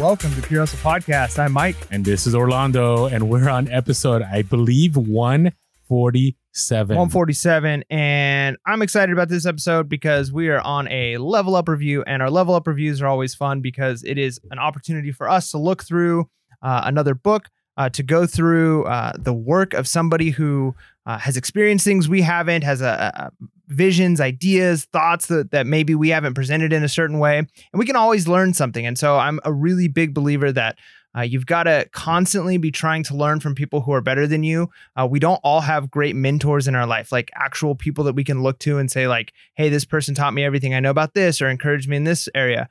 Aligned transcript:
Welcome 0.00 0.32
to 0.36 0.42
Pure 0.42 0.60
Hustle 0.60 0.78
Podcast. 0.78 1.40
I'm 1.40 1.50
Mike. 1.50 1.74
And 1.90 2.04
this 2.04 2.28
is 2.28 2.32
Orlando, 2.32 3.06
and 3.06 3.28
we're 3.28 3.48
on 3.48 3.68
episode, 3.68 4.22
I 4.22 4.42
believe, 4.42 4.96
147. 4.96 6.96
147. 6.96 7.82
And 7.90 8.56
I'm 8.64 8.80
excited 8.80 9.12
about 9.12 9.28
this 9.28 9.44
episode 9.44 9.88
because 9.88 10.32
we 10.32 10.50
are 10.50 10.60
on 10.60 10.86
a 10.86 11.16
level 11.16 11.56
up 11.56 11.68
review, 11.68 12.04
and 12.06 12.22
our 12.22 12.30
level 12.30 12.54
up 12.54 12.68
reviews 12.68 13.02
are 13.02 13.08
always 13.08 13.34
fun 13.34 13.60
because 13.60 14.04
it 14.04 14.18
is 14.18 14.38
an 14.52 14.60
opportunity 14.60 15.10
for 15.10 15.28
us 15.28 15.50
to 15.50 15.58
look 15.58 15.82
through 15.82 16.30
uh, 16.62 16.82
another 16.84 17.16
book, 17.16 17.48
uh, 17.76 17.88
to 17.88 18.04
go 18.04 18.24
through 18.24 18.84
uh, 18.84 19.14
the 19.18 19.34
work 19.34 19.74
of 19.74 19.88
somebody 19.88 20.30
who 20.30 20.76
uh, 21.06 21.18
has 21.18 21.36
experienced 21.36 21.84
things 21.84 22.08
we 22.08 22.22
haven't, 22.22 22.62
has 22.62 22.82
a, 22.82 23.12
a 23.16 23.32
visions, 23.68 24.20
ideas, 24.20 24.86
thoughts 24.86 25.26
that, 25.26 25.50
that 25.50 25.66
maybe 25.66 25.94
we 25.94 26.08
haven't 26.08 26.34
presented 26.34 26.72
in 26.72 26.82
a 26.82 26.88
certain 26.88 27.18
way. 27.18 27.38
And 27.38 27.48
we 27.74 27.86
can 27.86 27.96
always 27.96 28.26
learn 28.26 28.54
something. 28.54 28.86
And 28.86 28.98
so 28.98 29.18
I'm 29.18 29.40
a 29.44 29.52
really 29.52 29.88
big 29.88 30.14
believer 30.14 30.50
that 30.52 30.78
uh, 31.16 31.22
you've 31.22 31.46
got 31.46 31.64
to 31.64 31.88
constantly 31.92 32.58
be 32.58 32.70
trying 32.70 33.02
to 33.02 33.16
learn 33.16 33.40
from 33.40 33.54
people 33.54 33.80
who 33.80 33.92
are 33.92 34.00
better 34.00 34.26
than 34.26 34.42
you. 34.42 34.68
Uh, 34.94 35.06
we 35.10 35.18
don't 35.18 35.40
all 35.42 35.60
have 35.60 35.90
great 35.90 36.14
mentors 36.14 36.68
in 36.68 36.74
our 36.74 36.86
life, 36.86 37.10
like 37.10 37.30
actual 37.34 37.74
people 37.74 38.04
that 38.04 38.14
we 38.14 38.24
can 38.24 38.42
look 38.42 38.58
to 38.60 38.78
and 38.78 38.90
say, 38.90 39.08
like, 39.08 39.32
"Hey, 39.54 39.68
this 39.68 39.84
person 39.84 40.14
taught 40.14 40.34
me 40.34 40.44
everything 40.44 40.74
I 40.74 40.80
know 40.80 40.90
about 40.90 41.14
this, 41.14 41.40
or 41.40 41.48
encouraged 41.48 41.88
me 41.88 41.96
in 41.96 42.04
this 42.04 42.28
area." 42.34 42.68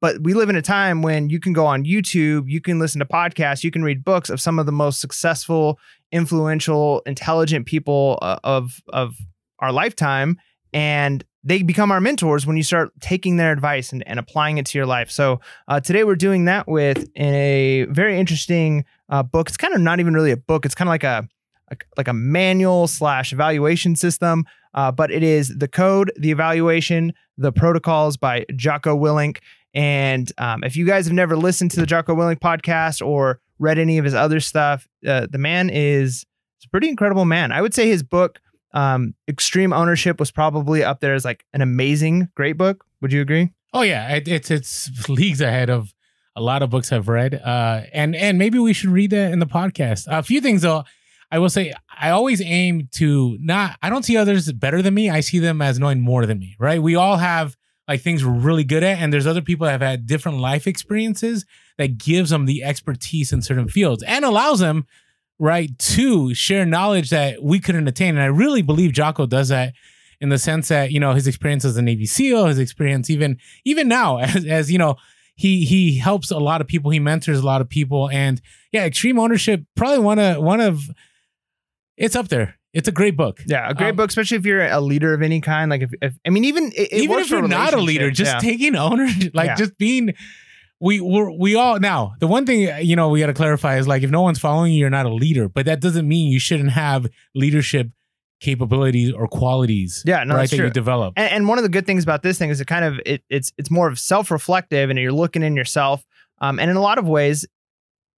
But 0.00 0.22
we 0.22 0.34
live 0.34 0.48
in 0.48 0.56
a 0.56 0.62
time 0.62 1.02
when 1.02 1.28
you 1.30 1.38
can 1.38 1.52
go 1.52 1.66
on 1.66 1.84
YouTube, 1.84 2.44
you 2.50 2.60
can 2.60 2.78
listen 2.78 2.98
to 2.98 3.04
podcasts, 3.04 3.64
you 3.64 3.70
can 3.70 3.82
read 3.82 4.04
books 4.04 4.28
of 4.28 4.40
some 4.40 4.58
of 4.58 4.66
the 4.66 4.72
most 4.72 5.00
successful, 5.00 5.78
influential, 6.10 7.02
intelligent 7.06 7.66
people 7.66 8.18
uh, 8.22 8.38
of 8.44 8.82
of 8.92 9.14
our 9.64 9.72
lifetime, 9.72 10.38
and 10.72 11.24
they 11.42 11.62
become 11.62 11.90
our 11.90 12.00
mentors 12.00 12.46
when 12.46 12.56
you 12.56 12.62
start 12.62 12.92
taking 13.00 13.36
their 13.36 13.52
advice 13.52 13.92
and, 13.92 14.06
and 14.06 14.18
applying 14.18 14.58
it 14.58 14.66
to 14.66 14.78
your 14.78 14.86
life. 14.86 15.10
So 15.10 15.40
uh, 15.68 15.80
today 15.80 16.04
we're 16.04 16.16
doing 16.16 16.46
that 16.46 16.66
with 16.68 17.08
a 17.16 17.86
very 17.90 18.18
interesting 18.18 18.84
uh, 19.08 19.22
book. 19.22 19.48
It's 19.48 19.56
kind 19.56 19.74
of 19.74 19.80
not 19.80 20.00
even 20.00 20.14
really 20.14 20.30
a 20.30 20.36
book. 20.36 20.64
It's 20.64 20.74
kind 20.74 20.88
of 20.88 20.92
like 20.92 21.04
a, 21.04 21.28
a 21.70 21.76
like 21.96 22.08
a 22.08 22.14
manual 22.14 22.86
slash 22.86 23.32
evaluation 23.32 23.96
system. 23.96 24.44
Uh, 24.72 24.90
but 24.90 25.10
it 25.10 25.22
is 25.22 25.56
the 25.56 25.68
code, 25.68 26.10
the 26.16 26.30
evaluation, 26.30 27.12
the 27.38 27.52
protocols 27.52 28.16
by 28.16 28.44
Jocko 28.56 28.96
Willink. 28.96 29.38
And 29.72 30.30
um, 30.38 30.64
if 30.64 30.76
you 30.76 30.86
guys 30.86 31.06
have 31.06 31.14
never 31.14 31.36
listened 31.36 31.70
to 31.72 31.80
the 31.80 31.86
Jocko 31.86 32.14
Willink 32.14 32.40
podcast 32.40 33.04
or 33.04 33.40
read 33.58 33.78
any 33.78 33.98
of 33.98 34.04
his 34.04 34.14
other 34.14 34.40
stuff, 34.40 34.88
uh, 35.06 35.26
the 35.30 35.38
man 35.38 35.70
is 35.70 36.24
a 36.64 36.68
pretty 36.70 36.88
incredible 36.88 37.24
man. 37.24 37.52
I 37.52 37.60
would 37.60 37.74
say 37.74 37.86
his 37.86 38.02
book, 38.02 38.40
um, 38.74 39.14
Extreme 39.26 39.72
Ownership, 39.72 40.20
was 40.20 40.30
probably 40.30 40.84
up 40.84 41.00
there 41.00 41.14
as 41.14 41.24
like 41.24 41.44
an 41.54 41.62
amazing, 41.62 42.28
great 42.34 42.58
book. 42.58 42.84
Would 43.00 43.12
you 43.12 43.22
agree? 43.22 43.52
Oh 43.72 43.82
yeah, 43.82 44.14
it, 44.14 44.28
it's 44.28 44.50
it's 44.50 45.08
leagues 45.08 45.40
ahead 45.40 45.70
of 45.70 45.94
a 46.36 46.42
lot 46.42 46.62
of 46.62 46.70
books 46.70 46.92
I've 46.92 47.08
read. 47.08 47.34
Uh, 47.34 47.82
and 47.92 48.14
and 48.14 48.38
maybe 48.38 48.58
we 48.58 48.72
should 48.72 48.90
read 48.90 49.10
that 49.10 49.32
in 49.32 49.38
the 49.38 49.46
podcast. 49.46 50.06
A 50.08 50.22
few 50.22 50.40
things 50.40 50.62
though. 50.62 50.84
I 51.30 51.38
will 51.38 51.50
say 51.50 51.72
I 52.00 52.10
always 52.10 52.40
aim 52.42 52.88
to 52.92 53.36
not 53.40 53.76
I 53.82 53.90
don't 53.90 54.04
see 54.04 54.16
others 54.16 54.52
better 54.52 54.82
than 54.82 54.94
me. 54.94 55.10
I 55.10 55.20
see 55.20 55.38
them 55.38 55.62
as 55.62 55.78
knowing 55.78 56.00
more 56.00 56.26
than 56.26 56.38
me, 56.38 56.56
right? 56.58 56.82
We 56.82 56.94
all 56.94 57.16
have 57.16 57.56
like 57.88 58.02
things 58.02 58.24
we're 58.24 58.32
really 58.32 58.64
good 58.64 58.82
at 58.82 58.98
and 58.98 59.12
there's 59.12 59.26
other 59.26 59.42
people 59.42 59.64
that 59.64 59.72
have 59.72 59.80
had 59.80 60.06
different 60.06 60.38
life 60.38 60.66
experiences 60.66 61.44
that 61.76 61.98
gives 61.98 62.30
them 62.30 62.46
the 62.46 62.62
expertise 62.62 63.32
in 63.32 63.42
certain 63.42 63.68
fields 63.68 64.02
and 64.04 64.24
allows 64.24 64.60
them 64.60 64.86
right 65.38 65.76
to 65.78 66.32
share 66.34 66.64
knowledge 66.64 67.10
that 67.10 67.42
we 67.42 67.58
couldn't 67.58 67.88
attain 67.88 68.10
and 68.10 68.22
i 68.22 68.26
really 68.26 68.62
believe 68.62 68.92
jocko 68.92 69.26
does 69.26 69.48
that 69.48 69.72
in 70.20 70.28
the 70.28 70.38
sense 70.38 70.68
that 70.68 70.92
you 70.92 71.00
know 71.00 71.12
his 71.12 71.26
experience 71.26 71.64
as 71.64 71.76
a 71.76 71.82
navy 71.82 72.06
seal 72.06 72.46
his 72.46 72.58
experience 72.58 73.10
even 73.10 73.36
even 73.64 73.88
now 73.88 74.18
as, 74.18 74.44
as 74.44 74.70
you 74.70 74.78
know 74.78 74.96
he 75.34 75.64
he 75.64 75.98
helps 75.98 76.30
a 76.30 76.38
lot 76.38 76.60
of 76.60 76.66
people 76.66 76.90
he 76.90 77.00
mentors 77.00 77.40
a 77.40 77.46
lot 77.46 77.60
of 77.60 77.68
people 77.68 78.08
and 78.10 78.40
yeah 78.72 78.84
extreme 78.84 79.18
ownership 79.18 79.64
probably 79.74 79.98
one 79.98 80.18
of 80.18 80.42
one 80.42 80.60
of 80.60 80.82
it's 81.96 82.14
up 82.14 82.28
there 82.28 82.56
it's 82.74 82.88
a 82.88 82.92
great 82.92 83.16
book. 83.16 83.40
Yeah, 83.46 83.70
a 83.70 83.72
great 83.72 83.90
um, 83.90 83.96
book, 83.96 84.08
especially 84.10 84.36
if 84.36 84.44
you're 84.44 84.66
a 84.66 84.80
leader 84.80 85.14
of 85.14 85.22
any 85.22 85.40
kind. 85.40 85.70
Like, 85.70 85.82
if, 85.82 85.92
if 86.02 86.14
I 86.26 86.30
mean, 86.30 86.44
even 86.44 86.72
it, 86.76 86.92
it 86.92 87.02
even 87.02 87.20
if 87.20 87.30
you're 87.30 87.46
not 87.46 87.72
a 87.72 87.80
leader, 87.80 88.10
just 88.10 88.34
yeah. 88.34 88.38
taking 88.40 88.74
ownership, 88.76 89.32
like 89.32 89.46
yeah. 89.46 89.54
just 89.54 89.78
being. 89.78 90.12
We 90.84 91.00
we 91.00 91.36
we 91.38 91.54
all 91.54 91.80
now 91.80 92.14
the 92.20 92.26
one 92.26 92.44
thing 92.44 92.68
you 92.84 92.94
know 92.94 93.08
we 93.08 93.18
got 93.18 93.28
to 93.28 93.34
clarify 93.34 93.78
is 93.78 93.88
like 93.88 94.02
if 94.02 94.10
no 94.10 94.20
one's 94.20 94.38
following 94.38 94.72
you, 94.72 94.80
you're 94.80 94.90
not 94.90 95.06
a 95.06 95.14
leader, 95.14 95.48
but 95.48 95.64
that 95.64 95.80
doesn't 95.80 96.06
mean 96.06 96.30
you 96.30 96.38
shouldn't 96.38 96.72
have 96.72 97.06
leadership 97.34 97.88
capabilities 98.40 99.10
or 99.10 99.26
qualities. 99.26 100.02
Yeah, 100.04 100.22
no, 100.24 100.34
right, 100.34 100.50
that 100.50 100.54
true. 100.54 100.66
you 100.66 100.70
develop. 100.70 101.14
And, 101.16 101.32
and, 101.32 101.48
one 101.48 101.56
of 101.56 101.62
the 101.62 101.70
good 101.70 101.86
things 101.86 102.04
about 102.04 102.22
this 102.22 102.38
thing 102.38 102.50
is 102.50 102.60
it 102.60 102.66
kind 102.66 102.84
of 102.84 103.00
it, 103.06 103.22
it's 103.30 103.50
it's 103.56 103.70
more 103.70 103.88
of 103.88 103.98
self 103.98 104.30
reflective, 104.30 104.90
and 104.90 104.98
you're 104.98 105.10
looking 105.10 105.42
in 105.42 105.56
yourself. 105.56 106.04
Um, 106.42 106.58
and 106.58 106.70
in 106.70 106.76
a 106.76 106.82
lot 106.82 106.98
of 106.98 107.08
ways, 107.08 107.46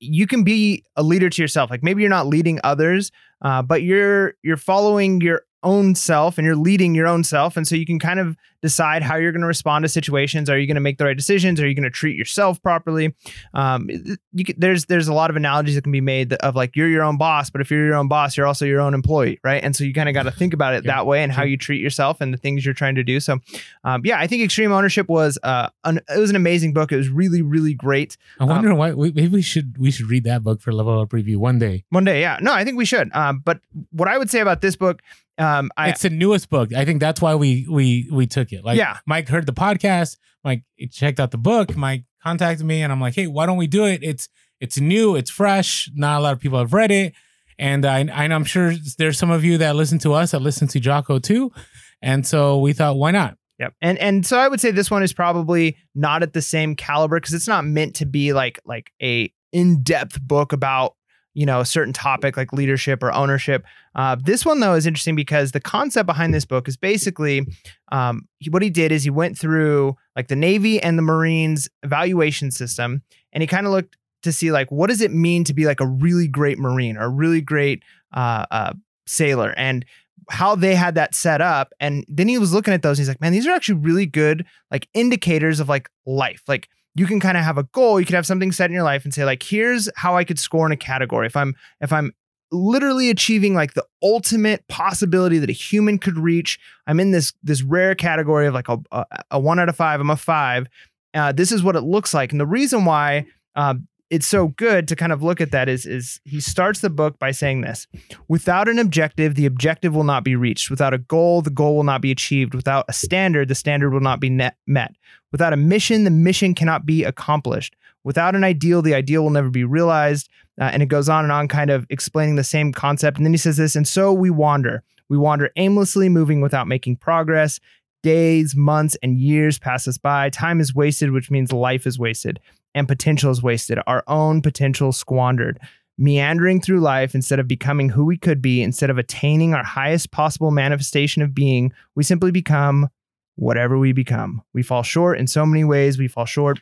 you 0.00 0.27
can 0.27 0.43
be 0.43 0.83
a 0.97 1.04
leader 1.04 1.31
to 1.31 1.43
yourself. 1.43 1.71
Like 1.71 1.84
maybe 1.84 2.03
you're 2.03 2.10
not 2.10 2.27
leading 2.27 2.59
others, 2.65 3.12
uh, 3.43 3.62
but 3.62 3.83
you're 3.83 4.34
you're 4.43 4.56
following 4.56 5.21
your 5.21 5.43
own 5.62 5.94
self 5.94 6.39
and 6.39 6.44
you're 6.44 6.56
leading 6.56 6.94
your 6.94 7.06
own 7.06 7.25
self. 7.25 7.56
And 7.56 7.67
so 7.67 7.75
you 7.75 7.87
can 7.87 7.99
kind 7.99 8.21
of 8.21 8.37
decide 8.62 9.03
how 9.03 9.17
you're 9.17 9.33
going 9.33 9.43
to 9.43 9.47
respond 9.47 9.84
to 9.84 9.89
situations. 9.89 10.50
Are 10.50 10.59
you 10.59 10.67
going 10.67 10.77
to 10.77 10.81
make 10.81 10.99
the 10.99 11.05
right 11.05 11.17
decisions? 11.17 11.61
Are 11.61 11.69
you 11.69 11.75
going 11.75 11.84
to 11.84 11.91
treat 11.91 12.17
yourself 12.17 12.61
properly? 12.62 13.15
Um, 13.55 13.89
you 14.33 14.45
can, 14.45 14.56
there's 14.59 14.87
there's 14.87 15.09
a 15.09 15.15
lot 15.15 15.31
of 15.31 15.37
analogies 15.37 15.75
that 15.75 15.83
can 15.83 15.93
be 15.93 16.00
made 16.00 16.33
of 16.34 16.56
like 16.56 16.77
you're 16.77 16.89
your 16.89 17.03
own 17.03 17.16
boss, 17.16 17.50
but 17.50 17.61
if 17.61 17.71
you're 17.71 17.84
your 17.87 17.95
own 17.95 18.09
boss, 18.09 18.37
you're 18.37 18.47
also 18.47 18.65
your 18.65 18.81
own 18.81 18.95
employee, 18.95 19.39
right? 19.45 19.62
And 19.62 19.75
so 19.75 19.84
you 19.84 19.93
kind 19.93 20.09
of 20.09 20.15
got 20.15 20.25
to 20.25 20.31
think 20.31 20.53
about 20.53 20.75
it 20.75 20.84
yeah. 20.84 20.97
that 20.97 21.06
way 21.06 21.22
and 21.22 21.33
how 21.33 21.43
you 21.43 21.56
treat 21.56 21.81
yourself 21.81 22.21
and 22.21 22.33
the 22.33 22.39
things 22.39 22.65
you're 22.65 22.75
trying 22.75 22.95
to 22.97 23.05
do. 23.05 23.21
So, 23.21 23.39
um, 23.84 24.03
yeah, 24.05 24.19
I 24.19 24.27
think 24.27 24.43
Extreme 24.43 24.72
Ownership 24.72 25.09
was 25.09 25.39
uh, 25.43 25.69
an, 25.84 26.00
it 26.09 26.19
was 26.19 26.31
an 26.31 26.37
amazing 26.37 26.72
book. 26.72 26.93
It 26.93 26.97
was 26.97 27.09
really 27.09 27.43
really 27.43 27.75
great. 27.75 28.16
I 28.41 28.45
wonder 28.45 28.72
um, 28.72 28.78
why 28.78 28.93
maybe 28.93 29.28
we 29.28 29.43
should 29.43 29.78
we 29.78 29.91
should 29.91 30.09
read 30.11 30.25
that 30.25 30.43
book 30.43 30.61
for 30.61 30.72
level 30.72 31.00
up 31.00 31.12
review 31.12 31.39
one 31.39 31.59
day. 31.59 31.84
One 31.91 32.05
day, 32.05 32.21
yeah. 32.21 32.39
No, 32.41 32.53
I 32.53 32.65
think 32.65 32.77
we 32.77 32.84
should. 32.84 33.15
Um, 33.15 33.43
but 33.45 33.61
what 33.91 34.09
I 34.09 34.19
would 34.19 34.31
say 34.31 34.41
about 34.41 34.61
this 34.61 34.77
book 34.77 35.03
um, 35.39 35.71
I, 35.77 35.91
it's 35.91 36.03
the 36.03 36.11
newest 36.11 36.49
book. 36.49 36.75
I 36.75 36.85
think 36.85 37.01
that's 37.01 37.21
why 37.21 37.35
we 37.35 37.67
we 37.69 38.09
we 38.11 38.27
took 38.27 38.53
it. 38.53 38.65
Like, 38.65 38.79
yeah. 38.79 38.99
Mike 39.07 39.29
heard 39.29 39.47
the 39.47 39.53
podcast. 39.53 40.17
Mike 40.45 40.63
checked 40.91 41.21
out 41.21 41.31
the 41.31 41.39
book. 41.39 41.77
Mike 41.77 42.05
contacted 42.23 42.67
me, 42.67 42.83
and 42.83 42.93
I'm 42.93 43.01
like, 43.01 43.15
hey, 43.15 43.27
why 43.27 43.47
don't 43.47 43.57
we 43.57 43.67
do 43.67 43.85
it? 43.85 44.03
It's 44.03 44.29
it's 44.61 44.81
new. 44.81 45.17
It's 45.17 45.31
fresh. 45.31 45.91
Not 45.95 46.21
a 46.21 46.23
lot 46.23 46.33
of 46.33 46.41
people 46.41 46.59
have 46.59 46.73
read 46.73 46.91
it, 46.91 47.15
and 47.59 47.85
I 47.85 48.01
and 48.01 48.33
I'm 48.33 48.45
sure 48.45 48.73
there's 48.99 49.19
some 49.19 49.31
of 49.31 49.45
you 49.45 49.59
that 49.59 49.77
listen 49.77 49.99
to 50.01 50.15
us 50.15 50.31
that 50.31 50.41
listen 50.41 50.69
to 50.69 50.81
Jocko 50.81 51.19
too, 51.19 51.53
and 52.01 52.27
so 52.27 52.59
we 52.59 52.73
thought, 52.73 52.97
why 52.97 53.11
not? 53.11 53.37
Yep. 53.59 53.75
And 53.81 53.99
and 53.99 54.27
so 54.27 54.39
I 54.39 54.49
would 54.49 54.61
say 54.61 54.71
this 54.71 54.91
one 54.91 55.03
is 55.03 55.13
probably 55.13 55.77
not 55.95 56.23
at 56.23 56.33
the 56.33 56.43
same 56.43 56.77
caliber 56.77 57.19
because 57.19 57.35
it's 57.35 57.49
not 57.49 57.65
meant 57.65 57.97
to 57.97 58.07
be 58.07 58.33
like 58.33 58.61
like 58.65 58.91
a 59.03 59.33
in-depth 59.53 60.21
book 60.21 60.53
about 60.53 60.95
you 61.37 61.45
know, 61.45 61.61
a 61.61 61.67
certain 61.67 61.93
topic 61.93 62.35
like 62.39 62.55
leadership 62.55 63.03
or 63.03 63.13
ownership. 63.13 63.67
Uh, 63.97 64.15
this 64.23 64.45
one 64.45 64.61
though 64.61 64.75
is 64.75 64.87
interesting 64.87 65.17
because 65.17 65.53
the 65.53 65.61
concept 65.61 66.07
behind 66.07 66.33
this 66.33 66.45
book 66.45 66.69
is 66.69 66.77
basically 66.77 67.47
um, 67.91 68.29
he, 68.39 68.51
what 68.51 68.62
he 68.62 68.71
did 68.71 68.93
is 68.93 69.03
he 69.03 69.11
went 69.11 69.37
through 69.37 69.97
like 70.15 70.29
the 70.29 70.37
Navy 70.37 70.81
and 70.81 70.99
the 70.99 71.03
Marines 71.03 71.69
evaluation 71.83 72.51
system, 72.51 73.03
and 73.33 73.43
he 73.43 73.47
kind 73.47 73.67
of 73.67 73.73
looked 73.73 73.97
to 74.23 74.33
see 74.33 74.53
like 74.53 74.71
what 74.71 74.89
does 74.89 75.01
it 75.01 75.11
mean 75.11 75.45
to 75.45 75.55
be 75.55 75.65
like 75.65 75.81
a 75.81 75.87
really 75.87 76.29
great 76.29 76.59
Marine 76.59 76.97
or 76.97 77.05
a 77.05 77.09
really 77.09 77.41
great 77.41 77.83
uh, 78.15 78.45
uh, 78.51 78.73
sailor, 79.07 79.55
and 79.57 79.84
how 80.28 80.55
they 80.55 80.75
had 80.75 80.95
that 80.97 81.15
set 81.15 81.41
up. 81.41 81.73
And 81.81 82.05
then 82.09 82.28
he 82.28 82.37
was 82.37 82.53
looking 82.53 82.75
at 82.75 82.83
those. 82.83 82.99
And 82.99 83.05
he's 83.05 83.09
like, 83.09 83.21
man, 83.21 83.33
these 83.33 83.47
are 83.47 83.53
actually 83.53 83.81
really 83.81 84.07
good 84.07 84.45
like 84.71 84.89
indicators 84.93 85.61
of 85.61 85.69
like 85.69 85.89
life, 86.05 86.43
like 86.49 86.69
you 86.97 87.07
can 87.07 87.21
kind 87.21 87.37
of 87.37 87.45
have 87.45 87.59
a 87.59 87.63
goal 87.63 88.01
you 88.01 88.07
could 88.07 88.15
have 88.15 88.27
something 88.27 88.51
set 88.51 88.71
in 88.71 88.75
your 88.75 88.83
life 88.83 89.05
and 89.05 89.13
say 89.13 89.25
like 89.25 89.43
here's 89.43 89.89
how 89.97 90.17
i 90.17 90.25
could 90.25 90.39
score 90.39 90.65
in 90.67 90.73
a 90.73 90.77
category 90.77 91.27
if 91.27 91.37
i'm 91.37 91.55
if 91.83 91.93
i'm 91.93 92.13
literally 92.53 93.11
achieving 93.11 93.55
like 93.55 93.75
the 93.75 93.84
ultimate 94.03 94.67
possibility 94.69 95.39
that 95.39 95.51
a 95.51 95.55
human 95.55 95.99
could 95.99 96.19
reach. 96.19 96.59
I'm 96.87 97.01
in 97.01 97.10
this 97.10 97.33
this 97.43 97.63
rare 97.63 97.95
category 97.95 98.47
of 98.47 98.54
like 98.54 98.69
a, 98.69 98.78
a, 98.93 99.04
a 99.33 99.41
one 99.41 99.59
out 99.59 99.69
of 99.69 99.77
five 99.77 100.01
i'm 100.01 100.10
a 100.10 100.16
five. 100.16 100.69
Uh, 101.15 101.33
this 101.33 101.51
is 101.51 101.63
what 101.63 101.77
it 101.77 101.83
looks 101.83 102.13
like. 102.13 102.31
And 102.31 102.41
the 102.41 102.47
reason 102.47 102.84
why 102.84 103.27
uh, 103.54 103.75
it's 104.10 104.27
so 104.27 104.48
good 104.48 104.87
to 104.89 104.97
kind 104.97 105.13
of 105.13 105.22
look 105.22 105.41
at 105.41 105.51
that 105.51 105.69
is 105.69 105.87
is 105.87 106.21
he 106.25 106.41
starts 106.41 106.81
the 106.81 106.91
book 106.91 107.19
by 107.19 107.31
saying 107.31 107.63
this 107.63 107.87
without 108.28 108.69
an 108.69 108.78
objective 108.78 109.34
the 109.34 109.47
objective 109.47 109.95
will 109.95 110.04
not 110.04 110.25
be 110.25 110.37
reached. 110.37 110.71
Without 110.71 110.95
a 110.95 110.98
goal 110.98 111.43
the 111.43 111.51
goal 111.51 111.77
will 111.77 111.84
not 111.84 112.01
be 112.01 112.10
achieved. 112.10 112.54
Without 112.54 112.84
a 112.89 112.93
standard 112.93 113.48
the 113.48 113.54
standard 113.54 113.91
will 113.91 114.01
not 114.01 114.21
be 114.21 114.31
net, 114.31 114.57
met. 114.66 114.95
Without 115.33 115.53
a 115.53 115.57
mission 115.57 116.04
the 116.04 116.10
mission 116.10 116.54
cannot 116.54 116.87
be 116.87 117.03
accomplished 117.04 117.75
without 118.07 118.35
an 118.35 118.45
ideal 118.45 118.81
the 118.81 118.95
ideal 118.95 119.23
will 119.23 119.31
never 119.31 119.51
be 119.51 119.65
realized 119.65 120.31
uh, 120.61 120.65
and 120.65 120.83
it 120.83 120.87
goes 120.87 121.09
on 121.09 121.25
and 121.25 121.33
on 121.33 121.47
kind 121.49 121.71
of 121.71 121.87
explaining 121.91 122.37
the 122.37 122.45
same 122.45 122.73
concept 122.73 123.19
and 123.19 123.27
then 123.27 123.33
he 123.33 123.39
says 123.39 123.59
this 123.59 123.77
and 123.77 123.87
so 123.87 124.13
we 124.13 124.31
wander 124.31 124.83
we 125.09 125.19
wander 125.19 125.51
aimlessly 125.57 126.09
moving 126.09 126.41
without 126.41 126.67
making 126.67 126.97
progress 126.97 127.61
days 128.03 128.57
months 128.57 128.97
and 129.03 129.19
years 129.19 129.59
pass 129.59 129.87
us 129.87 129.99
by 129.99 130.31
time 130.31 130.61
is 130.61 130.75
wasted 130.75 131.11
which 131.11 131.31
means 131.31 131.53
life 131.53 131.87
is 131.87 131.99
wasted 131.99 132.41
and 132.77 132.87
potential 132.87 133.31
is 133.31 133.43
wasted, 133.43 133.79
our 133.87 134.05
own 134.07 134.43
potential 134.43 134.93
squandered. 134.93 135.59
Meandering 135.99 136.61
through 136.61 136.81
life 136.81 137.15
instead 137.15 137.41
of 137.41 137.49
becoming 137.49 137.89
who 137.89 138.05
we 138.05 138.19
could 138.19 138.43
be, 138.43 138.63
instead 138.63 138.91
of 138.91 138.99
attaining 138.99 139.55
our 139.55 139.65
highest 139.65 140.11
possible 140.11 140.51
manifestation 140.51 141.23
of 141.23 141.35
being, 141.35 141.73
we 141.95 142.05
simply 142.05 142.31
become 142.31 142.91
whatever 143.37 143.79
we 143.79 143.93
become. 143.93 144.43
We 144.53 144.63
fall 144.63 144.83
short 144.83 145.19
in 145.19 145.27
so 145.27 145.47
many 145.47 145.65
ways. 145.65 145.99
We 145.99 146.07
fall 146.07 146.27
short. 146.27 146.61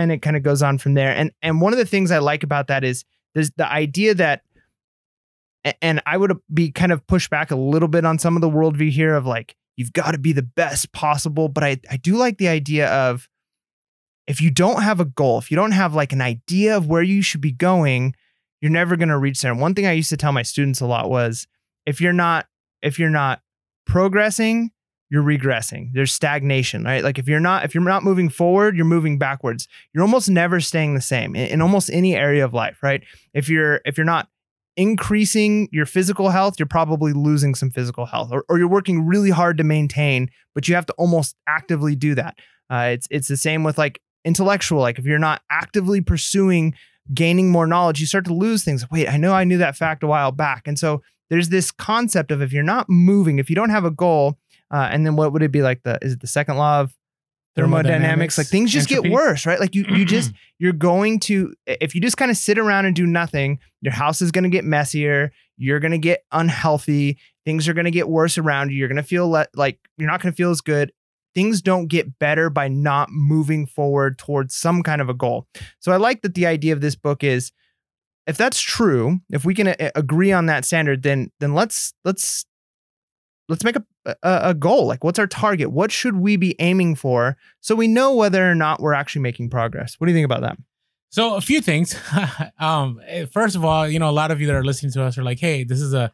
And 0.00 0.12
it 0.12 0.22
kind 0.22 0.36
of 0.36 0.42
goes 0.42 0.62
on 0.62 0.78
from 0.78 0.94
there. 0.94 1.14
And 1.14 1.32
and 1.42 1.60
one 1.60 1.72
of 1.72 1.78
the 1.78 1.86
things 1.86 2.10
I 2.10 2.18
like 2.18 2.42
about 2.42 2.68
that 2.68 2.84
is 2.84 3.04
there's 3.34 3.50
the 3.52 3.70
idea 3.70 4.14
that 4.14 4.42
and 5.80 6.02
I 6.04 6.16
would 6.16 6.36
be 6.52 6.70
kind 6.70 6.92
of 6.92 7.06
pushed 7.06 7.30
back 7.30 7.50
a 7.50 7.56
little 7.56 7.88
bit 7.88 8.04
on 8.04 8.18
some 8.18 8.36
of 8.36 8.42
the 8.42 8.50
worldview 8.50 8.90
here 8.90 9.14
of 9.14 9.26
like, 9.26 9.56
you've 9.76 9.92
got 9.92 10.12
to 10.12 10.18
be 10.18 10.32
the 10.32 10.42
best 10.42 10.92
possible. 10.92 11.48
But 11.48 11.64
I, 11.64 11.80
I 11.90 11.96
do 11.96 12.16
like 12.16 12.38
the 12.38 12.48
idea 12.48 12.88
of 12.88 13.28
if 14.26 14.40
you 14.40 14.50
don't 14.50 14.82
have 14.82 15.00
a 15.00 15.04
goal, 15.04 15.38
if 15.38 15.50
you 15.50 15.56
don't 15.56 15.72
have 15.72 15.94
like 15.94 16.12
an 16.12 16.20
idea 16.20 16.76
of 16.76 16.86
where 16.86 17.02
you 17.02 17.22
should 17.22 17.40
be 17.40 17.52
going, 17.52 18.14
you're 18.60 18.70
never 18.70 18.96
going 18.96 19.08
to 19.08 19.18
reach 19.18 19.40
there. 19.40 19.52
And 19.52 19.60
one 19.60 19.74
thing 19.74 19.86
I 19.86 19.92
used 19.92 20.10
to 20.10 20.16
tell 20.16 20.32
my 20.32 20.42
students 20.42 20.80
a 20.80 20.86
lot 20.86 21.10
was 21.10 21.46
if 21.86 22.00
you're 22.00 22.12
not, 22.12 22.46
if 22.82 22.98
you're 22.98 23.10
not 23.10 23.40
progressing, 23.86 24.70
you're 25.14 25.22
regressing. 25.22 25.92
There's 25.92 26.12
stagnation, 26.12 26.82
right? 26.82 27.04
Like 27.04 27.20
if 27.20 27.28
you're 27.28 27.38
not, 27.38 27.64
if 27.64 27.72
you're 27.72 27.84
not 27.84 28.02
moving 28.02 28.28
forward, 28.28 28.74
you're 28.74 28.84
moving 28.84 29.16
backwards. 29.16 29.68
You're 29.92 30.02
almost 30.02 30.28
never 30.28 30.58
staying 30.58 30.96
the 30.96 31.00
same 31.00 31.36
in, 31.36 31.46
in 31.46 31.62
almost 31.62 31.88
any 31.92 32.16
area 32.16 32.44
of 32.44 32.52
life, 32.52 32.82
right? 32.82 33.00
If 33.32 33.48
you're, 33.48 33.80
if 33.84 33.96
you're 33.96 34.04
not 34.04 34.26
increasing 34.76 35.68
your 35.70 35.86
physical 35.86 36.30
health, 36.30 36.56
you're 36.58 36.66
probably 36.66 37.12
losing 37.12 37.54
some 37.54 37.70
physical 37.70 38.06
health, 38.06 38.30
or, 38.32 38.44
or 38.48 38.58
you're 38.58 38.66
working 38.66 39.06
really 39.06 39.30
hard 39.30 39.56
to 39.58 39.62
maintain, 39.62 40.28
but 40.52 40.66
you 40.66 40.74
have 40.74 40.86
to 40.86 40.92
almost 40.94 41.36
actively 41.46 41.94
do 41.94 42.16
that. 42.16 42.36
Uh, 42.68 42.90
it's 42.90 43.06
it's 43.08 43.28
the 43.28 43.36
same 43.36 43.62
with 43.62 43.78
like 43.78 44.00
intellectual. 44.24 44.80
Like 44.80 44.98
if 44.98 45.04
you're 45.04 45.20
not 45.20 45.42
actively 45.48 46.00
pursuing 46.00 46.74
gaining 47.12 47.52
more 47.52 47.68
knowledge, 47.68 48.00
you 48.00 48.06
start 48.06 48.24
to 48.24 48.34
lose 48.34 48.64
things. 48.64 48.84
Wait, 48.90 49.08
I 49.08 49.16
know 49.16 49.32
I 49.32 49.44
knew 49.44 49.58
that 49.58 49.76
fact 49.76 50.02
a 50.02 50.08
while 50.08 50.32
back, 50.32 50.66
and 50.66 50.76
so 50.76 51.02
there's 51.30 51.50
this 51.50 51.70
concept 51.70 52.32
of 52.32 52.42
if 52.42 52.52
you're 52.52 52.64
not 52.64 52.88
moving, 52.88 53.38
if 53.38 53.48
you 53.48 53.54
don't 53.54 53.70
have 53.70 53.84
a 53.84 53.92
goal, 53.92 54.38
uh, 54.74 54.88
and 54.90 55.06
then 55.06 55.14
what 55.14 55.32
would 55.32 55.42
it 55.42 55.52
be 55.52 55.62
like? 55.62 55.84
The 55.84 55.98
is 56.02 56.14
it 56.14 56.20
the 56.20 56.26
second 56.26 56.56
law 56.56 56.80
of 56.80 56.94
thermodynamics 57.56 58.36
like 58.36 58.48
things 58.48 58.72
just 58.72 58.90
entropy. 58.90 59.08
get 59.08 59.14
worse 59.14 59.46
right 59.46 59.60
like 59.60 59.76
you 59.76 59.84
you 59.88 60.04
just 60.16 60.32
you're 60.58 60.72
going 60.72 61.20
to 61.20 61.54
if 61.66 61.94
you 61.94 62.00
just 62.00 62.16
kind 62.16 62.28
of 62.30 62.36
sit 62.36 62.58
around 62.58 62.84
and 62.84 62.96
do 62.96 63.06
nothing 63.06 63.60
your 63.80 63.92
house 63.92 64.20
is 64.20 64.32
going 64.32 64.42
to 64.42 64.50
get 64.50 64.64
messier 64.64 65.30
you're 65.56 65.78
going 65.78 65.92
to 65.92 65.98
get 65.98 66.24
unhealthy 66.32 67.16
things 67.44 67.68
are 67.68 67.74
going 67.74 67.84
to 67.84 67.92
get 67.92 68.08
worse 68.08 68.38
around 68.38 68.70
you 68.70 68.76
you're 68.76 68.88
going 68.88 68.96
to 68.96 69.04
feel 69.04 69.30
le- 69.30 69.46
like 69.54 69.78
you're 69.96 70.10
not 70.10 70.20
going 70.20 70.32
to 70.32 70.36
feel 70.36 70.50
as 70.50 70.60
good 70.60 70.92
things 71.32 71.62
don't 71.62 71.86
get 71.86 72.18
better 72.18 72.50
by 72.50 72.66
not 72.66 73.08
moving 73.12 73.66
forward 73.66 74.18
towards 74.18 74.52
some 74.54 74.82
kind 74.82 75.00
of 75.00 75.08
a 75.08 75.14
goal 75.14 75.46
so 75.78 75.92
i 75.92 75.96
like 75.96 76.22
that 76.22 76.34
the 76.34 76.46
idea 76.46 76.72
of 76.72 76.80
this 76.80 76.96
book 76.96 77.22
is 77.22 77.52
if 78.26 78.36
that's 78.36 78.60
true 78.60 79.20
if 79.30 79.44
we 79.44 79.54
can 79.54 79.68
a- 79.68 79.92
agree 79.94 80.32
on 80.32 80.46
that 80.46 80.64
standard 80.64 81.04
then 81.04 81.30
then 81.38 81.54
let's 81.54 81.94
let's 82.04 82.46
let's 83.48 83.64
make 83.64 83.76
a, 83.76 83.84
a, 84.06 84.16
a 84.22 84.54
goal. 84.54 84.86
Like, 84.86 85.04
what's 85.04 85.18
our 85.18 85.26
target? 85.26 85.70
What 85.70 85.92
should 85.92 86.16
we 86.16 86.36
be 86.36 86.54
aiming 86.58 86.94
for 86.96 87.36
so 87.60 87.74
we 87.74 87.88
know 87.88 88.14
whether 88.14 88.50
or 88.50 88.54
not 88.54 88.80
we're 88.80 88.94
actually 88.94 89.22
making 89.22 89.50
progress? 89.50 89.96
What 89.98 90.06
do 90.06 90.12
you 90.12 90.16
think 90.16 90.24
about 90.24 90.42
that? 90.42 90.56
So, 91.10 91.36
a 91.36 91.40
few 91.40 91.60
things. 91.60 91.94
um, 92.58 93.00
eh, 93.06 93.26
first 93.26 93.54
of 93.54 93.64
all, 93.64 93.88
you 93.88 93.98
know, 93.98 94.10
a 94.10 94.12
lot 94.12 94.30
of 94.30 94.40
you 94.40 94.46
that 94.48 94.56
are 94.56 94.64
listening 94.64 94.92
to 94.92 95.02
us 95.04 95.16
are 95.16 95.22
like, 95.22 95.38
"Hey, 95.38 95.64
this 95.64 95.80
is 95.80 95.94
a 95.94 96.12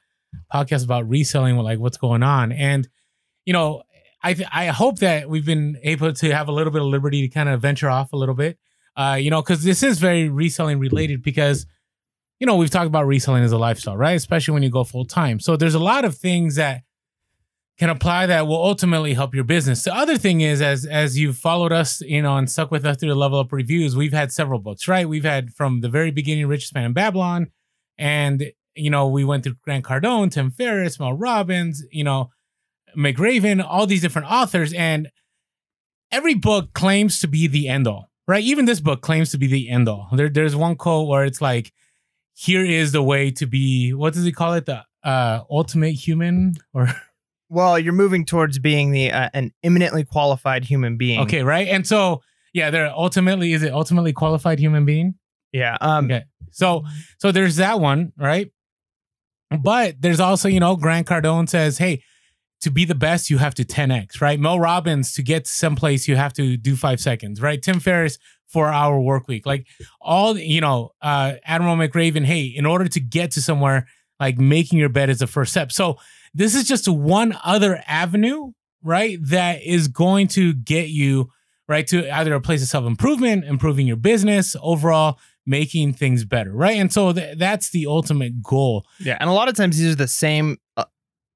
podcast 0.53 0.85
about 0.85 1.09
reselling. 1.09 1.57
Like, 1.57 1.79
what's 1.79 1.97
going 1.97 2.23
on?" 2.23 2.53
And 2.53 2.89
you 3.47 3.53
know, 3.53 3.83
I 4.23 4.35
th- 4.35 4.49
I 4.53 4.67
hope 4.67 4.99
that 4.99 5.31
we've 5.31 5.47
been 5.47 5.79
able 5.83 6.13
to 6.13 6.31
have 6.35 6.49
a 6.49 6.53
little 6.53 6.73
bit 6.73 6.83
of 6.83 6.89
liberty 6.89 7.23
to 7.23 7.29
kind 7.33 7.49
of 7.49 7.63
venture 7.63 7.89
off 7.89 8.13
a 8.13 8.17
little 8.17 8.35
bit. 8.35 8.59
Uh, 8.97 9.17
you 9.19 9.31
know, 9.31 9.41
because 9.41 9.63
this 9.63 9.83
is 9.83 9.99
very 9.99 10.29
reselling 10.29 10.79
related 10.79 11.23
because 11.23 11.65
you 12.39 12.47
know 12.47 12.57
we've 12.57 12.71
talked 12.71 12.87
about 12.87 13.07
reselling 13.07 13.43
as 13.43 13.53
a 13.53 13.59
lifestyle, 13.59 13.97
right? 13.97 14.17
Especially 14.17 14.53
when 14.53 14.63
you 14.63 14.71
go 14.71 14.85
full 14.85 15.07
time. 15.07 15.41
So 15.41 15.57
there's 15.57 15.75
a 15.75 15.79
lot 15.79 16.05
of 16.05 16.19
things 16.19 16.57
that 16.57 16.83
can 17.81 17.89
apply 17.89 18.27
that 18.27 18.47
will 18.47 18.63
ultimately 18.63 19.15
help 19.15 19.35
your 19.35 19.43
business. 19.43 19.83
The 19.85 19.95
other 19.97 20.19
thing 20.19 20.43
is, 20.43 20.61
as 20.61 20.85
as 20.85 21.19
you've 21.19 21.39
followed 21.39 21.73
us, 21.73 22.03
know, 22.21 22.37
and 22.37 22.49
stuck 22.49 22.71
with 22.71 22.85
us 22.85 22.99
through 22.99 23.09
the 23.09 23.15
level 23.15 23.39
up 23.39 23.53
reviews, 23.53 23.97
we've 23.97 24.13
had 24.13 24.31
several 24.31 24.61
books, 24.61 24.87
right? 24.87 25.09
We've 25.09 25.25
had 25.25 25.55
from 25.55 25.81
the 25.81 25.89
very 25.89 26.11
beginning, 26.11 26.47
Richest 26.47 26.75
Man 26.75 26.85
in 26.85 26.93
Babylon, 26.93 27.47
and 27.97 28.53
you 28.75 28.91
know, 28.91 29.09
we 29.09 29.25
went 29.25 29.45
through 29.45 29.57
Grant 29.63 29.87
Cardone, 29.87 30.31
Tim 30.31 30.51
Ferriss, 30.51 31.01
Mel 31.01 31.15
Robbins, 31.15 31.83
you 31.91 32.05
know, 32.05 32.29
McRaven, 32.95 33.65
all 33.67 33.87
these 33.87 34.03
different 34.03 34.31
authors, 34.31 34.75
and 34.75 35.09
every 36.13 36.35
book 36.35 36.75
claims 36.75 37.19
to 37.21 37.29
be 37.29 37.47
the 37.47 37.67
end 37.67 37.89
all, 37.89 38.11
right? 38.29 38.45
Even 38.45 38.67
this 38.67 38.81
book 38.81 39.01
claims 39.01 39.31
to 39.31 39.39
be 39.39 39.47
the 39.47 39.71
end 39.71 39.89
all. 39.89 40.07
There, 40.13 40.29
there's 40.29 40.55
one 40.55 40.77
quote 40.77 41.09
where 41.09 41.25
it's 41.25 41.41
like, 41.41 41.73
"Here 42.35 42.63
is 42.63 42.93
the 42.93 43.03
way 43.03 43.31
to 43.31 43.47
be." 43.47 43.95
What 43.95 44.13
does 44.13 44.25
he 44.25 44.33
call 44.33 44.53
it? 44.53 44.67
The 44.67 44.85
uh, 45.03 45.45
ultimate 45.51 45.93
human, 45.93 46.57
or 46.75 46.89
well, 47.51 47.79
you're 47.79 47.93
moving 47.93 48.25
towards 48.25 48.59
being 48.59 48.93
the 48.93 49.13
uh, 49.13 49.29
an 49.35 49.53
eminently 49.63 50.05
qualified 50.05 50.65
human 50.65 50.97
being. 50.97 51.21
Okay, 51.21 51.43
right? 51.43 51.69
And 51.69 51.87
so, 51.87 52.23
yeah, 52.55 52.71
they're 52.71 52.91
ultimately 52.91 53.53
is 53.53 53.63
it 53.63 53.73
ultimately 53.73 54.13
qualified 54.13 54.59
human 54.59 54.85
being? 54.85 55.17
Yeah. 55.53 55.77
Um 55.81 56.07
okay. 56.07 56.25
So 56.53 56.85
so 57.19 57.33
there's 57.33 57.57
that 57.57 57.81
one, 57.81 58.13
right? 58.17 58.51
But 59.51 60.01
there's 60.01 60.21
also, 60.21 60.49
you 60.49 60.61
know, 60.61 60.77
Grant 60.77 61.09
Cardone 61.09 61.49
says, 61.49 61.79
"Hey, 61.79 62.05
to 62.61 62.71
be 62.71 62.85
the 62.85 62.95
best, 62.95 63.31
you 63.31 63.39
have 63.39 63.55
to 63.55 63.65
10x, 63.65 64.21
right? 64.21 64.39
Mel 64.39 64.61
Robbins, 64.61 65.13
to 65.15 65.23
get 65.23 65.47
someplace, 65.47 66.07
you 66.07 66.17
have 66.17 66.33
to 66.35 66.57
do 66.57 66.77
five 66.77 67.01
seconds, 67.01 67.41
right? 67.41 67.61
Tim 67.61 67.81
Ferriss, 67.81 68.19
four 68.47 68.69
hour 68.69 69.01
work 69.01 69.29
week. 69.29 69.47
Like 69.47 69.67
all, 70.01 70.37
you 70.39 70.61
know, 70.61 70.93
uh, 71.01 71.35
Admiral 71.45 71.77
McRaven, 71.77 72.25
hey, 72.25 72.45
in 72.45 72.67
order 72.67 72.87
to 72.89 73.01
get 73.01 73.33
to 73.33 73.43
somewhere, 73.43 73.87
like 74.19 74.39
making 74.39 74.79
your 74.79 74.91
bed 74.91 75.09
is 75.09 75.21
the 75.21 75.27
first 75.27 75.53
step. 75.53 75.73
So 75.73 75.99
this 76.35 76.55
is 76.55 76.65
just 76.65 76.89
one 76.89 77.37
other 77.45 77.83
avenue, 77.87 78.53
right? 78.83 79.19
That 79.23 79.63
is 79.63 79.89
going 79.89 80.29
to 80.29 80.55
get 80.55 80.89
you 80.89 81.31
right 81.69 81.87
to 81.87 82.11
either 82.11 82.35
a 82.35 82.41
place 82.41 82.63
of 82.63 82.69
self 82.69 82.85
improvement, 82.85 83.45
improving 83.45 83.87
your 83.87 83.97
business 83.97 84.57
overall, 84.61 85.19
making 85.47 85.95
things 85.95 86.25
better, 86.25 86.53
right? 86.53 86.77
And 86.79 86.93
so 86.93 87.13
th- 87.13 87.39
that's 87.39 87.71
the 87.71 87.87
ultimate 87.87 88.43
goal. 88.43 88.87
Yeah, 88.99 89.17
and 89.21 89.31
a 89.31 89.33
lot 89.33 89.49
of 89.49 89.55
times 89.55 89.79
these 89.79 89.93
are 89.93 89.97
the 89.97 90.09
same 90.09 90.59
uh, 90.77 90.85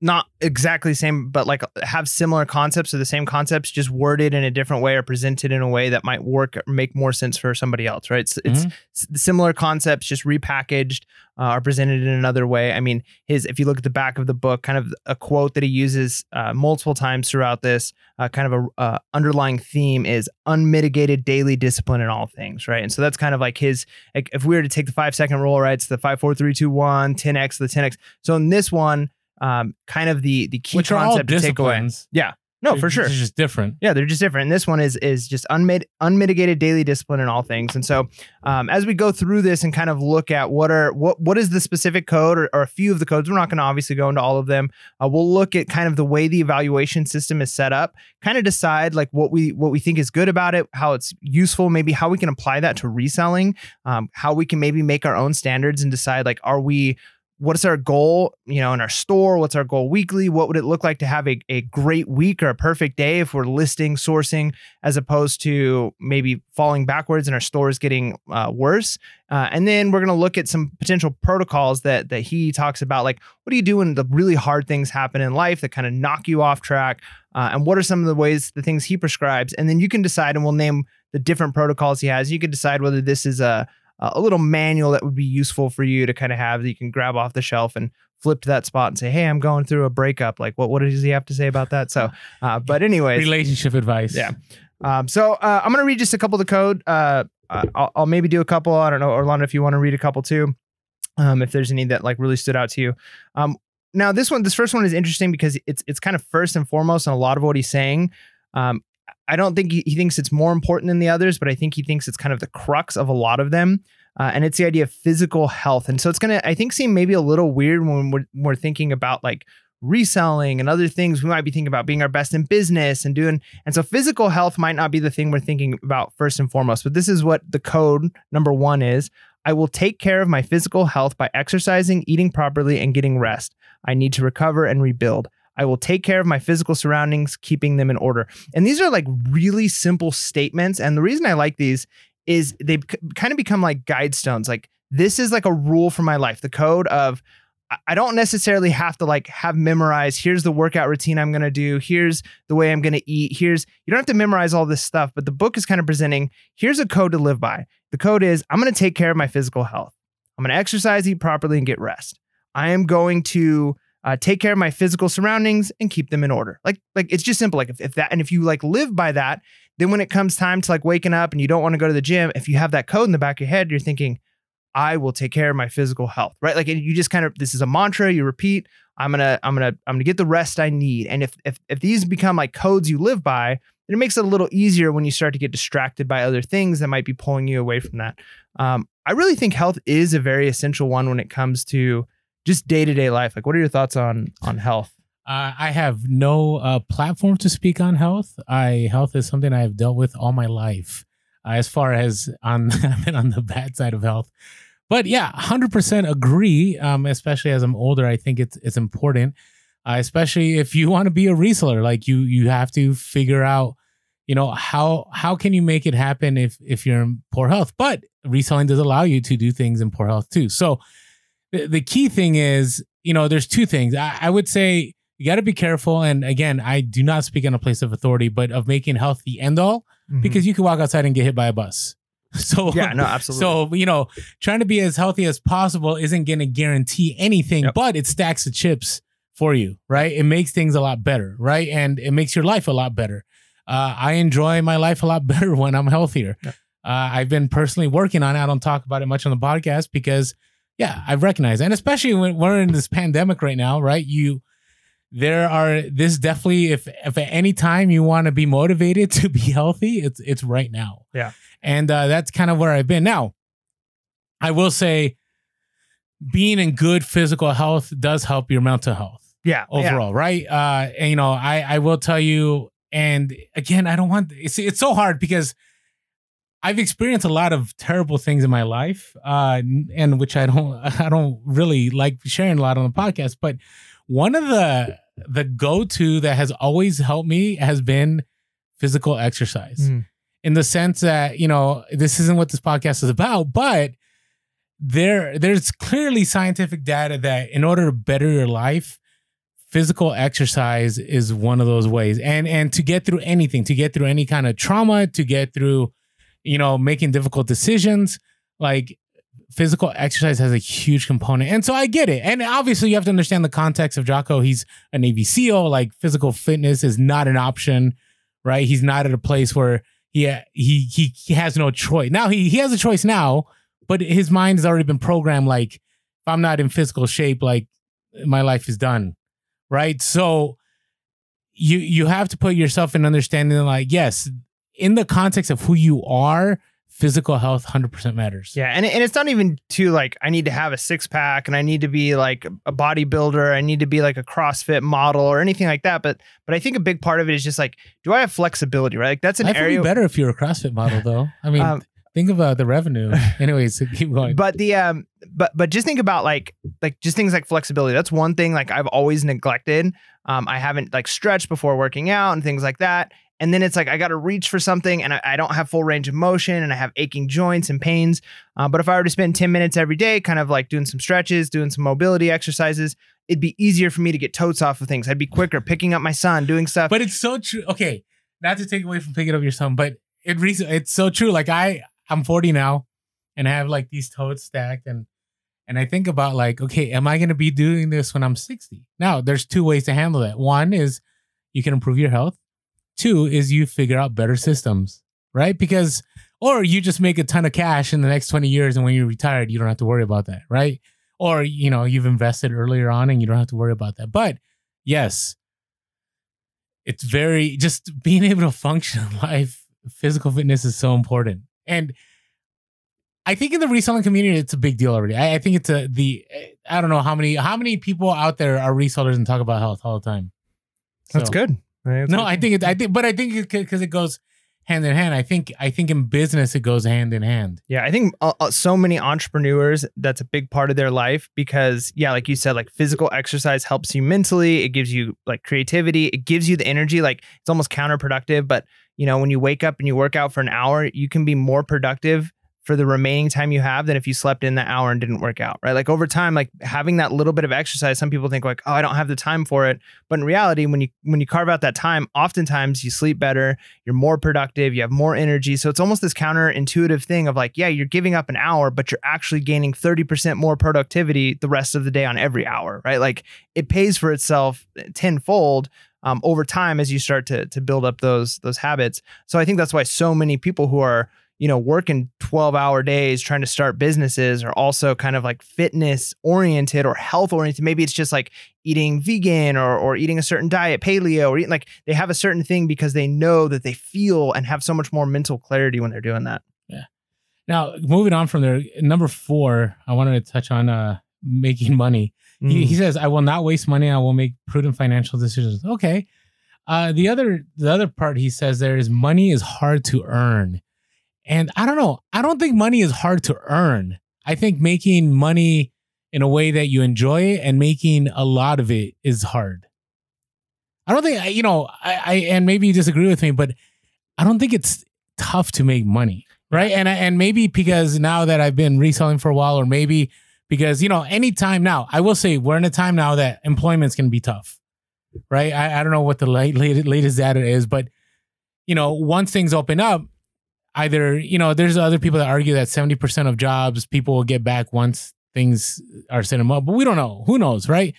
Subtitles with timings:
[0.04, 4.34] not exactly the same, but like have similar concepts or the same concepts, just worded
[4.34, 7.10] in a different way or presented in a way that might work or make more
[7.10, 8.20] sense for somebody else, right?
[8.20, 8.68] It's, mm-hmm.
[8.90, 11.04] it's similar concepts, just repackaged
[11.38, 12.74] uh, or presented in another way.
[12.74, 15.16] I mean, his if you look at the back of the book, kind of a
[15.16, 19.58] quote that he uses uh, multiple times throughout this, uh, kind of a uh, underlying
[19.58, 22.82] theme is unmitigated daily discipline in all things, right?
[22.82, 23.86] And so that's kind of like his.
[24.14, 25.72] Like if we were to take the five second rule, right?
[25.72, 27.96] It's the five, four, three, two, one, 10x, the 10x.
[28.20, 29.08] So in this one
[29.40, 31.88] um, kind of the the key Which concept to take away.
[32.12, 32.32] Yeah.
[32.64, 33.04] No, they're, for sure.
[33.04, 33.76] It's just different.
[33.82, 34.44] Yeah, they're just different.
[34.44, 37.74] And this one is is just unmit, unmitigated daily discipline in all things.
[37.74, 38.08] And so,
[38.44, 41.36] um, as we go through this and kind of look at what are what what
[41.36, 43.62] is the specific code or, or a few of the codes, we're not going to
[43.62, 44.70] obviously go into all of them.
[44.98, 48.38] Uh, we'll look at kind of the way the evaluation system is set up, kind
[48.38, 51.68] of decide like what we what we think is good about it, how it's useful,
[51.68, 55.14] maybe how we can apply that to reselling, um, how we can maybe make our
[55.14, 56.96] own standards and decide like are we
[57.38, 59.38] what's our goal you know in our store?
[59.38, 60.28] What's our goal weekly?
[60.28, 63.20] What would it look like to have a, a great week or a perfect day
[63.20, 68.16] if we're listing sourcing as opposed to maybe falling backwards and our store is getting
[68.30, 68.98] uh, worse?
[69.30, 72.82] Uh, and then we're going to look at some potential protocols that that he talks
[72.82, 75.70] about like what do you do when the really hard things happen in life that
[75.70, 77.02] kind of knock you off track?
[77.34, 79.52] Uh, and what are some of the ways the things he prescribes?
[79.54, 82.30] And then you can decide and we'll name the different protocols he has.
[82.30, 83.68] You can decide whether this is a
[84.00, 86.68] uh, a little manual that would be useful for you to kind of have that
[86.68, 89.40] you can grab off the shelf and flip to that spot and say, "Hey, I'm
[89.40, 91.90] going through a breakup." Like, what what does he have to say about that?
[91.90, 92.10] So,
[92.42, 94.16] uh, but anyways, relationship advice.
[94.16, 94.32] Yeah.
[94.82, 96.82] Um, so uh, I'm gonna read just a couple of the code.
[96.86, 98.74] Uh, I'll, I'll, maybe do a couple.
[98.74, 100.56] I don't know, Orlando, if you want to read a couple too.
[101.16, 102.94] Um, if there's any that like really stood out to you.
[103.36, 103.56] Um,
[103.92, 106.68] now this one, this first one is interesting because it's it's kind of first and
[106.68, 108.10] foremost, and a lot of what he's saying.
[108.54, 108.82] Um,
[109.28, 111.74] I don't think he, he thinks it's more important than the others, but I think
[111.74, 113.82] he thinks it's kind of the crux of a lot of them.
[114.18, 115.88] Uh, and it's the idea of physical health.
[115.88, 118.54] And so it's going to, I think, seem maybe a little weird when we're, we're
[118.54, 119.44] thinking about like
[119.84, 123.14] reselling and other things we might be thinking about being our best in business and
[123.14, 126.50] doing and so physical health might not be the thing we're thinking about first and
[126.50, 129.10] foremost but this is what the code number 1 is
[129.44, 133.54] I will take care of my physical health by exercising eating properly and getting rest
[133.84, 137.76] I need to recover and rebuild I will take care of my physical surroundings keeping
[137.76, 141.56] them in order and these are like really simple statements and the reason I like
[141.56, 141.86] these
[142.26, 142.78] is they
[143.14, 144.48] kind of become like guidestones.
[144.48, 147.22] like this is like a rule for my life the code of
[147.86, 150.22] I don't necessarily have to like have memorized.
[150.22, 151.78] Here's the workout routine I'm going to do.
[151.78, 153.36] Here's the way I'm going to eat.
[153.36, 155.86] Here's, you don't have to memorize all this stuff, but the book is kind of
[155.86, 157.66] presenting here's a code to live by.
[157.90, 159.94] The code is I'm going to take care of my physical health.
[160.36, 162.18] I'm going to exercise, eat properly, and get rest.
[162.54, 166.30] I am going to uh, take care of my physical surroundings and keep them in
[166.30, 166.60] order.
[166.64, 167.58] Like, like it's just simple.
[167.58, 169.40] Like if, if that, and if you like live by that,
[169.78, 171.88] then when it comes time to like waking up and you don't want to go
[171.88, 173.80] to the gym, if you have that code in the back of your head, you're
[173.80, 174.20] thinking,
[174.74, 176.56] I will take care of my physical health, right?
[176.56, 178.68] Like and you just kind of this is a mantra you repeat.
[178.98, 181.06] I'm gonna I'm gonna I'm gonna get the rest I need.
[181.06, 184.24] And if if if these become like codes you live by, then it makes it
[184.24, 187.12] a little easier when you start to get distracted by other things that might be
[187.14, 188.18] pulling you away from that.
[188.58, 192.06] Um, I really think health is a very essential one when it comes to
[192.44, 193.36] just day to day life.
[193.36, 194.92] Like, what are your thoughts on on health?
[195.26, 198.38] Uh, I have no uh, platform to speak on health.
[198.46, 201.06] I health is something I have dealt with all my life.
[201.46, 204.30] Uh, as far as on I've been on the bad side of health.
[204.90, 206.78] But yeah, 100% agree.
[206.78, 209.34] Um, especially as I'm older, I think it's it's important,
[209.86, 211.82] uh, especially if you want to be a reseller.
[211.82, 213.76] Like you you have to figure out,
[214.26, 217.72] you know, how how can you make it happen if if you're in poor health.
[217.78, 220.50] But reselling does allow you to do things in poor health too.
[220.50, 220.80] So
[221.54, 223.94] the, the key thing is, you know, there's two things.
[223.94, 226.02] I, I would say you got to be careful.
[226.02, 229.22] And again, I do not speak on a place of authority, but of making health
[229.24, 230.20] the end all, mm-hmm.
[230.20, 231.96] because you can walk outside and get hit by a bus.
[232.36, 233.40] So yeah, no, absolutely.
[233.40, 234.08] So you know,
[234.40, 237.74] trying to be as healthy as possible isn't going to guarantee anything, yep.
[237.74, 239.00] but it stacks the chips
[239.34, 240.10] for you, right?
[240.10, 241.68] It makes things a lot better, right?
[241.68, 243.24] And it makes your life a lot better.
[243.68, 246.36] Uh, I enjoy my life a lot better when I'm healthier.
[246.42, 246.54] Yep.
[246.84, 248.42] Uh, I've been personally working on it.
[248.42, 250.34] I don't talk about it much on the podcast because,
[250.78, 254.04] yeah, I've recognized, and especially when we're in this pandemic right now, right?
[254.04, 254.42] You
[255.12, 259.28] there are this definitely if if at any time you want to be motivated to
[259.28, 261.30] be healthy it's it's right now yeah
[261.64, 263.02] and uh, that's kind of where I've been.
[263.02, 263.34] Now,
[264.40, 265.16] I will say,
[266.32, 269.34] being in good physical health does help your mental health.
[269.44, 270.18] Yeah, overall, yeah.
[270.18, 270.46] right?
[270.46, 274.58] Uh, and you know, I I will tell you, and again, I don't want it's
[274.58, 275.54] it's so hard because
[276.64, 279.62] I've experienced a lot of terrible things in my life, uh,
[279.94, 283.36] and which I don't I don't really like sharing a lot on the podcast.
[283.40, 283.56] But
[284.06, 288.24] one of the the go to that has always helped me has been
[288.78, 289.78] physical exercise.
[289.78, 290.06] Mm
[290.44, 293.92] in the sense that you know this isn't what this podcast is about, but
[294.78, 299.00] there there's clearly scientific data that in order to better your life,
[299.70, 302.18] physical exercise is one of those ways.
[302.18, 305.54] And and to get through anything, to get through any kind of trauma, to get
[305.54, 305.92] through,
[306.44, 308.20] you know, making difficult decisions,
[308.60, 308.98] like
[309.50, 311.50] physical exercise has a huge component.
[311.50, 312.22] And so I get it.
[312.24, 314.40] And obviously you have to understand the context of Jocko.
[314.40, 315.68] He's a Navy SEAL.
[315.68, 317.94] Like physical fitness is not an option,
[318.44, 318.66] right?
[318.66, 319.82] He's not at a place where
[320.12, 322.10] yeah, he he he has no choice.
[322.10, 323.46] Now he he has a choice now,
[323.88, 325.80] but his mind has already been programmed like if
[326.28, 327.66] I'm not in physical shape, like
[328.24, 329.16] my life is done.
[329.70, 330.00] Right?
[330.00, 330.56] So
[331.52, 334.30] you you have to put yourself in understanding like, yes,
[334.74, 336.58] in the context of who you are,
[336.94, 338.52] physical health 100% matters.
[338.54, 341.48] Yeah, and and it's not even too like I need to have a six pack
[341.48, 344.82] and I need to be like a bodybuilder, I need to be like a CrossFit
[344.82, 347.42] model or anything like that, but but I think a big part of it is
[347.42, 349.10] just like do I have flexibility, right?
[349.10, 351.26] Like that's an Life area would be better if you're a CrossFit model though.
[351.42, 351.82] I mean, um,
[352.14, 353.12] think about the revenue.
[353.40, 354.36] Anyways, keep going.
[354.36, 355.04] But the um
[355.34, 357.92] but but just think about like like just things like flexibility.
[357.92, 359.92] That's one thing like I've always neglected.
[360.26, 363.10] Um I haven't like stretched before working out and things like that.
[363.44, 365.68] And then it's like I got to reach for something and I, I, don't have
[365.68, 368.22] full range of motion and I have aching joints and pains.
[368.56, 370.86] Uh, but if I were to spend 10 minutes every day, kind of like doing
[370.86, 372.96] some stretches, doing some mobility exercises,
[373.28, 375.10] it'd be easier for me to get totes off of things.
[375.10, 376.88] I'd be quicker picking up my son, doing stuff.
[376.88, 377.64] But it's so true.
[377.68, 378.02] Okay.
[378.40, 381.30] Not to take away from picking up your son, but it it's so true.
[381.30, 382.86] Like I, I'm 40 now
[383.36, 385.04] and I have like these totes stacked and
[385.68, 388.36] and I think about like, okay, am I going to be doing this when I'm
[388.36, 388.86] 60?
[388.98, 390.38] Now, there's two ways to handle that.
[390.38, 391.02] One is
[391.52, 392.38] you can improve your health
[392.96, 395.56] Two is you figure out better systems, right?
[395.56, 396.02] Because,
[396.40, 398.76] or you just make a ton of cash in the next 20 years.
[398.76, 400.80] And when you're retired, you don't have to worry about that, right?
[401.18, 404.12] Or, you know, you've invested earlier on and you don't have to worry about that.
[404.12, 404.38] But
[404.84, 405.36] yes,
[406.84, 409.64] it's very just being able to function in life.
[409.88, 411.92] Physical fitness is so important, and
[413.26, 415.14] I think in the reselling community, it's a big deal already.
[415.14, 416.24] I, I think it's a the
[416.68, 419.60] I don't know how many how many people out there are resellers and talk about
[419.60, 420.32] health all the time.
[421.12, 421.58] That's good.
[421.84, 422.24] That's No.
[422.24, 422.64] I think it.
[422.64, 424.20] I think, but I think because it goes
[424.64, 425.14] hand in hand.
[425.14, 427.60] I think I think in business it goes hand in hand.
[427.68, 431.28] Yeah, I think uh, uh, so many entrepreneurs that's a big part of their life
[431.34, 435.42] because yeah, like you said like physical exercise helps you mentally, it gives you like
[435.42, 438.64] creativity, it gives you the energy like it's almost counterproductive, but
[438.96, 441.24] you know, when you wake up and you work out for an hour, you can
[441.24, 442.32] be more productive
[442.64, 445.20] for the remaining time you have than if you slept in that hour and didn't
[445.20, 445.72] work out, right?
[445.72, 448.72] Like over time like having that little bit of exercise, some people think like, "Oh,
[448.72, 451.48] I don't have the time for it." But in reality, when you when you carve
[451.48, 455.56] out that time, oftentimes you sleep better, you're more productive, you have more energy.
[455.56, 458.90] So it's almost this counterintuitive thing of like, yeah, you're giving up an hour, but
[458.90, 462.98] you're actually gaining 30% more productivity the rest of the day on every hour, right?
[462.98, 465.68] Like it pays for itself tenfold
[466.02, 469.02] um, over time as you start to to build up those those habits.
[469.26, 472.82] So I think that's why so many people who are you know working 12 hour
[472.82, 477.64] days trying to start businesses are also kind of like fitness oriented or health oriented
[477.64, 478.30] maybe it's just like
[478.64, 482.14] eating vegan or or eating a certain diet paleo or eating like they have a
[482.14, 485.80] certain thing because they know that they feel and have so much more mental clarity
[485.80, 486.84] when they're doing that Yeah.
[487.46, 492.14] Now, moving on from there, number four, I wanted to touch on uh making money.
[492.40, 493.90] He, he says, "I will not waste money.
[493.90, 496.06] I will make prudent financial decisions." Okay.
[496.66, 500.60] Uh, the other the other part he says there is money is hard to earn,
[501.26, 502.00] and I don't know.
[502.12, 503.98] I don't think money is hard to earn.
[504.26, 505.72] I think making money
[506.12, 509.66] in a way that you enjoy it and making a lot of it is hard.
[510.86, 511.68] I don't think you know.
[511.82, 513.52] I, I and maybe you disagree with me, but
[514.18, 514.84] I don't think it's
[515.18, 516.72] tough to make money, right?
[516.72, 520.10] And and maybe because now that I've been reselling for a while, or maybe
[520.48, 523.96] because you know anytime now i will say we're in a time now that employment's
[523.96, 524.58] going to be tough
[525.30, 527.88] right I, I don't know what the late, late, latest data is but
[528.66, 530.02] you know once things open up
[530.74, 534.42] either you know there's other people that argue that 70% of jobs people will get
[534.44, 537.94] back once things are set them up but we don't know who knows right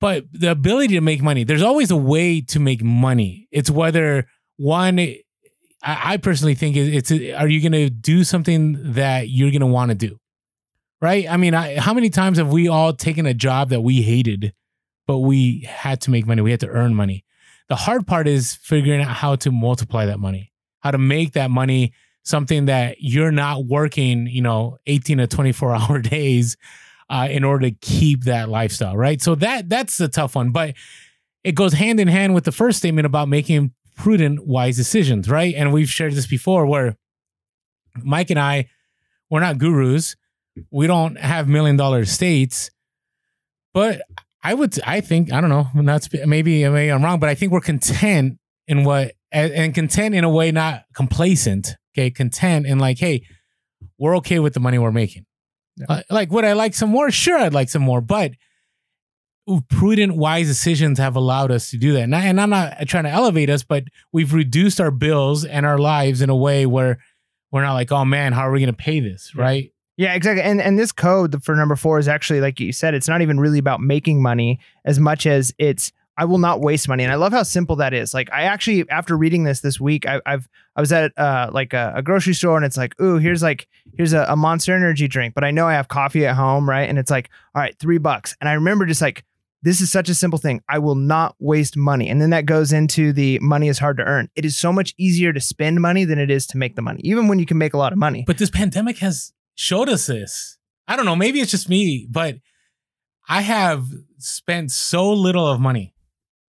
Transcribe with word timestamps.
but 0.00 0.24
the 0.32 0.50
ability 0.50 0.94
to 0.94 1.00
make 1.00 1.22
money 1.22 1.44
there's 1.44 1.62
always 1.62 1.90
a 1.90 1.96
way 1.96 2.40
to 2.40 2.58
make 2.60 2.82
money 2.82 3.48
it's 3.50 3.70
whether 3.70 4.26
one 4.56 4.98
I, 5.84 6.16
personally 6.18 6.54
think 6.54 6.76
it- 6.76 6.94
it's 6.94 7.10
are 7.10 7.48
you 7.48 7.60
going 7.60 7.72
to 7.72 7.90
do 7.90 8.22
something 8.22 8.92
that 8.92 9.28
you're 9.28 9.50
going 9.50 9.60
to 9.60 9.66
want 9.66 9.90
to 9.90 9.94
do 9.96 10.18
right? 11.00 11.28
I 11.28 11.36
mean, 11.36 11.52
I, 11.52 11.80
how 11.80 11.92
many 11.92 12.08
times 12.10 12.38
have 12.38 12.52
we 12.52 12.68
all 12.68 12.92
taken 12.92 13.26
a 13.26 13.34
job 13.34 13.70
that 13.70 13.80
we 13.80 14.02
hated, 14.02 14.52
but 15.08 15.18
we 15.18 15.66
had 15.68 16.00
to 16.02 16.12
make 16.12 16.24
money? 16.28 16.40
We 16.42 16.52
had 16.52 16.60
to 16.60 16.68
earn 16.68 16.94
money. 16.94 17.24
The 17.68 17.74
hard 17.74 18.06
part 18.06 18.28
is 18.28 18.54
figuring 18.54 19.00
out 19.02 19.08
how 19.08 19.34
to 19.34 19.50
multiply 19.50 20.06
that 20.06 20.20
money, 20.20 20.51
how 20.82 20.90
to 20.90 20.98
make 20.98 21.32
that 21.32 21.50
money 21.50 21.92
something 22.24 22.66
that 22.66 22.96
you're 23.00 23.32
not 23.32 23.64
working, 23.64 24.26
you 24.26 24.42
know, 24.42 24.78
18 24.86 25.18
to 25.18 25.26
24 25.26 25.74
hour 25.74 25.98
days 26.00 26.56
uh, 27.10 27.28
in 27.30 27.44
order 27.44 27.70
to 27.70 27.76
keep 27.80 28.24
that 28.24 28.48
lifestyle, 28.48 28.96
right? 28.96 29.20
So 29.20 29.34
that 29.36 29.68
that's 29.68 29.98
the 29.98 30.08
tough 30.08 30.34
one, 30.34 30.50
but 30.50 30.74
it 31.44 31.54
goes 31.54 31.72
hand 31.72 31.98
in 31.98 32.08
hand 32.08 32.34
with 32.34 32.44
the 32.44 32.52
first 32.52 32.78
statement 32.78 33.06
about 33.06 33.28
making 33.28 33.72
prudent, 33.96 34.46
wise 34.46 34.76
decisions, 34.76 35.28
right? 35.28 35.54
And 35.54 35.72
we've 35.72 35.90
shared 35.90 36.14
this 36.14 36.26
before 36.26 36.66
where 36.66 36.96
Mike 38.02 38.30
and 38.30 38.38
I, 38.38 38.68
we're 39.28 39.40
not 39.40 39.58
gurus 39.58 40.16
we 40.70 40.86
don't 40.86 41.16
have 41.18 41.48
million 41.48 41.76
dollar 41.76 42.00
estates, 42.00 42.70
but 43.72 44.02
I 44.42 44.54
would, 44.54 44.78
I 44.82 45.00
think, 45.00 45.32
I 45.32 45.40
don't 45.40 45.50
know, 45.50 45.68
not 45.74 46.08
maybe, 46.26 46.68
maybe 46.68 46.90
I'm 46.90 47.02
wrong, 47.02 47.20
but 47.20 47.28
I 47.28 47.34
think 47.34 47.52
we're 47.52 47.60
content 47.60 48.38
in 48.66 48.84
what, 48.84 49.12
and, 49.32 49.52
and 49.52 49.74
content 49.74 50.14
in 50.14 50.24
a 50.24 50.30
way, 50.30 50.52
not 50.52 50.84
complacent. 50.94 51.76
Okay, 51.94 52.10
content 52.10 52.66
and 52.66 52.80
like, 52.80 52.98
hey, 52.98 53.22
we're 53.98 54.16
okay 54.16 54.38
with 54.38 54.54
the 54.54 54.60
money 54.60 54.78
we're 54.78 54.92
making. 54.92 55.26
Yeah. 55.76 55.86
Uh, 55.88 56.02
like, 56.10 56.30
would 56.32 56.44
I 56.44 56.54
like 56.54 56.74
some 56.74 56.90
more? 56.90 57.10
Sure, 57.10 57.38
I'd 57.38 57.52
like 57.52 57.68
some 57.68 57.82
more, 57.82 58.00
but 58.00 58.32
prudent, 59.68 60.16
wise 60.16 60.46
decisions 60.46 60.98
have 60.98 61.16
allowed 61.16 61.50
us 61.50 61.70
to 61.70 61.76
do 61.76 61.92
that. 61.94 62.02
And, 62.02 62.14
I, 62.14 62.24
and 62.24 62.40
I'm 62.40 62.50
not 62.50 62.86
trying 62.86 63.04
to 63.04 63.10
elevate 63.10 63.50
us, 63.50 63.62
but 63.62 63.84
we've 64.12 64.32
reduced 64.32 64.80
our 64.80 64.90
bills 64.90 65.44
and 65.44 65.66
our 65.66 65.78
lives 65.78 66.22
in 66.22 66.30
a 66.30 66.36
way 66.36 66.64
where 66.64 66.98
we're 67.50 67.62
not 67.62 67.74
like, 67.74 67.92
oh 67.92 68.04
man, 68.04 68.32
how 68.32 68.42
are 68.42 68.52
we 68.52 68.60
going 68.60 68.72
to 68.72 68.72
pay 68.72 69.00
this? 69.00 69.34
Right. 69.34 69.72
Yeah, 69.96 70.14
exactly. 70.14 70.42
And 70.42 70.60
and 70.60 70.78
this 70.78 70.90
code 70.90 71.44
for 71.44 71.54
number 71.54 71.76
four 71.76 71.98
is 71.98 72.08
actually 72.08 72.40
like 72.40 72.58
you 72.60 72.72
said, 72.72 72.94
it's 72.94 73.08
not 73.08 73.20
even 73.20 73.38
really 73.38 73.58
about 73.58 73.80
making 73.80 74.22
money 74.22 74.58
as 74.86 74.98
much 74.98 75.26
as 75.26 75.52
it's 75.58 75.92
I 76.16 76.24
will 76.24 76.38
not 76.38 76.60
waste 76.60 76.88
money. 76.88 77.04
And 77.04 77.12
I 77.12 77.16
love 77.16 77.32
how 77.32 77.42
simple 77.42 77.76
that 77.76 77.94
is. 77.94 78.12
Like 78.12 78.30
I 78.32 78.42
actually 78.42 78.88
after 78.90 79.16
reading 79.16 79.44
this 79.44 79.60
this 79.60 79.80
week, 79.80 80.06
I, 80.06 80.20
I've 80.26 80.48
I 80.76 80.80
was 80.80 80.92
at 80.92 81.12
uh 81.16 81.50
like 81.52 81.72
a, 81.72 81.92
a 81.96 82.02
grocery 82.02 82.34
store 82.34 82.56
and 82.56 82.66
it's 82.66 82.76
like, 82.76 83.00
ooh, 83.00 83.16
here's 83.16 83.42
like 83.42 83.68
here's 83.96 84.12
a, 84.12 84.26
a 84.28 84.36
Monster 84.36 84.74
Energy 84.74 85.08
drink, 85.08 85.34
but 85.34 85.44
I 85.44 85.50
know 85.50 85.66
I 85.66 85.74
have 85.74 85.88
coffee 85.88 86.26
at 86.26 86.36
home, 86.36 86.68
right? 86.68 86.88
And 86.88 86.98
it's 86.98 87.10
like, 87.10 87.30
all 87.54 87.62
right, 87.62 87.76
three 87.78 87.98
bucks. 87.98 88.36
And 88.40 88.48
I 88.48 88.54
remember 88.54 88.86
just 88.86 89.00
like 89.02 89.24
this 89.62 89.80
is 89.80 89.92
such 89.92 90.08
a 90.08 90.14
simple 90.14 90.38
thing. 90.38 90.60
I 90.68 90.78
will 90.80 90.96
not 90.96 91.36
waste 91.38 91.76
money. 91.76 92.08
And 92.08 92.20
then 92.20 92.30
that 92.30 92.46
goes 92.46 92.72
into 92.72 93.12
the 93.12 93.38
money 93.38 93.68
is 93.68 93.78
hard 93.78 93.96
to 93.98 94.02
earn. 94.02 94.28
It 94.34 94.44
is 94.44 94.58
so 94.58 94.72
much 94.72 94.92
easier 94.98 95.32
to 95.32 95.40
spend 95.40 95.80
money 95.80 96.04
than 96.04 96.18
it 96.18 96.30
is 96.30 96.46
to 96.48 96.58
make 96.58 96.74
the 96.74 96.82
money, 96.82 97.00
even 97.04 97.28
when 97.28 97.38
you 97.38 97.46
can 97.46 97.58
make 97.58 97.72
a 97.72 97.78
lot 97.78 97.92
of 97.92 97.98
money. 97.98 98.24
But 98.26 98.38
this 98.38 98.50
pandemic 98.50 98.98
has 98.98 99.32
showed 99.54 99.88
us 99.88 100.06
this. 100.06 100.58
I 100.88 100.96
don't 100.96 101.04
know. 101.04 101.16
Maybe 101.16 101.40
it's 101.40 101.52
just 101.52 101.68
me, 101.68 102.08
but 102.10 102.38
I 103.28 103.42
have 103.42 103.86
spent 104.18 104.72
so 104.72 105.12
little 105.12 105.46
of 105.46 105.60
money. 105.60 105.94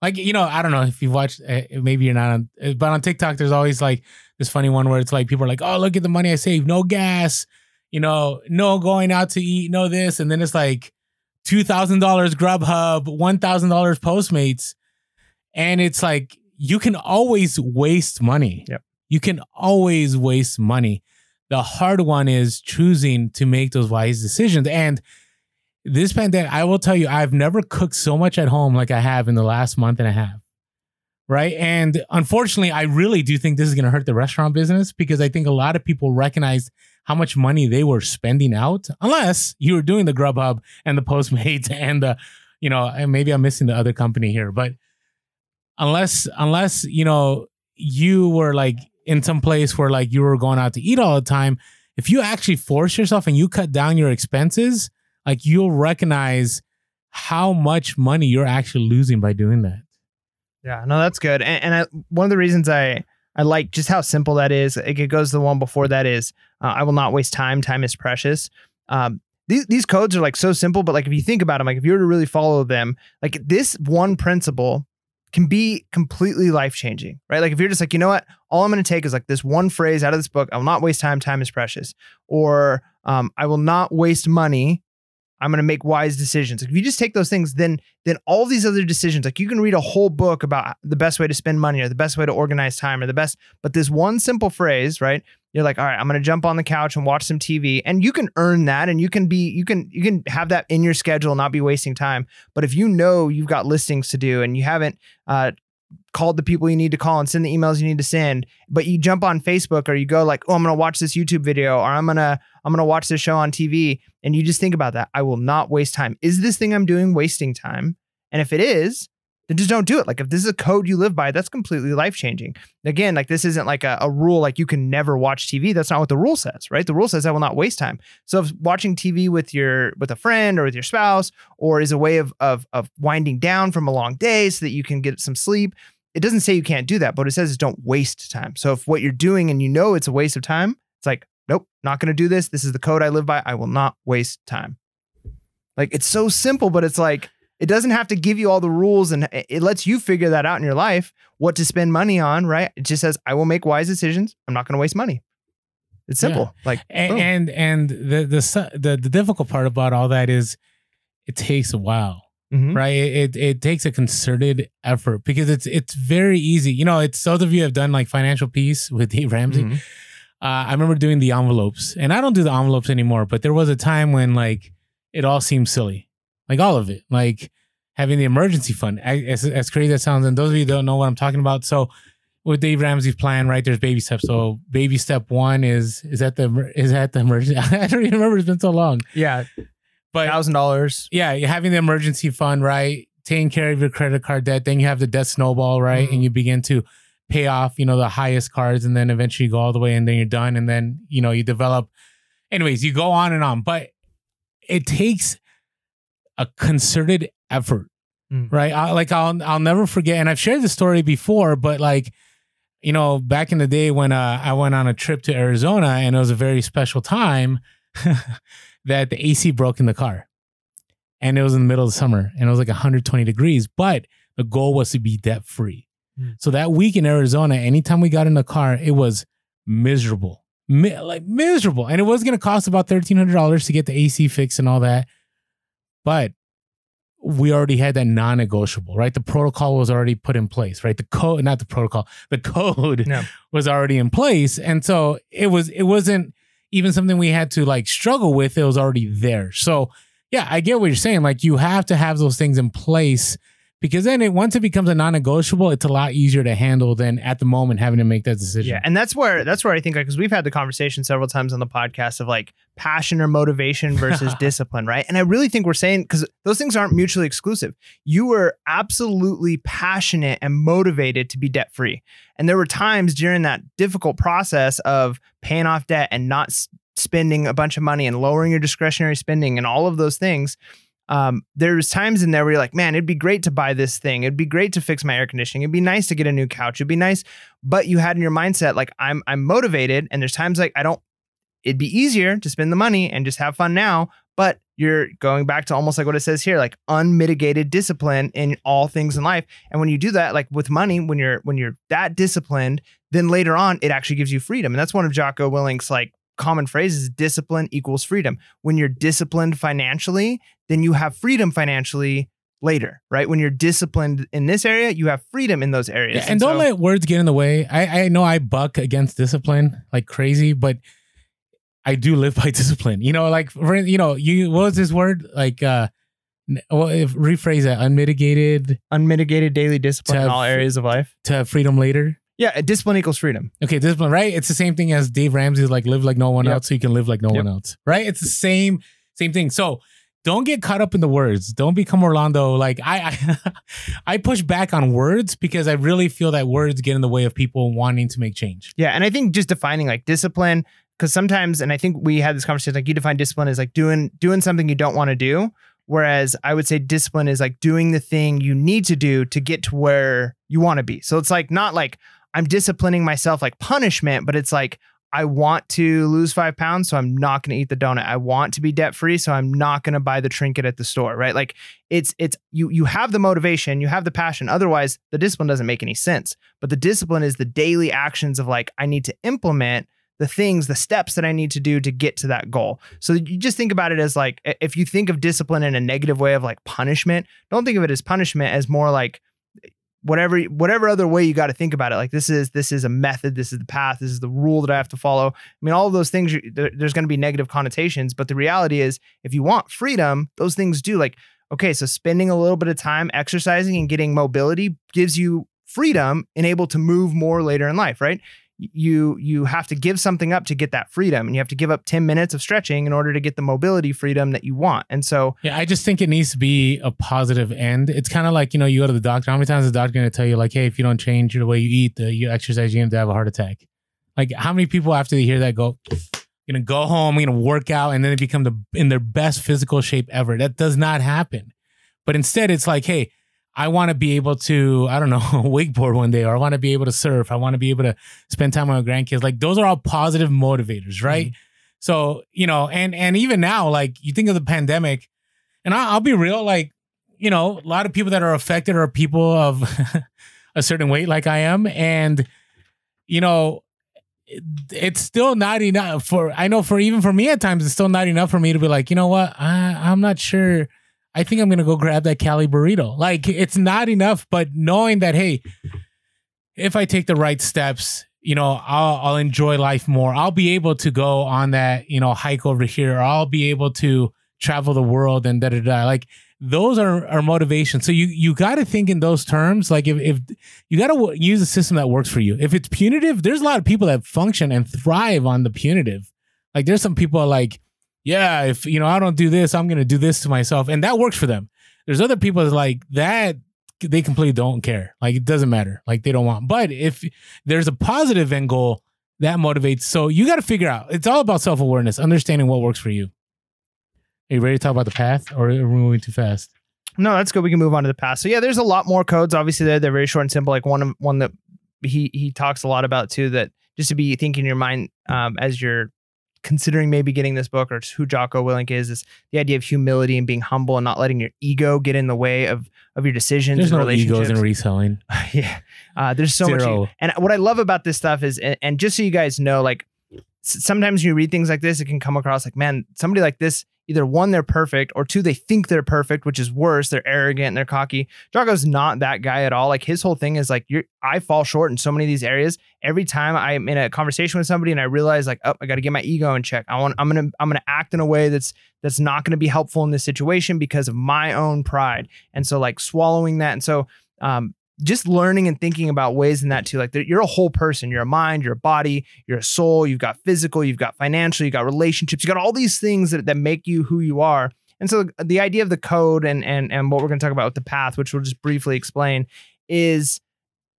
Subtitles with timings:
[0.03, 2.73] Like, you know, I don't know if you've watched, uh, maybe you're not on, uh,
[2.73, 4.03] but on TikTok, there's always like
[4.37, 6.35] this funny one where it's like people are like, oh, look at the money I
[6.35, 6.67] saved.
[6.67, 7.47] No gas,
[7.89, 10.19] you know, no going out to eat, no this.
[10.19, 10.91] And then it's like
[11.47, 11.99] $2,000
[12.35, 14.75] Grubhub, $1,000 Postmates.
[15.55, 18.65] And it's like, you can always waste money.
[18.67, 18.83] Yep.
[19.07, 21.01] You can always waste money
[21.53, 24.67] the hard one is choosing to make those wise decisions.
[24.67, 24.99] And
[25.85, 28.99] this pandemic, I will tell you, I've never cooked so much at home like I
[28.99, 30.39] have in the last month and a half.
[31.27, 31.53] Right.
[31.53, 35.21] And unfortunately, I really do think this is going to hurt the restaurant business because
[35.21, 36.69] I think a lot of people recognize
[37.05, 41.01] how much money they were spending out, unless you were doing the Grubhub and the
[41.01, 42.17] Postmates and the,
[42.59, 44.73] you know, and maybe I'm missing the other company here, but
[45.77, 50.59] unless, unless, you know, you were like in some place where like you were going
[50.59, 51.57] out to eat all the time,
[51.97, 54.89] if you actually force yourself and you cut down your expenses,
[55.25, 56.61] like you'll recognize
[57.09, 59.83] how much money you're actually losing by doing that.
[60.63, 61.41] Yeah, no, that's good.
[61.41, 63.03] And, and I, one of the reasons I
[63.35, 64.77] I like just how simple that is.
[64.77, 67.61] It goes to the one before that is uh, I will not waste time.
[67.61, 68.49] Time is precious.
[68.89, 71.67] Um, these these codes are like so simple, but like if you think about them,
[71.67, 74.87] like if you were to really follow them, like this one principle
[75.33, 77.39] can be completely life changing, right?
[77.39, 79.25] Like if you're just like, you know what, all I'm going to take is like
[79.25, 80.47] this one phrase out of this book.
[80.51, 81.19] I will not waste time.
[81.19, 81.95] Time is precious.
[82.27, 84.83] Or um, I will not waste money.
[85.41, 86.63] I'm going to make wise decisions.
[86.63, 89.61] If you just take those things, then then all these other decisions, like you can
[89.61, 92.25] read a whole book about the best way to spend money or the best way
[92.25, 95.23] to organize time or the best, but this one simple phrase, right?
[95.53, 97.81] You're like, all right, I'm going to jump on the couch and watch some TV,
[97.85, 100.65] and you can earn that, and you can be, you can, you can have that
[100.67, 102.25] in your schedule, and not be wasting time.
[102.53, 105.51] But if you know you've got listings to do and you haven't uh,
[106.13, 108.45] called the people you need to call and send the emails you need to send.
[108.69, 111.43] But you jump on facebook or you go like oh i'm gonna watch this youtube
[111.43, 114.73] video or i'm gonna i'm gonna watch this show on tv and you just think
[114.73, 115.09] about that.
[115.13, 116.17] I will not waste time.
[116.21, 117.97] Is this thing i'm doing wasting time?
[118.31, 119.09] And if it is
[119.47, 121.49] then just don't do it like if this is a code you live by that's
[121.49, 125.17] completely life changing again like this isn't like a, a rule like you can never
[125.17, 127.55] watch tv that's not what the rule says right the rule says i will not
[127.55, 131.31] waste time so if watching tv with your with a friend or with your spouse
[131.57, 134.71] or is a way of of of winding down from a long day so that
[134.71, 135.75] you can get some sleep
[136.13, 138.55] it doesn't say you can't do that, but it says is don't waste time.
[138.55, 141.25] So if what you're doing and you know it's a waste of time, it's like,
[141.47, 142.49] nope, not going to do this.
[142.49, 143.41] This is the code I live by.
[143.45, 144.77] I will not waste time.
[145.75, 147.29] Like it's so simple, but it's like
[147.63, 150.45] it doesn't have to give you all the rules and it lets you figure that
[150.45, 152.71] out in your life, what to spend money on, right?
[152.75, 154.35] It just says I will make wise decisions.
[154.49, 155.23] I'm not going to waste money.
[156.09, 156.53] It's simple.
[156.57, 156.61] Yeah.
[156.65, 160.57] Like and, and and the the the the difficult part about all that is
[161.25, 162.23] it takes a while
[162.53, 162.77] Mm-hmm.
[162.77, 162.95] right?
[163.23, 166.71] It it takes a concerted effort because it's it's very easy.
[166.71, 169.63] You know, it's those of you have done like financial peace with Dave Ramsey.
[169.63, 169.73] Mm-hmm.
[170.39, 173.25] Uh, I remember doing the envelopes, and I don't do the envelopes anymore.
[173.25, 174.71] But there was a time when like
[175.13, 176.09] it all seemed silly,
[176.53, 177.51] like all of it, like
[177.95, 178.99] having the emergency fund.
[178.99, 181.39] As, as crazy as that sounds, and those of you don't know what I'm talking
[181.39, 181.89] about, so
[182.45, 183.63] with Dave Ramsey's plan, right?
[183.63, 184.25] There's baby steps.
[184.27, 187.57] So baby step one is is that the is that the emergency?
[187.77, 188.37] I don't even remember.
[188.37, 189.01] It's been so long.
[189.13, 189.45] Yeah.
[190.11, 191.07] But thousand dollars.
[191.11, 193.07] Yeah, you're having the emergency fund, right?
[193.25, 194.65] Taking care of your credit card debt.
[194.65, 196.05] Then you have the debt snowball, right?
[196.05, 196.13] Mm-hmm.
[196.13, 196.83] And you begin to
[197.29, 199.95] pay off, you know, the highest cards, and then eventually you go all the way,
[199.95, 201.89] and then you're done, and then you know you develop.
[202.51, 203.89] Anyways, you go on and on, but
[204.69, 205.37] it takes
[206.37, 207.87] a concerted effort,
[208.31, 208.51] mm.
[208.51, 208.71] right?
[208.71, 212.13] I, like I'll I'll never forget, and I've shared this story before, but like
[212.81, 215.87] you know, back in the day when uh, I went on a trip to Arizona,
[215.87, 217.59] and it was a very special time.
[218.85, 220.27] that the AC broke in the car.
[221.21, 223.67] And it was in the middle of the summer and it was like 120 degrees,
[223.67, 225.87] but the goal was to be debt free.
[226.19, 226.35] Mm.
[226.39, 229.25] So that week in Arizona, anytime we got in the car, it was
[229.65, 231.87] miserable, Mi- like miserable.
[231.87, 234.81] And it was going to cost about $1,300 to get the AC fixed and all
[234.81, 235.07] that.
[236.03, 236.33] But
[237.21, 239.13] we already had that non-negotiable, right?
[239.13, 240.97] The protocol was already put in place, right?
[240.97, 243.23] The code, not the protocol, the code no.
[243.51, 244.59] was already in place.
[244.59, 246.33] And so it was, it wasn't,
[246.73, 249.51] even something we had to like struggle with, it was already there.
[249.51, 249.91] So
[250.31, 251.21] yeah, I get what you're saying.
[251.21, 253.37] Like you have to have those things in place
[253.83, 257.19] because then it once it becomes a non-negotiable, it's a lot easier to handle than
[257.19, 258.75] at the moment having to make that decision.
[258.75, 261.27] Yeah, and that's where that's where I think like because we've had the conversation several
[261.27, 265.03] times on the podcast of like passion or motivation versus discipline, right?
[265.09, 267.75] And I really think we're saying because those things aren't mutually exclusive.
[268.05, 272.01] You were absolutely passionate and motivated to be debt free,
[272.37, 276.53] and there were times during that difficult process of paying off debt and not
[276.95, 280.55] spending a bunch of money and lowering your discretionary spending and all of those things
[281.09, 283.97] um, there's times in there where you're like, man, it'd be great to buy this
[283.97, 284.23] thing.
[284.23, 285.63] It'd be great to fix my air conditioning.
[285.63, 286.77] It'd be nice to get a new couch.
[286.77, 287.23] It'd be nice,
[287.61, 290.83] but you had in your mindset like I'm I'm motivated, and there's times like I
[290.83, 291.01] don't.
[291.63, 295.45] It'd be easier to spend the money and just have fun now, but you're going
[295.45, 299.23] back to almost like what it says here, like unmitigated discipline in all things in
[299.23, 299.45] life.
[299.71, 303.27] And when you do that, like with money, when you're when you're that disciplined, then
[303.27, 304.73] later on it actually gives you freedom.
[304.73, 308.37] And that's one of Jocko Willink's like common phrase is discipline equals freedom.
[308.61, 312.29] When you're disciplined financially, then you have freedom financially
[312.61, 313.27] later, right?
[313.27, 316.15] When you're disciplined in this area, you have freedom in those areas.
[316.15, 317.67] Yeah, and, and don't so, let words get in the way.
[317.67, 320.77] I, I know I buck against discipline like crazy, but
[321.85, 323.01] I do live by discipline.
[323.01, 325.27] You know, like for, you know, you what was this word?
[325.35, 325.89] Like uh
[326.69, 331.49] well, if rephrase that unmitigated unmitigated daily discipline in all areas of life to have
[331.49, 332.19] freedom later.
[332.43, 333.51] Yeah, discipline equals freedom.
[333.63, 334.33] Okay, discipline, right?
[334.33, 336.55] It's the same thing as Dave Ramsey's like live like no one yep.
[336.55, 337.45] else so you can live like no yep.
[337.45, 337.77] one else.
[337.85, 338.05] Right?
[338.05, 338.81] It's the same
[339.15, 339.49] same thing.
[339.49, 339.79] So
[340.25, 341.53] don't get caught up in the words.
[341.53, 342.55] Don't become Orlando.
[342.55, 343.51] Like I, I,
[344.07, 347.23] I push back on words because I really feel that words get in the way
[347.23, 348.73] of people wanting to make change.
[348.75, 350.65] Yeah, and I think just defining like discipline,
[350.97, 353.73] because sometimes, and I think we had this conversation, like you define discipline as like
[353.73, 355.51] doing doing something you don't want to do,
[355.85, 359.39] Whereas I would say discipline is like doing the thing you need to do to
[359.39, 361.01] get to where you want to be.
[361.01, 361.97] So it's like not like
[362.33, 364.79] I'm disciplining myself like punishment, but it's like
[365.13, 368.07] I want to lose five pounds, so I'm not going to eat the donut.
[368.07, 370.77] I want to be debt free, so I'm not going to buy the trinket at
[370.77, 371.35] the store, right?
[371.35, 371.53] Like
[371.91, 374.49] it's it's you you have the motivation, you have the passion.
[374.49, 376.35] Otherwise, the discipline doesn't make any sense.
[376.59, 380.65] But the discipline is the daily actions of like I need to implement the things,
[380.65, 382.79] the steps that I need to do to get to that goal.
[382.99, 385.81] So you just think about it as like if you think of discipline in a
[385.81, 389.21] negative way of like punishment, don't think of it as punishment as more like
[390.03, 392.83] whatever whatever other way you got to think about it like this is this is
[392.83, 395.27] a method this is the path this is the rule that i have to follow.
[395.27, 398.81] I mean all of those things there's going to be negative connotations but the reality
[398.81, 401.15] is if you want freedom those things do like
[401.51, 406.27] okay so spending a little bit of time exercising and getting mobility gives you freedom
[406.35, 408.21] and able to move more later in life right
[408.57, 411.55] you you have to give something up to get that freedom and you have to
[411.55, 414.55] give up 10 minutes of stretching in order to get the mobility freedom that you
[414.55, 414.85] want.
[414.89, 417.89] And so yeah i just think it needs to be a positive end.
[417.89, 419.31] It's kind of like you know you go to the doctor.
[419.31, 420.99] How many times is the doctor going to tell you like hey if you don't
[420.99, 423.65] change the way you eat the you exercise you're going to have a heart attack.
[424.15, 425.77] Like how many people after they hear that go
[426.47, 429.81] gonna go home gonna work out and then they become the in their best physical
[429.81, 430.37] shape ever?
[430.37, 431.53] That does not happen.
[432.05, 433.11] But instead it's like hey
[433.55, 436.53] I want to be able to, I don't know, wakeboard one day, or I want
[436.53, 437.31] to be able to surf.
[437.31, 437.95] I want to be able to
[438.29, 439.23] spend time with my grandkids.
[439.23, 441.27] Like those are all positive motivators, right?
[441.27, 441.37] Mm-hmm.
[441.79, 445.09] So, you know, and and even now, like you think of the pandemic,
[445.65, 446.71] and I, I'll be real, like,
[447.17, 449.63] you know, a lot of people that are affected are people of
[450.55, 451.67] a certain weight, like I am.
[451.67, 452.25] And,
[453.07, 453.63] you know,
[454.71, 457.89] it's still not enough for I know for even for me at times, it's still
[457.89, 460.67] not enough for me to be like, you know what, I, I'm not sure
[461.15, 462.97] I think I'm gonna go grab that Cali burrito.
[462.97, 465.41] Like it's not enough, but knowing that hey,
[466.55, 470.13] if I take the right steps, you know, I'll I'll enjoy life more.
[470.13, 472.99] I'll be able to go on that, you know, hike over here.
[472.99, 475.85] I'll be able to travel the world and da da da.
[475.85, 476.07] Like
[476.39, 477.81] those are are motivation.
[477.81, 479.71] So you you got to think in those terms.
[479.71, 480.19] Like if if
[480.69, 482.35] you got to use a system that works for you.
[482.39, 486.11] If it's punitive, there's a lot of people that function and thrive on the punitive.
[486.53, 487.59] Like there's some people like
[488.03, 490.83] yeah, if you know I don't do this, I'm gonna do this to myself, and
[490.83, 491.49] that works for them.
[491.85, 493.37] There's other people that like that
[493.79, 494.95] they completely don't care.
[495.01, 495.81] Like it doesn't matter.
[495.85, 496.47] Like they don't want.
[496.47, 497.03] But if
[497.45, 498.81] there's a positive end goal,
[499.19, 499.83] that motivates.
[499.83, 500.93] So you got to figure out.
[500.93, 503.05] It's all about self awareness, understanding what works for you.
[504.31, 506.51] Are you ready to talk about the path, or are we moving too fast?
[506.97, 507.43] No, that's good.
[507.43, 508.19] We can move on to the path.
[508.19, 509.33] So yeah, there's a lot more codes.
[509.33, 510.51] Obviously, they're they're very short and simple.
[510.51, 511.31] Like one one that
[511.81, 513.29] he he talks a lot about too.
[513.31, 515.91] That just to be thinking in your mind um, as you're
[516.43, 520.17] considering maybe getting this book or who Jocko Willink is, is the idea of humility
[520.17, 523.13] and being humble and not letting your ego get in the way of of your
[523.13, 523.57] decisions.
[523.57, 524.99] There's no egos in reselling.
[525.33, 525.59] yeah,
[525.97, 526.81] uh, there's so Zero.
[526.81, 526.89] much.
[526.99, 529.63] And what I love about this stuff is, and, and just so you guys know,
[529.63, 529.85] like
[530.41, 533.39] sometimes when you read things like this, it can come across like, man, somebody like
[533.39, 536.89] this either one, they're perfect, or two, they think they're perfect, which is worse.
[536.89, 538.07] They're arrogant and they're cocky.
[538.31, 539.67] Jocko's not that guy at all.
[539.67, 542.23] Like his whole thing is like, you're, I fall short in so many of these
[542.23, 542.57] areas.
[542.83, 545.75] Every time I'm in a conversation with somebody and I realize like, oh, I got
[545.75, 546.65] to get my ego in check.
[546.67, 549.47] I want, I'm gonna, I'm gonna act in a way that's that's not gonna be
[549.47, 552.09] helpful in this situation because of my own pride.
[552.33, 553.53] And so like swallowing that.
[553.53, 553.87] And so
[554.21, 556.77] um, just learning and thinking about ways in that too.
[556.77, 557.91] Like you're a whole person.
[557.91, 559.85] You're a mind, you're a body, you're a soul.
[559.87, 563.25] You've got physical, you've got financial, you've got relationships, you got all these things that,
[563.25, 564.51] that make you who you are.
[564.79, 567.31] And so the idea of the code and and and what we're going to talk
[567.31, 569.27] about with the path, which we'll just briefly explain,
[569.69, 570.19] is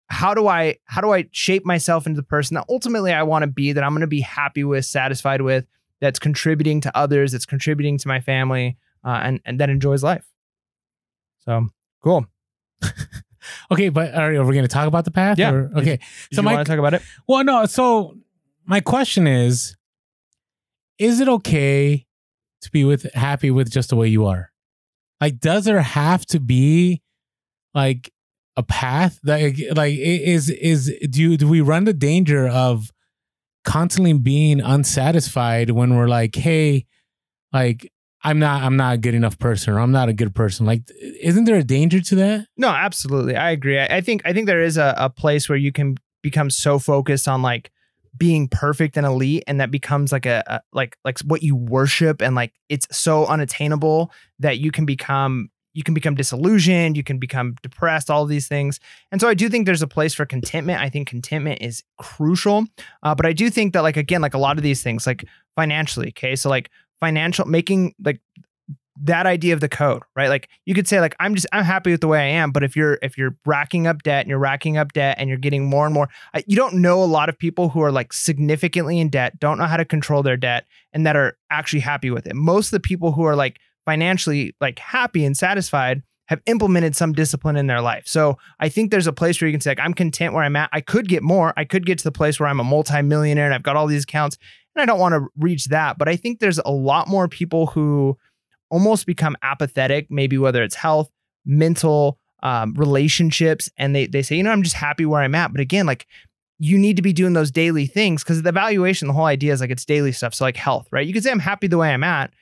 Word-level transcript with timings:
how 0.08 0.34
do 0.34 0.46
I 0.46 0.76
how 0.84 1.00
do 1.00 1.12
I 1.12 1.26
shape 1.32 1.64
myself 1.64 2.06
into 2.06 2.16
the 2.16 2.26
person 2.26 2.54
that 2.54 2.66
ultimately 2.68 3.12
I 3.12 3.22
want 3.22 3.42
to 3.42 3.46
be, 3.46 3.72
that 3.72 3.82
I'm 3.82 3.92
going 3.92 4.02
to 4.02 4.06
be 4.06 4.20
happy 4.20 4.64
with, 4.64 4.84
satisfied 4.84 5.40
with, 5.40 5.66
that's 6.00 6.18
contributing 6.18 6.80
to 6.82 6.96
others, 6.96 7.32
that's 7.32 7.46
contributing 7.46 7.98
to 7.98 8.08
my 8.08 8.20
family, 8.20 8.76
uh, 9.04 9.20
and 9.22 9.40
and 9.44 9.60
that 9.60 9.70
enjoys 9.70 10.02
life. 10.02 10.26
So 11.44 11.68
cool. 12.02 12.26
Okay, 13.70 13.88
but 13.88 14.14
are 14.14 14.30
we 14.30 14.54
going 14.54 14.62
to 14.62 14.68
talk 14.68 14.88
about 14.88 15.04
the 15.04 15.10
path? 15.10 15.38
Yeah. 15.38 15.52
Or, 15.52 15.70
okay. 15.76 15.96
Did, 15.96 16.00
so 16.32 16.42
you 16.42 16.46
want 16.46 16.66
to 16.66 16.70
talk 16.70 16.78
about 16.78 16.94
it? 16.94 17.02
Well, 17.26 17.44
no. 17.44 17.66
So 17.66 18.16
my 18.64 18.80
question 18.80 19.26
is: 19.26 19.76
Is 20.98 21.20
it 21.20 21.28
okay 21.28 22.06
to 22.62 22.70
be 22.70 22.84
with 22.84 23.12
happy 23.14 23.50
with 23.50 23.70
just 23.70 23.90
the 23.90 23.96
way 23.96 24.08
you 24.08 24.26
are? 24.26 24.50
Like, 25.20 25.40
does 25.40 25.64
there 25.64 25.80
have 25.80 26.26
to 26.26 26.40
be 26.40 27.02
like 27.74 28.12
a 28.56 28.62
path 28.62 29.18
that 29.24 29.40
like 29.74 29.96
is 29.98 30.48
is 30.50 30.92
do 31.10 31.22
you, 31.22 31.36
do 31.36 31.48
we 31.48 31.60
run 31.60 31.84
the 31.84 31.92
danger 31.92 32.46
of 32.46 32.90
constantly 33.64 34.12
being 34.12 34.60
unsatisfied 34.60 35.70
when 35.70 35.96
we're 35.96 36.08
like, 36.08 36.36
hey, 36.36 36.86
like 37.52 37.90
I'm 38.22 38.38
not 38.38 38.62
I'm 38.62 38.76
not 38.76 38.94
a 38.94 38.98
good 38.98 39.14
enough 39.14 39.38
person 39.38 39.74
or 39.74 39.80
I'm 39.80 39.92
not 39.92 40.08
a 40.08 40.12
good 40.12 40.34
person. 40.34 40.66
Like 40.66 40.82
isn't 41.20 41.44
there 41.44 41.56
a 41.56 41.64
danger 41.64 42.00
to 42.00 42.14
that? 42.16 42.46
No, 42.56 42.68
absolutely. 42.68 43.36
I 43.36 43.50
agree. 43.50 43.78
I, 43.78 43.96
I 43.96 44.00
think 44.00 44.22
I 44.24 44.32
think 44.32 44.46
there 44.46 44.62
is 44.62 44.76
a, 44.76 44.94
a 44.96 45.10
place 45.10 45.48
where 45.48 45.58
you 45.58 45.72
can 45.72 45.96
become 46.22 46.48
so 46.48 46.78
focused 46.78 47.28
on 47.28 47.42
like 47.42 47.70
being 48.16 48.48
perfect 48.48 48.96
and 48.96 49.04
elite 49.04 49.42
and 49.46 49.60
that 49.60 49.70
becomes 49.70 50.12
like 50.12 50.24
a, 50.24 50.42
a, 50.46 50.60
like 50.72 50.96
like 51.04 51.18
what 51.20 51.42
you 51.42 51.56
worship 51.56 52.22
and 52.22 52.34
like 52.34 52.52
it's 52.68 52.86
so 52.96 53.26
unattainable 53.26 54.12
that 54.38 54.58
you 54.58 54.70
can 54.70 54.86
become 54.86 55.50
you 55.74 55.82
can 55.82 55.94
become 55.94 56.14
disillusioned 56.14 56.96
you 56.96 57.04
can 57.04 57.18
become 57.18 57.54
depressed 57.62 58.10
all 58.10 58.22
of 58.22 58.28
these 58.28 58.48
things 58.48 58.80
and 59.12 59.20
so 59.20 59.28
i 59.28 59.34
do 59.34 59.48
think 59.48 59.66
there's 59.66 59.82
a 59.82 59.88
place 59.88 60.14
for 60.14 60.24
contentment 60.24 60.80
i 60.80 60.88
think 60.88 61.06
contentment 61.06 61.60
is 61.60 61.82
crucial 61.98 62.64
uh, 63.02 63.14
but 63.14 63.26
i 63.26 63.32
do 63.32 63.50
think 63.50 63.72
that 63.72 63.82
like 63.82 63.96
again 63.96 64.22
like 64.22 64.34
a 64.34 64.38
lot 64.38 64.56
of 64.56 64.62
these 64.62 64.82
things 64.82 65.06
like 65.06 65.24
financially 65.54 66.08
okay 66.08 66.34
so 66.34 66.48
like 66.48 66.70
financial 67.00 67.44
making 67.44 67.94
like 68.02 68.20
that 69.02 69.26
idea 69.26 69.54
of 69.54 69.60
the 69.60 69.68
code, 69.68 70.02
right? 70.14 70.28
Like 70.28 70.48
you 70.66 70.74
could 70.74 70.86
say 70.86 71.00
like 71.00 71.16
I'm 71.18 71.34
just 71.34 71.46
I'm 71.52 71.64
happy 71.64 71.90
with 71.90 72.00
the 72.00 72.08
way 72.08 72.20
I 72.20 72.38
am, 72.38 72.52
but 72.52 72.62
if 72.62 72.76
you're 72.76 72.98
if 73.02 73.18
you're 73.18 73.36
racking 73.44 73.86
up 73.86 74.02
debt 74.02 74.20
and 74.20 74.28
you're 74.28 74.38
racking 74.38 74.76
up 74.76 74.92
debt 74.92 75.16
and 75.18 75.28
you're 75.28 75.38
getting 75.38 75.64
more 75.64 75.84
and 75.84 75.92
more, 75.92 76.08
you 76.46 76.56
don't 76.56 76.74
know 76.74 77.02
a 77.02 77.04
lot 77.04 77.28
of 77.28 77.36
people 77.36 77.68
who 77.68 77.82
are 77.82 77.90
like 77.90 78.12
significantly 78.12 79.00
in 79.00 79.08
debt, 79.08 79.38
don't 79.40 79.58
know 79.58 79.66
how 79.66 79.76
to 79.76 79.84
control 79.84 80.22
their 80.22 80.36
debt 80.36 80.66
and 80.92 81.04
that 81.06 81.16
are 81.16 81.36
actually 81.50 81.80
happy 81.80 82.10
with 82.10 82.26
it. 82.26 82.36
Most 82.36 82.68
of 82.68 82.72
the 82.72 82.80
people 82.80 83.12
who 83.12 83.24
are 83.24 83.34
like 83.34 83.58
financially 83.84 84.54
like 84.60 84.78
happy 84.78 85.24
and 85.24 85.36
satisfied 85.36 86.02
have 86.28 86.40
implemented 86.46 86.96
some 86.96 87.12
discipline 87.12 87.56
in 87.56 87.66
their 87.66 87.82
life. 87.82 88.04
So 88.06 88.38
I 88.58 88.70
think 88.70 88.90
there's 88.90 89.06
a 89.06 89.12
place 89.12 89.40
where 89.40 89.48
you 89.48 89.52
can 89.52 89.60
say, 89.60 89.72
like, 89.72 89.80
I'm 89.80 89.92
content 89.92 90.32
where 90.32 90.42
I'm 90.42 90.56
at. 90.56 90.70
I 90.72 90.80
could 90.80 91.06
get 91.06 91.22
more. 91.22 91.52
I 91.56 91.64
could 91.64 91.84
get 91.84 91.98
to 91.98 92.04
the 92.04 92.12
place 92.12 92.40
where 92.40 92.48
I'm 92.48 92.60
a 92.60 92.64
multimillionaire 92.64 93.44
and 93.44 93.54
I've 93.54 93.62
got 93.62 93.76
all 93.76 93.86
these 93.86 94.04
accounts 94.04 94.38
and 94.74 94.82
I 94.82 94.86
don't 94.86 94.98
want 94.98 95.14
to 95.14 95.26
reach 95.38 95.66
that. 95.66 95.98
But 95.98 96.08
I 96.08 96.16
think 96.16 96.40
there's 96.40 96.58
a 96.58 96.70
lot 96.70 97.08
more 97.08 97.28
people 97.28 97.66
who 97.66 98.16
almost 98.70 99.06
become 99.06 99.36
apathetic, 99.42 100.06
maybe 100.10 100.38
whether 100.38 100.62
it's 100.62 100.74
health, 100.74 101.10
mental, 101.44 102.18
um, 102.42 102.74
relationships, 102.74 103.70
and 103.76 103.94
they 103.94 104.06
they 104.06 104.22
say, 104.22 104.36
you 104.36 104.42
know, 104.42 104.50
I'm 104.50 104.62
just 104.62 104.76
happy 104.76 105.06
where 105.06 105.22
I'm 105.22 105.34
at. 105.34 105.52
But 105.52 105.60
again, 105.60 105.86
like 105.86 106.06
you 106.58 106.78
need 106.78 106.96
to 106.96 107.02
be 107.02 107.12
doing 107.12 107.32
those 107.32 107.50
daily 107.50 107.86
things 107.86 108.22
because 108.22 108.42
the 108.42 108.48
evaluation, 108.48 109.08
the 109.08 109.14
whole 109.14 109.24
idea 109.24 109.52
is 109.52 109.60
like 109.60 109.70
it's 109.70 109.84
daily 109.84 110.12
stuff. 110.12 110.34
So 110.34 110.44
like 110.44 110.56
health, 110.56 110.88
right? 110.90 111.06
You 111.06 111.12
could 111.12 111.22
say 111.22 111.30
I'm 111.30 111.38
happy 111.38 111.66
the 111.66 111.78
way 111.78 111.92
I'm 111.92 112.04
at, 112.04 112.32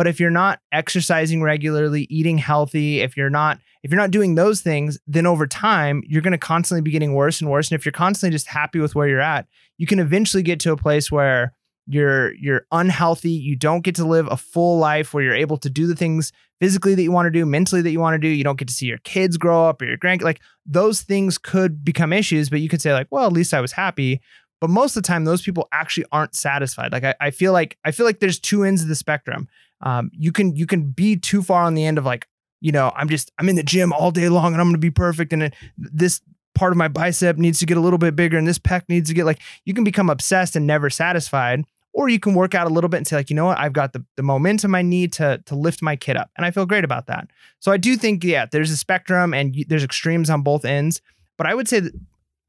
but 0.00 0.06
if 0.06 0.18
you're 0.18 0.30
not 0.30 0.60
exercising 0.72 1.42
regularly, 1.42 2.06
eating 2.08 2.38
healthy, 2.38 3.02
if 3.02 3.18
you're 3.18 3.28
not 3.28 3.58
if 3.82 3.90
you're 3.90 4.00
not 4.00 4.10
doing 4.10 4.34
those 4.34 4.62
things, 4.62 4.98
then 5.06 5.26
over 5.26 5.46
time 5.46 6.02
you're 6.06 6.22
going 6.22 6.32
to 6.32 6.38
constantly 6.38 6.80
be 6.80 6.90
getting 6.90 7.12
worse 7.12 7.38
and 7.42 7.50
worse. 7.50 7.70
And 7.70 7.78
if 7.78 7.84
you're 7.84 7.92
constantly 7.92 8.34
just 8.34 8.46
happy 8.46 8.78
with 8.78 8.94
where 8.94 9.06
you're 9.06 9.20
at, 9.20 9.46
you 9.76 9.86
can 9.86 9.98
eventually 9.98 10.42
get 10.42 10.58
to 10.60 10.72
a 10.72 10.76
place 10.78 11.12
where 11.12 11.52
you're 11.86 12.32
you're 12.36 12.64
unhealthy, 12.72 13.32
you 13.32 13.56
don't 13.56 13.84
get 13.84 13.94
to 13.96 14.06
live 14.06 14.26
a 14.30 14.38
full 14.38 14.78
life 14.78 15.12
where 15.12 15.22
you're 15.22 15.34
able 15.34 15.58
to 15.58 15.68
do 15.68 15.86
the 15.86 15.94
things 15.94 16.32
physically 16.60 16.94
that 16.94 17.02
you 17.02 17.12
want 17.12 17.26
to 17.26 17.30
do, 17.30 17.44
mentally 17.44 17.82
that 17.82 17.90
you 17.90 18.00
want 18.00 18.14
to 18.14 18.26
do. 18.26 18.28
You 18.28 18.42
don't 18.42 18.58
get 18.58 18.68
to 18.68 18.74
see 18.74 18.86
your 18.86 18.96
kids 19.04 19.36
grow 19.36 19.68
up 19.68 19.82
or 19.82 19.84
your 19.84 19.98
grandkids. 19.98 20.22
Like 20.22 20.40
those 20.64 21.02
things 21.02 21.36
could 21.36 21.84
become 21.84 22.14
issues, 22.14 22.48
but 22.48 22.62
you 22.62 22.70
could 22.70 22.80
say 22.80 22.94
like, 22.94 23.08
well, 23.10 23.26
at 23.26 23.34
least 23.34 23.52
I 23.52 23.60
was 23.60 23.72
happy. 23.72 24.22
But 24.60 24.70
most 24.70 24.96
of 24.96 25.02
the 25.02 25.06
time, 25.06 25.24
those 25.24 25.42
people 25.42 25.68
actually 25.72 26.04
aren't 26.12 26.34
satisfied. 26.34 26.92
Like 26.92 27.04
I, 27.04 27.14
I 27.20 27.30
feel 27.30 27.52
like 27.52 27.78
I 27.84 27.90
feel 27.90 28.06
like 28.06 28.20
there's 28.20 28.38
two 28.38 28.64
ends 28.64 28.82
of 28.82 28.88
the 28.88 28.94
spectrum. 28.94 29.48
Um, 29.82 30.10
you 30.12 30.32
can 30.32 30.54
you 30.56 30.66
can 30.66 30.90
be 30.90 31.16
too 31.16 31.42
far 31.42 31.62
on 31.64 31.74
the 31.74 31.84
end 31.84 31.98
of 31.98 32.04
like, 32.04 32.26
you 32.60 32.72
know, 32.72 32.92
I'm 32.94 33.08
just 33.08 33.30
I'm 33.38 33.48
in 33.48 33.56
the 33.56 33.62
gym 33.62 33.92
all 33.92 34.10
day 34.10 34.28
long 34.28 34.52
and 34.52 34.60
I'm 34.60 34.68
going 34.68 34.74
to 34.74 34.78
be 34.78 34.90
perfect, 34.90 35.32
and 35.32 35.54
this 35.78 36.20
part 36.54 36.72
of 36.72 36.76
my 36.76 36.88
bicep 36.88 37.36
needs 37.38 37.58
to 37.60 37.66
get 37.66 37.76
a 37.76 37.80
little 37.80 37.98
bit 37.98 38.14
bigger, 38.16 38.36
and 38.36 38.46
this 38.46 38.58
pec 38.58 38.82
needs 38.88 39.08
to 39.08 39.14
get 39.14 39.24
like. 39.24 39.40
You 39.64 39.74
can 39.74 39.84
become 39.84 40.10
obsessed 40.10 40.56
and 40.56 40.66
never 40.66 40.90
satisfied, 40.90 41.64
or 41.92 42.08
you 42.08 42.20
can 42.20 42.34
work 42.34 42.54
out 42.54 42.66
a 42.66 42.70
little 42.70 42.88
bit 42.88 42.98
and 42.98 43.06
say 43.06 43.16
like, 43.16 43.30
you 43.30 43.36
know 43.36 43.46
what, 43.46 43.58
I've 43.58 43.72
got 43.72 43.92
the 43.92 44.04
the 44.16 44.22
momentum 44.22 44.74
I 44.74 44.82
need 44.82 45.12
to 45.14 45.42
to 45.46 45.54
lift 45.54 45.80
my 45.82 45.96
kid 45.96 46.16
up, 46.16 46.30
and 46.36 46.44
I 46.44 46.50
feel 46.50 46.66
great 46.66 46.84
about 46.84 47.06
that. 47.06 47.28
So 47.60 47.72
I 47.72 47.76
do 47.76 47.96
think 47.96 48.22
yeah, 48.24 48.46
there's 48.50 48.70
a 48.70 48.76
spectrum 48.76 49.32
and 49.32 49.56
you, 49.56 49.64
there's 49.66 49.84
extremes 49.84 50.28
on 50.28 50.42
both 50.42 50.64
ends, 50.64 51.00
but 51.38 51.46
I 51.46 51.54
would 51.54 51.68
say 51.68 51.80
that, 51.80 51.92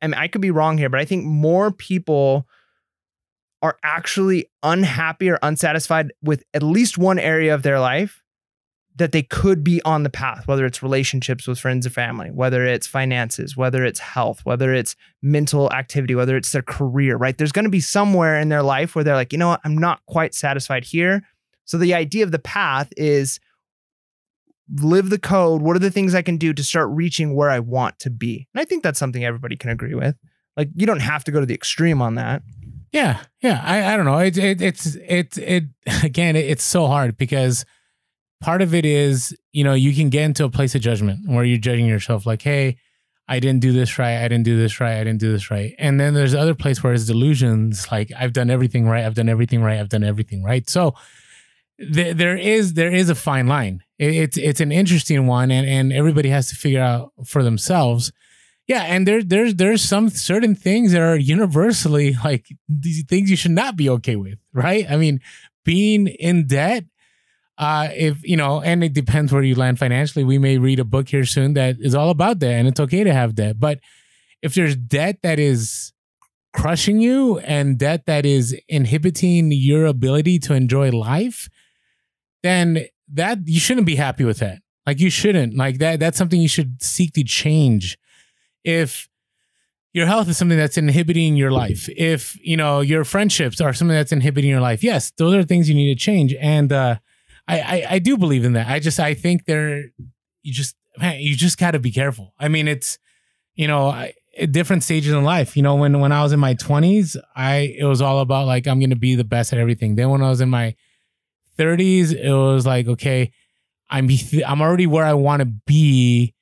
I 0.01 0.07
mean 0.07 0.15
I 0.15 0.27
could 0.27 0.41
be 0.41 0.51
wrong 0.51 0.77
here, 0.77 0.89
but 0.89 0.99
I 0.99 1.05
think 1.05 1.23
more 1.25 1.71
people 1.71 2.47
are 3.61 3.77
actually 3.83 4.47
unhappy 4.63 5.29
or 5.29 5.39
unsatisfied 5.41 6.11
with 6.21 6.43
at 6.53 6.63
least 6.63 6.97
one 6.97 7.19
area 7.19 7.53
of 7.53 7.63
their 7.63 7.79
life 7.79 8.21
that 8.95 9.13
they 9.13 9.23
could 9.23 9.63
be 9.63 9.81
on 9.83 10.03
the 10.03 10.09
path, 10.09 10.47
whether 10.47 10.65
it's 10.65 10.83
relationships 10.83 11.47
with 11.47 11.59
friends 11.59 11.87
or 11.87 11.89
family, 11.89 12.29
whether 12.29 12.65
it's 12.65 12.87
finances, 12.87 13.55
whether 13.55 13.85
it's 13.85 13.99
health, 13.99 14.41
whether 14.43 14.73
it's 14.73 14.95
mental 15.21 15.71
activity, 15.71 16.13
whether 16.13 16.35
it's 16.35 16.51
their 16.51 16.61
career, 16.61 17.15
right? 17.15 17.37
There's 17.37 17.53
going 17.53 17.65
to 17.65 17.71
be 17.71 17.79
somewhere 17.79 18.37
in 18.37 18.49
their 18.49 18.63
life 18.63 18.93
where 18.93 19.03
they're 19.03 19.15
like, 19.15 19.31
you 19.31 19.39
know 19.39 19.49
what, 19.49 19.61
I'm 19.63 19.77
not 19.77 20.05
quite 20.07 20.33
satisfied 20.33 20.83
here. 20.83 21.25
So 21.65 21.77
the 21.77 21.93
idea 21.93 22.25
of 22.25 22.31
the 22.31 22.39
path 22.39 22.89
is 22.97 23.39
live 24.79 25.09
the 25.09 25.19
code. 25.19 25.61
What 25.61 25.75
are 25.75 25.79
the 25.79 25.91
things 25.91 26.13
I 26.13 26.21
can 26.21 26.37
do 26.37 26.53
to 26.53 26.63
start 26.63 26.89
reaching 26.91 27.33
where 27.33 27.49
I 27.49 27.59
want 27.59 27.97
to 27.99 28.09
be? 28.09 28.47
And 28.53 28.61
I 28.61 28.65
think 28.65 28.83
that's 28.83 28.99
something 28.99 29.23
everybody 29.23 29.55
can 29.55 29.69
agree 29.69 29.95
with. 29.95 30.15
Like 30.57 30.69
you 30.75 30.85
don't 30.85 30.99
have 30.99 31.23
to 31.25 31.31
go 31.31 31.39
to 31.39 31.45
the 31.45 31.53
extreme 31.53 32.01
on 32.01 32.15
that. 32.15 32.41
Yeah, 32.91 33.23
yeah. 33.41 33.61
I, 33.63 33.93
I 33.93 33.97
don't 33.97 34.05
know. 34.05 34.17
It, 34.19 34.37
it 34.37 34.61
it's 34.61 34.95
it 34.95 35.37
it 35.37 35.63
again. 36.03 36.35
It, 36.35 36.45
it's 36.45 36.63
so 36.63 36.87
hard 36.87 37.17
because 37.17 37.65
part 38.41 38.61
of 38.61 38.73
it 38.73 38.85
is 38.85 39.35
you 39.53 39.63
know 39.63 39.73
you 39.73 39.93
can 39.95 40.09
get 40.09 40.23
into 40.23 40.43
a 40.43 40.49
place 40.49 40.75
of 40.75 40.81
judgment 40.81 41.27
where 41.27 41.43
you're 41.43 41.57
judging 41.57 41.85
yourself 41.85 42.25
like, 42.25 42.41
hey, 42.41 42.77
I 43.27 43.39
didn't 43.39 43.61
do 43.61 43.71
this 43.71 43.97
right. 43.97 44.17
I 44.17 44.27
didn't 44.27 44.43
do 44.43 44.57
this 44.57 44.79
right. 44.81 44.97
I 44.97 45.03
didn't 45.05 45.19
do 45.19 45.31
this 45.31 45.49
right. 45.49 45.73
And 45.79 45.99
then 45.99 46.13
there's 46.13 46.35
other 46.35 46.53
place 46.55 46.83
where 46.83 46.93
it's 46.93 47.05
delusions. 47.05 47.89
Like 47.91 48.11
I've 48.17 48.33
done 48.33 48.49
everything 48.49 48.87
right. 48.87 49.05
I've 49.05 49.15
done 49.15 49.29
everything 49.29 49.61
right. 49.61 49.79
I've 49.79 49.89
done 49.89 50.03
everything 50.03 50.43
right. 50.43 50.69
So 50.69 50.95
th- 51.79 52.17
there 52.17 52.35
is 52.37 52.73
there 52.73 52.91
is 52.93 53.09
a 53.09 53.15
fine 53.15 53.47
line. 53.47 53.83
It, 53.97 54.15
it's 54.15 54.37
it's 54.37 54.59
an 54.59 54.73
interesting 54.73 55.27
one, 55.27 55.49
and 55.49 55.65
and 55.65 55.93
everybody 55.93 56.29
has 56.29 56.49
to 56.49 56.55
figure 56.55 56.81
out 56.81 57.13
for 57.25 57.41
themselves 57.41 58.11
yeah, 58.71 58.83
and 58.83 59.05
there 59.05 59.21
there's 59.21 59.55
there's 59.55 59.81
some 59.81 60.09
certain 60.09 60.55
things 60.55 60.93
that 60.93 61.01
are 61.01 61.17
universally 61.17 62.15
like 62.23 62.47
these 62.69 63.03
things 63.03 63.29
you 63.29 63.35
should 63.35 63.51
not 63.51 63.75
be 63.75 63.89
okay 63.89 64.15
with, 64.15 64.39
right? 64.53 64.89
I 64.89 64.95
mean, 64.95 65.19
being 65.65 66.07
in 66.07 66.47
debt 66.47 66.85
uh, 67.57 67.89
if 67.93 68.23
you 68.23 68.37
know, 68.37 68.61
and 68.61 68.81
it 68.81 68.93
depends 68.93 69.33
where 69.33 69.43
you 69.43 69.55
land 69.55 69.77
financially. 69.77 70.23
We 70.23 70.37
may 70.37 70.57
read 70.57 70.79
a 70.79 70.85
book 70.85 71.09
here 71.09 71.25
soon 71.25 71.53
that 71.55 71.75
is 71.79 71.93
all 71.93 72.09
about 72.09 72.39
that, 72.39 72.53
and 72.53 72.65
it's 72.67 72.79
okay 72.79 73.03
to 73.03 73.13
have 73.13 73.35
debt. 73.35 73.59
But 73.59 73.79
if 74.41 74.53
there's 74.53 74.77
debt 74.77 75.17
that 75.21 75.37
is 75.37 75.91
crushing 76.53 77.01
you 77.01 77.39
and 77.39 77.77
debt 77.77 78.05
that 78.05 78.25
is 78.25 78.57
inhibiting 78.69 79.51
your 79.51 79.85
ability 79.85 80.39
to 80.39 80.53
enjoy 80.53 80.91
life, 80.91 81.49
then 82.41 82.85
that 83.13 83.39
you 83.45 83.59
shouldn't 83.59 83.85
be 83.85 83.95
happy 83.95 84.23
with 84.23 84.39
that. 84.39 84.59
Like 84.87 85.01
you 85.01 85.09
shouldn't. 85.09 85.55
Like 85.55 85.77
that. 85.79 85.99
That's 85.99 86.17
something 86.17 86.41
you 86.41 86.47
should 86.47 86.81
seek 86.81 87.13
to 87.13 87.23
change 87.23 87.97
if 88.63 89.09
your 89.93 90.05
health 90.05 90.29
is 90.29 90.37
something 90.37 90.57
that's 90.57 90.77
inhibiting 90.77 91.35
your 91.35 91.51
life 91.51 91.89
if 91.89 92.37
you 92.45 92.55
know 92.55 92.81
your 92.81 93.03
friendships 93.03 93.59
are 93.59 93.73
something 93.73 93.95
that's 93.95 94.11
inhibiting 94.11 94.49
your 94.49 94.61
life 94.61 94.83
yes 94.83 95.11
those 95.17 95.33
are 95.33 95.43
things 95.43 95.67
you 95.69 95.75
need 95.75 95.93
to 95.93 95.99
change. 95.99 96.33
And 96.39 96.71
uh, 96.71 96.97
I, 97.47 97.59
I, 97.59 97.85
I 97.91 97.99
do 97.99 98.17
believe 98.17 98.45
in 98.45 98.53
that. 98.53 98.67
I 98.67 98.79
just 98.79 98.99
i 98.99 99.13
think 99.13 99.45
they're 99.45 99.85
you 100.43 100.53
just 100.53 100.75
man 100.97 101.19
you 101.19 101.35
just 101.35 101.57
got 101.57 101.71
to 101.71 101.79
be 101.79 101.91
careful. 101.91 102.33
I 102.39 102.47
mean 102.47 102.67
it's 102.67 102.97
you 103.55 103.67
know 103.67 103.87
I, 103.87 104.13
different 104.49 104.83
stages 104.83 105.13
in 105.13 105.23
life. 105.23 105.57
You 105.57 105.63
know 105.63 105.75
when 105.75 105.99
when 105.99 106.11
i 106.11 106.23
was 106.23 106.31
in 106.31 106.39
my 106.39 106.55
20s 106.55 107.17
i 107.35 107.75
it 107.77 107.85
was 107.85 108.01
all 108.01 108.19
about 108.19 108.47
like 108.47 108.67
i'm 108.67 108.79
gonna 108.79 108.95
be 108.95 109.15
the 109.15 109.23
best 109.23 109.53
at 109.53 109.59
everything. 109.59 109.95
Then 109.95 110.09
when 110.09 110.21
i 110.21 110.29
was 110.29 110.41
in 110.41 110.49
my 110.49 110.75
30s 111.59 112.13
it 112.13 112.33
was 112.33 112.65
like 112.65 112.87
okay 112.87 113.31
i'm 113.89 114.09
i'm 114.47 114.61
already 114.61 114.87
where 114.87 115.03
i 115.05 115.13
want 115.13 115.41
to 115.41 115.45
be 115.45 116.33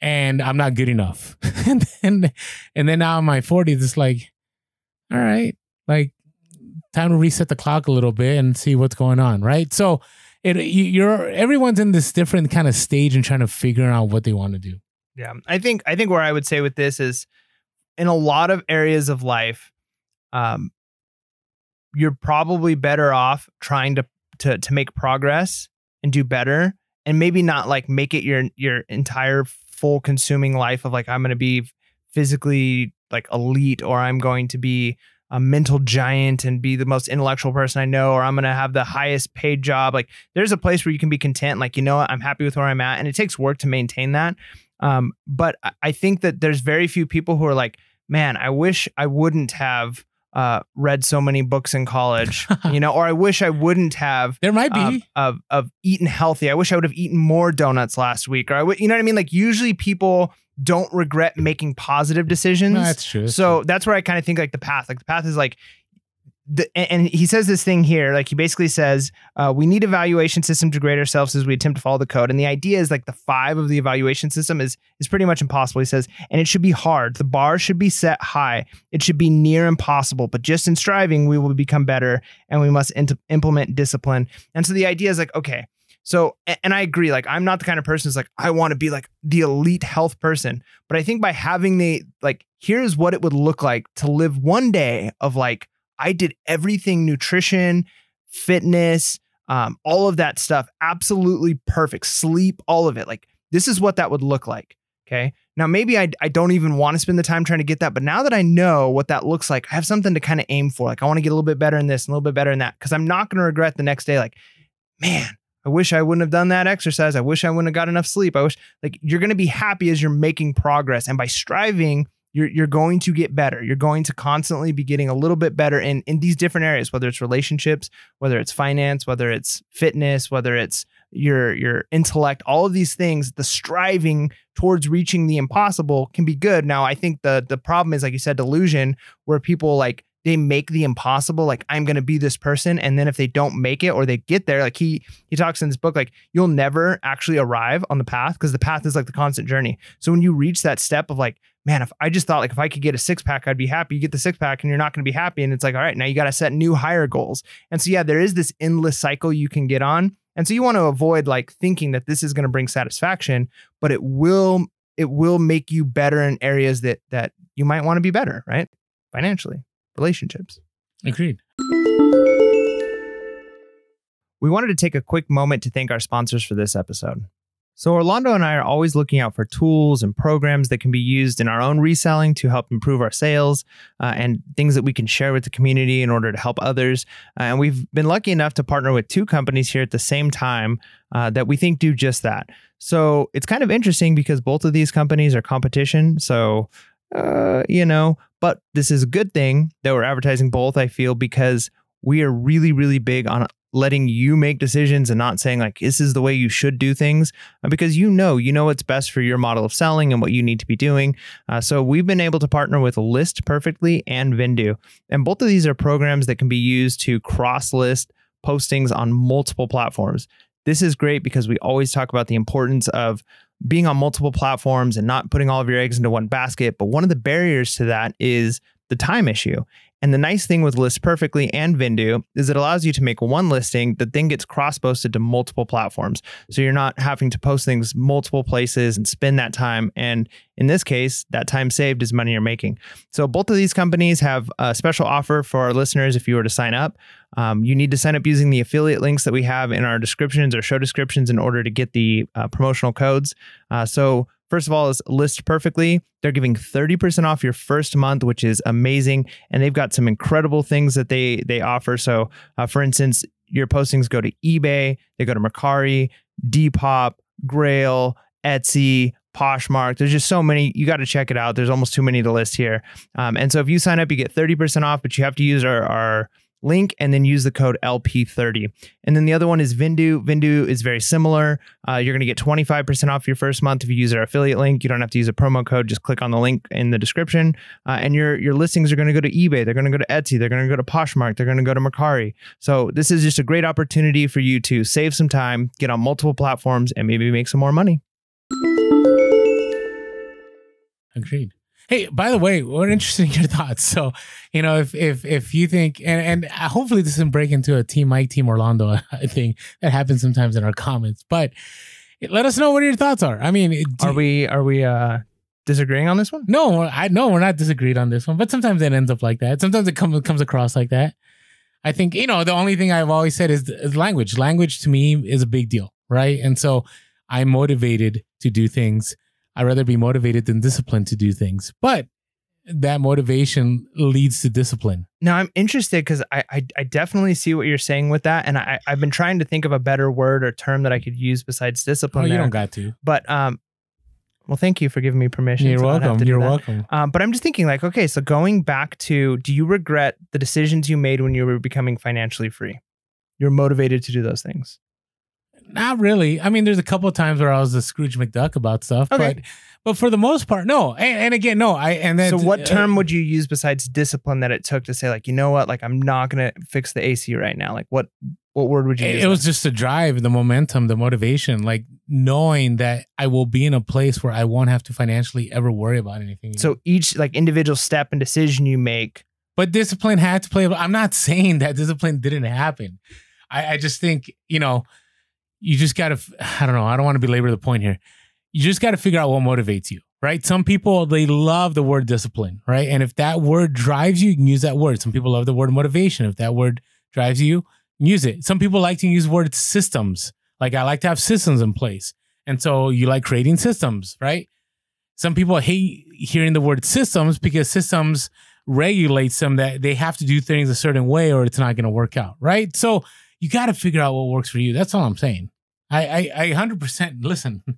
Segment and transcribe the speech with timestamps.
[0.00, 1.36] and I'm not good enough.
[1.66, 2.32] and then
[2.74, 4.32] and then now in my 40s, it's like,
[5.12, 5.56] all right,
[5.88, 6.12] like
[6.92, 9.72] time to reset the clock a little bit and see what's going on, right?
[9.72, 10.00] So
[10.42, 14.24] it you're everyone's in this different kind of stage and trying to figure out what
[14.24, 14.78] they want to do.
[15.16, 15.34] Yeah.
[15.46, 17.26] I think I think where I would say with this is
[17.98, 19.70] in a lot of areas of life,
[20.32, 20.70] um,
[21.94, 24.06] you're probably better off trying to
[24.38, 25.68] to to make progress
[26.02, 29.44] and do better and maybe not like make it your your entire
[29.80, 31.68] full consuming life of like I'm going to be
[32.12, 34.98] physically like elite or I'm going to be
[35.30, 38.52] a mental giant and be the most intellectual person I know, or I'm going to
[38.52, 39.94] have the highest paid job.
[39.94, 41.60] Like there's a place where you can be content.
[41.60, 42.10] Like, you know, what?
[42.10, 42.98] I'm happy with where I'm at.
[42.98, 44.34] And it takes work to maintain that.
[44.80, 48.88] Um, but I think that there's very few people who are like, man, I wish
[48.96, 53.42] I wouldn't have uh, read so many books in college, you know, or I wish
[53.42, 54.38] I wouldn't have.
[54.40, 56.50] There might be um, of of eaten healthy.
[56.50, 58.94] I wish I would have eaten more donuts last week, or I would, you know
[58.94, 59.16] what I mean.
[59.16, 62.74] Like usually people don't regret making positive decisions.
[62.74, 63.28] No, that's true.
[63.28, 64.88] So that's where I kind of think like the path.
[64.88, 65.56] Like the path is like
[66.52, 69.86] the, and he says this thing here, like he basically says, uh, we need a
[69.86, 72.28] evaluation system to grade ourselves as we attempt to follow the code.
[72.28, 75.40] And the idea is like the five of the evaluation system is is pretty much
[75.40, 75.80] impossible.
[75.80, 77.16] He says, and it should be hard.
[77.16, 78.66] The bar should be set high.
[78.90, 80.26] It should be near impossible.
[80.26, 84.28] But just in striving, we will become better, and we must int- implement discipline.
[84.54, 85.66] And so the idea is like, okay,
[86.02, 88.72] so, and I agree, like, I'm not the kind of person who's like, I want
[88.72, 90.64] to be like the elite health person.
[90.88, 94.38] But I think by having the, like, here's what it would look like to live
[94.38, 95.68] one day of like
[96.00, 97.84] I did everything nutrition,
[98.28, 102.06] fitness, um, all of that stuff, absolutely perfect.
[102.06, 103.06] Sleep, all of it.
[103.06, 104.76] Like this is what that would look like.
[105.06, 105.32] Okay.
[105.56, 107.92] Now, maybe I, I don't even want to spend the time trying to get that,
[107.92, 110.46] but now that I know what that looks like, I have something to kind of
[110.48, 110.86] aim for.
[110.86, 112.34] Like, I want to get a little bit better in this and a little bit
[112.34, 114.18] better in that because I'm not going to regret the next day.
[114.18, 114.36] Like,
[115.00, 115.36] man,
[115.66, 117.16] I wish I wouldn't have done that exercise.
[117.16, 118.36] I wish I wouldn't have got enough sleep.
[118.36, 121.08] I wish, like, you're going to be happy as you're making progress.
[121.08, 123.62] And by striving, you're, you're going to get better.
[123.62, 126.92] You're going to constantly be getting a little bit better in, in these different areas,
[126.92, 132.64] whether it's relationships, whether it's finance, whether it's fitness, whether it's your your intellect all
[132.64, 137.20] of these things the striving towards reaching the impossible can be good now i think
[137.22, 141.44] the the problem is like you said delusion where people like they make the impossible
[141.44, 144.04] like i'm going to be this person and then if they don't make it or
[144.04, 147.84] they get there like he he talks in this book like you'll never actually arrive
[147.90, 149.78] on the path because the path is like the constant journey.
[149.98, 152.58] So when you reach that step of like man if i just thought like if
[152.58, 154.70] i could get a six pack i'd be happy you get the six pack and
[154.70, 156.32] you're not going to be happy and it's like all right now you got to
[156.32, 157.42] set new higher goals.
[157.70, 160.62] And so yeah there is this endless cycle you can get on and so you
[160.62, 163.48] want to avoid like thinking that this is going to bring satisfaction,
[163.80, 164.66] but it will
[164.96, 168.44] it will make you better in areas that that you might want to be better,
[168.46, 168.68] right?
[169.12, 169.62] Financially,
[169.96, 170.60] relationships.
[171.04, 171.38] Agreed.
[174.40, 177.26] We wanted to take a quick moment to thank our sponsors for this episode.
[177.80, 180.98] So, Orlando and I are always looking out for tools and programs that can be
[180.98, 183.64] used in our own reselling to help improve our sales
[184.00, 187.06] uh, and things that we can share with the community in order to help others.
[187.38, 190.30] Uh, and we've been lucky enough to partner with two companies here at the same
[190.30, 190.78] time
[191.12, 192.50] uh, that we think do just that.
[192.76, 196.18] So, it's kind of interesting because both of these companies are competition.
[196.18, 196.68] So,
[197.14, 201.14] uh, you know, but this is a good thing that we're advertising both, I feel,
[201.14, 201.70] because
[202.02, 206.00] we are really, really big on letting you make decisions and not saying like this
[206.00, 207.32] is the way you should do things
[207.62, 210.32] uh, because you know you know what's best for your model of selling and what
[210.32, 211.14] you need to be doing
[211.48, 214.74] uh, so we've been able to partner with List Perfectly and Vendoo
[215.08, 218.12] and both of these are programs that can be used to cross list
[218.44, 220.28] postings on multiple platforms.
[220.66, 223.22] This is great because we always talk about the importance of
[223.66, 226.86] being on multiple platforms and not putting all of your eggs into one basket but
[226.86, 229.64] one of the barriers to that is the time issue
[230.02, 233.20] and the nice thing with List Perfectly and Vendoo is it allows you to make
[233.20, 236.22] one listing that then gets cross posted to multiple platforms.
[236.50, 239.92] So you're not having to post things multiple places and spend that time.
[239.96, 242.78] And in this case, that time saved is money you're making.
[243.12, 246.42] So both of these companies have a special offer for our listeners if you were
[246.42, 246.96] to sign up.
[247.36, 249.98] Um, you need to sign up using the affiliate links that we have in our
[249.98, 253.34] descriptions or show descriptions in order to get the uh, promotional codes.
[253.70, 256.02] Uh, so First of all, is List Perfectly.
[256.22, 259.26] They're giving 30% off your first month, which is amazing.
[259.50, 261.96] And they've got some incredible things that they they offer.
[261.96, 266.10] So, uh, for instance, your postings go to eBay, they go to Mercari,
[266.48, 267.14] Depop,
[267.46, 268.14] Grailed,
[268.44, 269.98] Etsy, Poshmark.
[269.98, 270.72] There's just so many.
[270.74, 271.54] You got to check it out.
[271.54, 272.82] There's almost too many to list here.
[273.14, 275.44] Um, and so if you sign up, you get 30% off, but you have to
[275.44, 276.30] use our, our
[276.62, 278.70] link and then use the code LP30.
[279.04, 280.24] And then the other one is Vendoo.
[280.24, 281.58] Vendoo is very similar.
[281.88, 284.58] Uh, you're going to get 25% off your first month if you use our affiliate
[284.58, 284.82] link.
[284.82, 285.88] You don't have to use a promo code.
[285.88, 287.54] Just click on the link in the description.
[287.86, 289.64] Uh, and your, your listings are going to go to eBay.
[289.64, 290.38] They're going to go to Etsy.
[290.38, 291.36] They're going to go to Poshmark.
[291.36, 292.34] They're going to go to Mercari.
[292.58, 296.00] So this is just a great opportunity for you to save some time, get on
[296.00, 298.00] multiple platforms, and maybe make some more money.
[301.16, 301.52] Agreed.
[301.90, 303.82] Hey, by the way, what interesting your thoughts.
[303.82, 304.12] So,
[304.52, 307.82] you know, if if if you think and and hopefully this doesn't break into a
[307.82, 311.24] team Mike, team Orlando, I think that happens sometimes in our comments.
[311.28, 311.52] But
[312.28, 313.40] let us know what your thoughts are.
[313.40, 315.18] I mean, are we are we uh
[315.66, 316.44] disagreeing on this one?
[316.46, 319.40] No, I know we're not disagreed on this one, but sometimes it ends up like
[319.40, 319.60] that.
[319.60, 321.14] Sometimes it comes comes across like that.
[321.82, 324.38] I think you know the only thing I've always said is, is language.
[324.38, 326.38] Language to me is a big deal, right?
[326.38, 326.84] And so
[327.28, 329.16] I'm motivated to do things
[329.60, 331.74] I'd rather be motivated than disciplined to do things.
[331.82, 332.06] But
[332.64, 335.06] that motivation leads to discipline.
[335.20, 338.56] Now I'm interested because I, I, I definitely see what you're saying with that, and
[338.56, 341.14] I I've been trying to think of a better word or term that I could
[341.14, 342.24] use besides discipline.
[342.24, 342.40] Oh, you there.
[342.40, 342.94] don't got to.
[343.04, 343.60] But um,
[344.48, 345.66] well, thank you for giving me permission.
[345.66, 346.26] You're welcome.
[346.26, 346.86] You're welcome.
[346.88, 350.38] Um, but I'm just thinking, like, okay, so going back to, do you regret the
[350.38, 352.80] decisions you made when you were becoming financially free?
[353.38, 354.78] You're motivated to do those things.
[355.68, 356.40] Not really.
[356.40, 359.10] I mean, there's a couple of times where I was a Scrooge McDuck about stuff,
[359.12, 359.34] okay.
[359.34, 359.44] but
[359.84, 360.94] but for the most part, no.
[360.94, 361.74] And, and again, no.
[361.74, 364.84] I and then so what uh, term would you use besides discipline that it took
[364.84, 367.72] to say like, you know what, like I'm not gonna fix the AC right now.
[367.72, 368.08] Like what
[368.52, 369.24] what word would you it, use?
[369.24, 373.64] It was just the drive, the momentum, the motivation, like knowing that I will be
[373.64, 376.58] in a place where I won't have to financially ever worry about anything.
[376.58, 379.24] So each like individual step and decision you make.
[379.56, 380.66] But discipline had to play.
[380.66, 382.98] I'm not saying that discipline didn't happen.
[383.50, 384.84] I, I just think, you know,
[385.60, 386.18] you just got to,
[386.60, 387.98] I don't know, I don't want to belabor the point here.
[388.52, 390.44] You just got to figure out what motivates you, right?
[390.44, 392.88] Some people, they love the word discipline, right?
[392.88, 395.00] And if that word drives you, you can use that word.
[395.00, 396.26] Some people love the word motivation.
[396.26, 396.80] If that word
[397.12, 397.64] drives you,
[397.98, 398.42] use it.
[398.44, 400.32] Some people like to use word systems.
[400.58, 402.12] Like I like to have systems in place.
[402.46, 404.48] And so you like creating systems, right?
[405.14, 408.30] Some people hate hearing the word systems because systems
[408.66, 411.84] regulates them that they have to do things a certain way or it's not going
[411.84, 412.74] to work out, right?
[412.74, 413.04] So
[413.40, 414.72] you got to figure out what works for you.
[414.72, 415.50] That's all I'm saying.
[415.90, 417.62] I, I, I 100% listen.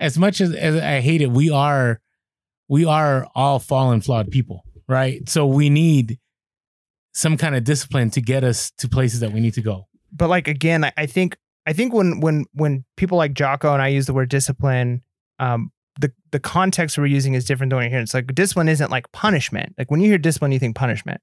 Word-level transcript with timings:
As 0.00 0.18
much 0.18 0.40
as, 0.40 0.52
as 0.52 0.74
I 0.74 1.00
hate 1.00 1.22
it, 1.22 1.30
we 1.30 1.48
are, 1.48 2.00
we 2.68 2.84
are 2.84 3.28
all 3.36 3.60
fallen, 3.60 4.00
flawed 4.00 4.32
people, 4.32 4.64
right? 4.88 5.28
So 5.28 5.46
we 5.46 5.70
need 5.70 6.18
some 7.12 7.36
kind 7.36 7.54
of 7.54 7.62
discipline 7.62 8.10
to 8.10 8.20
get 8.20 8.42
us 8.42 8.72
to 8.78 8.88
places 8.88 9.20
that 9.20 9.30
we 9.32 9.38
need 9.38 9.54
to 9.54 9.62
go. 9.62 9.86
But 10.12 10.28
like 10.28 10.48
again, 10.48 10.84
I, 10.84 10.92
I 10.96 11.06
think 11.06 11.36
I 11.66 11.72
think 11.72 11.92
when 11.92 12.20
when 12.20 12.46
when 12.52 12.84
people 12.96 13.16
like 13.16 13.34
Jocko 13.34 13.72
and 13.72 13.82
I 13.82 13.88
use 13.88 14.06
the 14.06 14.12
word 14.12 14.28
discipline, 14.28 15.02
um, 15.38 15.70
the 16.00 16.12
the 16.32 16.40
context 16.40 16.98
we're 16.98 17.06
using 17.06 17.34
is 17.34 17.44
different 17.44 17.70
than 17.70 17.76
what 17.76 17.82
you're 17.82 17.90
hearing. 17.90 18.02
It's 18.02 18.14
like 18.14 18.34
discipline 18.34 18.68
isn't 18.68 18.90
like 18.90 19.10
punishment. 19.12 19.74
Like 19.78 19.90
when 19.90 20.00
you 20.00 20.08
hear 20.08 20.18
discipline, 20.18 20.52
you 20.52 20.58
think 20.58 20.74
punishment. 20.74 21.20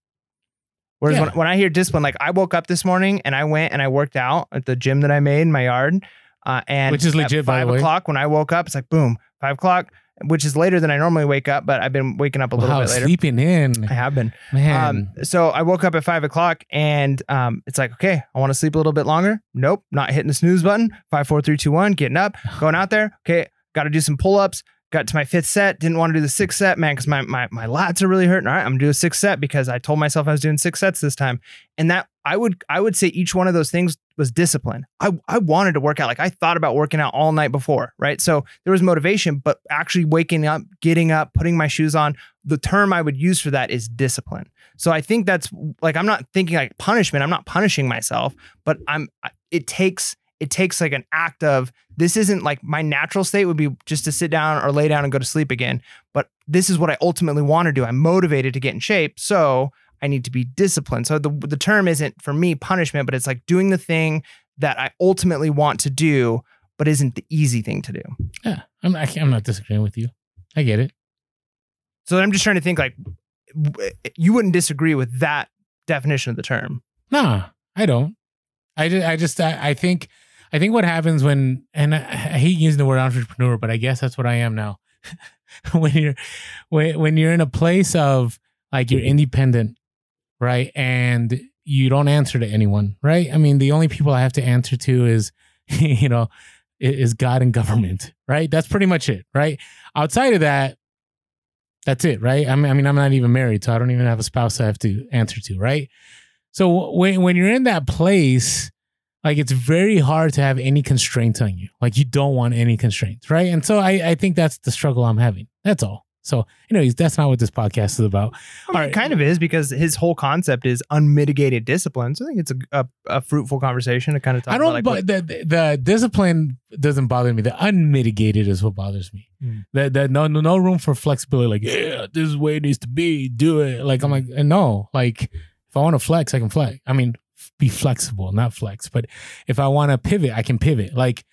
Whereas 0.99 1.17
Yeah. 1.17 1.25
when, 1.25 1.31
when 1.31 1.47
I 1.47 1.55
hear 1.57 1.69
discipline, 1.69 2.03
like 2.03 2.15
I 2.19 2.31
woke 2.31 2.53
up 2.53 2.67
this 2.67 2.83
morning 2.85 3.21
and 3.25 3.35
I 3.35 3.43
went 3.45 3.73
and 3.73 3.81
I 3.81 3.87
worked 3.87 4.15
out 4.15 4.47
at 4.51 4.65
the 4.65 4.75
gym 4.75 5.01
that 5.01 5.11
I 5.11 5.19
made 5.19 5.41
in 5.41 5.51
my 5.51 5.63
yard. 5.65 6.03
Uh, 6.45 6.61
and 6.67 6.91
Which 6.93 7.03
is 7.05 7.13
at 7.13 7.17
legit, 7.23 7.45
by 7.45 7.59
the 7.59 7.65
five 7.65 7.69
way. 7.69 7.77
o'clock 7.77 8.07
when 8.07 8.17
I 8.17 8.25
woke 8.27 8.51
up, 8.51 8.65
it's 8.65 8.75
like 8.75 8.89
boom, 8.89 9.17
five 9.41 9.55
o'clock, 9.55 9.91
which 10.25 10.43
is 10.45 10.55
later 10.57 10.79
than 10.79 10.89
I 10.89 10.97
normally 10.97 11.25
wake 11.25 11.47
up, 11.47 11.65
but 11.65 11.81
I've 11.81 11.91
been 11.93 12.17
waking 12.17 12.41
up 12.41 12.53
a 12.53 12.55
little 12.55 12.69
Wow, 12.75 12.81
bit 12.81 12.89
later. 12.89 13.05
sleeping 13.05 13.37
in, 13.39 13.85
I 13.89 13.93
have 13.93 14.15
been. 14.15 14.33
man. 14.53 15.09
Um, 15.17 15.23
so 15.23 15.49
I 15.49 15.61
woke 15.61 15.83
up 15.83 15.95
at 15.95 16.03
five 16.03 16.23
o'clock 16.23 16.63
and 16.71 17.21
um, 17.29 17.61
it's 17.67 17.77
like, 17.77 17.91
okay, 17.93 18.23
I 18.33 18.39
want 18.39 18.49
to 18.51 18.53
sleep 18.53 18.75
a 18.75 18.77
little 18.77 18.93
bit 18.93 19.05
longer. 19.05 19.41
Nope, 19.53 19.83
not 19.91 20.11
hitting 20.11 20.27
the 20.27 20.33
snooze 20.33 20.63
button. 20.63 20.89
Five, 21.11 21.27
four, 21.27 21.41
three, 21.41 21.57
two, 21.57 21.71
one, 21.71 21.91
getting 21.93 22.17
up, 22.17 22.35
going 22.59 22.75
out 22.75 22.89
there. 22.89 23.17
Okay, 23.27 23.47
got 23.75 23.83
to 23.83 23.89
do 23.89 24.01
some 24.01 24.17
pull 24.17 24.37
ups. 24.37 24.63
Got 24.91 25.07
to 25.09 25.15
my 25.15 25.23
fifth 25.23 25.45
set. 25.45 25.79
Didn't 25.79 25.99
want 25.99 26.11
to 26.11 26.17
do 26.17 26.21
the 26.21 26.29
sixth 26.29 26.57
set, 26.57 26.79
man, 26.79 26.95
because 26.95 27.05
my, 27.05 27.21
my 27.21 27.47
my 27.51 27.67
lats 27.67 28.01
are 28.01 28.07
really 28.07 28.25
hurting. 28.25 28.47
All 28.47 28.53
right, 28.53 28.61
I'm 28.61 28.71
gonna 28.71 28.79
do 28.79 28.89
a 28.89 28.93
sixth 28.93 29.19
set 29.19 29.39
because 29.39 29.69
I 29.69 29.77
told 29.77 29.99
myself 29.99 30.27
I 30.27 30.31
was 30.31 30.41
doing 30.41 30.57
six 30.57 30.79
sets 30.79 30.99
this 30.99 31.15
time. 31.15 31.39
And 31.77 31.91
that 31.91 32.07
I 32.25 32.35
would 32.35 32.63
I 32.69 32.81
would 32.81 32.95
say 32.95 33.07
each 33.07 33.35
one 33.35 33.47
of 33.47 33.53
those 33.53 33.69
things 33.69 33.97
was 34.17 34.31
discipline. 34.31 34.87
I 34.99 35.11
I 35.27 35.37
wanted 35.37 35.73
to 35.73 35.79
work 35.79 35.99
out. 35.99 36.07
Like 36.07 36.19
I 36.19 36.29
thought 36.29 36.57
about 36.57 36.75
working 36.75 36.99
out 36.99 37.13
all 37.13 37.31
night 37.31 37.51
before, 37.51 37.93
right? 37.99 38.19
So 38.19 38.45
there 38.65 38.71
was 38.71 38.81
motivation, 38.81 39.37
but 39.37 39.59
actually 39.69 40.05
waking 40.05 40.47
up, 40.47 40.63
getting 40.81 41.11
up, 41.11 41.33
putting 41.35 41.55
my 41.55 41.67
shoes 41.67 41.95
on, 41.95 42.15
the 42.43 42.57
term 42.57 42.91
I 42.91 43.01
would 43.01 43.15
use 43.15 43.39
for 43.39 43.51
that 43.51 43.69
is 43.69 43.87
discipline. 43.87 44.49
So 44.77 44.91
I 44.91 45.01
think 45.01 45.25
that's 45.25 45.49
like 45.81 45.97
I'm 45.97 46.05
not 46.05 46.25
thinking 46.33 46.55
like 46.55 46.77
punishment. 46.79 47.21
I'm 47.21 47.29
not 47.29 47.45
punishing 47.45 47.87
myself, 47.87 48.33
but 48.65 48.77
I'm 48.87 49.07
it 49.51 49.67
takes 49.67 50.15
it 50.39 50.49
takes 50.49 50.79
like 50.79 50.93
an 50.93 51.05
act 51.11 51.43
of 51.43 51.71
this 51.97 52.15
isn't 52.15 52.43
like 52.43 52.63
my 52.63 52.81
natural 52.81 53.23
state 53.23 53.45
would 53.45 53.57
be 53.57 53.75
just 53.85 54.05
to 54.05 54.11
sit 54.11 54.31
down 54.31 54.63
or 54.63 54.71
lay 54.71 54.87
down 54.87 55.03
and 55.03 55.11
go 55.11 55.19
to 55.19 55.25
sleep 55.25 55.51
again, 55.51 55.81
but 56.13 56.29
this 56.47 56.69
is 56.69 56.77
what 56.79 56.89
I 56.89 56.97
ultimately 57.01 57.41
want 57.41 57.65
to 57.65 57.73
do. 57.73 57.83
I'm 57.83 57.97
motivated 57.97 58.53
to 58.53 58.59
get 58.59 58.73
in 58.73 58.79
shape, 58.79 59.19
so 59.19 59.71
I 60.01 60.07
need 60.07 60.23
to 60.25 60.31
be 60.31 60.45
disciplined. 60.45 61.07
So 61.07 61.19
the 61.19 61.29
the 61.29 61.57
term 61.57 61.87
isn't 61.87 62.21
for 62.21 62.33
me 62.33 62.55
punishment, 62.55 63.05
but 63.05 63.15
it's 63.15 63.27
like 63.27 63.45
doing 63.45 63.69
the 63.69 63.77
thing 63.77 64.23
that 64.57 64.79
I 64.79 64.91
ultimately 64.99 65.49
want 65.49 65.79
to 65.81 65.89
do, 65.89 66.41
but 66.77 66.87
isn't 66.87 67.15
the 67.15 67.25
easy 67.29 67.61
thing 67.61 67.81
to 67.83 67.93
do. 67.93 68.01
yeah, 68.43 68.61
I'm 68.83 68.93
not, 68.93 69.17
I'm 69.17 69.29
not 69.29 69.43
disagreeing 69.43 69.81
with 69.81 69.97
you. 69.97 70.09
I 70.55 70.63
get 70.63 70.79
it. 70.79 70.91
So 72.05 72.19
I'm 72.19 72.31
just 72.31 72.43
trying 72.43 72.55
to 72.55 72.61
think 72.61 72.79
like 72.79 72.95
eh, 73.79 73.89
eh, 74.05 74.09
you 74.17 74.33
wouldn't 74.33 74.53
disagree 74.53 74.95
with 74.95 75.19
that 75.19 75.49
definition 75.85 76.29
of 76.29 76.35
the 76.35 76.43
term. 76.43 76.81
Nah, 77.11 77.49
I 77.75 77.85
don't. 77.85 78.15
I 78.77 78.87
just, 78.89 79.05
I 79.07 79.15
just, 79.15 79.41
I, 79.41 79.69
I 79.69 79.73
think, 79.73 80.07
I 80.51 80.59
think 80.59 80.73
what 80.73 80.83
happens 80.83 81.23
when, 81.23 81.63
and 81.73 81.93
I, 81.93 81.99
I 81.99 82.37
hate 82.37 82.57
using 82.57 82.77
the 82.77 82.85
word 82.85 82.99
entrepreneur, 82.99 83.57
but 83.57 83.69
I 83.69 83.77
guess 83.77 83.99
that's 83.99 84.17
what 84.17 84.27
I 84.27 84.35
am 84.35 84.55
now. 84.55 84.79
when 85.73 85.93
you're, 85.93 86.15
when, 86.69 86.99
when 86.99 87.17
you're 87.17 87.33
in 87.33 87.41
a 87.41 87.47
place 87.47 87.95
of 87.95 88.39
like 88.71 88.91
you're 88.91 89.01
independent, 89.01 89.77
right, 90.39 90.71
and 90.75 91.41
you 91.63 91.89
don't 91.89 92.07
answer 92.07 92.39
to 92.39 92.47
anyone, 92.47 92.95
right? 93.03 93.31
I 93.31 93.37
mean, 93.37 93.59
the 93.59 93.71
only 93.71 93.87
people 93.87 94.11
I 94.11 94.21
have 94.21 94.33
to 94.33 94.43
answer 94.43 94.75
to 94.77 95.05
is, 95.05 95.31
you 95.67 96.09
know, 96.09 96.29
is 96.79 97.13
God 97.13 97.41
and 97.41 97.53
government, 97.53 98.13
right? 98.27 98.49
That's 98.49 98.67
pretty 98.67 98.85
much 98.85 99.09
it, 99.09 99.25
right? 99.33 99.59
Outside 99.95 100.33
of 100.33 100.39
that, 100.39 100.77
that's 101.85 102.05
it, 102.05 102.21
right? 102.21 102.47
I 102.47 102.55
mean, 102.55 102.71
I 102.71 102.73
mean, 102.73 102.87
I'm 102.87 102.95
not 102.95 103.11
even 103.11 103.31
married, 103.31 103.63
so 103.63 103.73
I 103.73 103.79
don't 103.79 103.91
even 103.91 104.05
have 104.05 104.19
a 104.19 104.23
spouse 104.23 104.59
I 104.59 104.65
have 104.65 104.79
to 104.79 105.07
answer 105.11 105.39
to, 105.41 105.57
right? 105.57 105.89
So 106.51 106.91
when 106.91 107.21
when 107.21 107.35
you're 107.35 107.51
in 107.51 107.63
that 107.63 107.87
place, 107.87 108.71
like 109.23 109.37
it's 109.37 109.51
very 109.51 109.97
hard 109.97 110.33
to 110.33 110.41
have 110.41 110.59
any 110.59 110.81
constraints 110.81 111.41
on 111.41 111.57
you. 111.57 111.69
Like 111.81 111.97
you 111.97 112.05
don't 112.05 112.35
want 112.35 112.53
any 112.53 112.77
constraints, 112.77 113.29
right? 113.29 113.47
And 113.47 113.65
so 113.65 113.79
I 113.79 114.09
I 114.11 114.15
think 114.15 114.35
that's 114.35 114.57
the 114.59 114.71
struggle 114.71 115.03
I'm 115.05 115.17
having. 115.17 115.47
That's 115.63 115.83
all. 115.83 116.05
So, 116.21 116.45
anyways, 116.69 116.95
that's 116.95 117.17
not 117.17 117.29
what 117.29 117.39
this 117.39 117.49
podcast 117.49 117.93
is 117.93 118.01
about. 118.01 118.33
I 118.33 118.71
mean, 118.71 118.75
All 118.75 118.81
right. 118.81 118.89
It 118.89 118.93
kind 118.93 119.13
of 119.13 119.21
is 119.21 119.39
because 119.39 119.71
his 119.71 119.95
whole 119.95 120.13
concept 120.13 120.65
is 120.65 120.83
unmitigated 120.91 121.65
discipline. 121.65 122.13
So 122.13 122.25
I 122.25 122.27
think 122.27 122.39
it's 122.41 122.51
a, 122.51 122.55
a, 122.71 122.87
a 123.07 123.21
fruitful 123.21 123.59
conversation 123.59 124.13
to 124.13 124.19
kind 124.19 124.37
of 124.37 124.43
talk 124.43 124.53
about. 124.53 124.61
I 124.61 124.63
don't, 124.63 124.79
about. 124.79 124.91
Like, 124.91 125.05
but 125.05 125.27
the, 125.27 125.43
the 125.45 125.79
discipline 125.81 126.57
doesn't 126.79 127.07
bother 127.07 127.33
me. 127.33 127.41
The 127.41 127.55
unmitigated 127.65 128.47
is 128.47 128.63
what 128.63 128.75
bothers 128.75 129.11
me. 129.13 129.29
Hmm. 129.41 129.59
The, 129.73 129.89
the 129.89 130.07
no, 130.07 130.27
no 130.27 130.41
no 130.41 130.57
room 130.57 130.77
for 130.77 130.93
flexibility. 130.93 131.47
Like, 131.47 131.63
yeah, 131.63 132.05
this 132.13 132.27
is 132.27 132.33
the 132.33 132.39
way 132.39 132.57
it 132.57 132.63
needs 132.63 132.77
to 132.79 132.87
be. 132.87 133.29
Do 133.29 133.61
it. 133.61 133.83
Like, 133.83 134.03
I'm 134.03 134.11
like, 134.11 134.27
no. 134.27 134.89
Like, 134.93 135.23
if 135.23 135.77
I 135.77 135.79
want 135.79 135.95
to 135.95 135.99
flex, 135.99 136.33
I 136.33 136.39
can 136.39 136.49
flex. 136.49 136.79
I 136.85 136.93
mean, 136.93 137.15
be 137.57 137.69
flexible, 137.69 138.31
not 138.31 138.53
flex. 138.53 138.87
But 138.89 139.05
if 139.47 139.59
I 139.59 139.67
want 139.67 139.91
to 139.91 139.97
pivot, 139.97 140.31
I 140.31 140.43
can 140.43 140.59
pivot. 140.59 140.95
Like, 140.95 141.25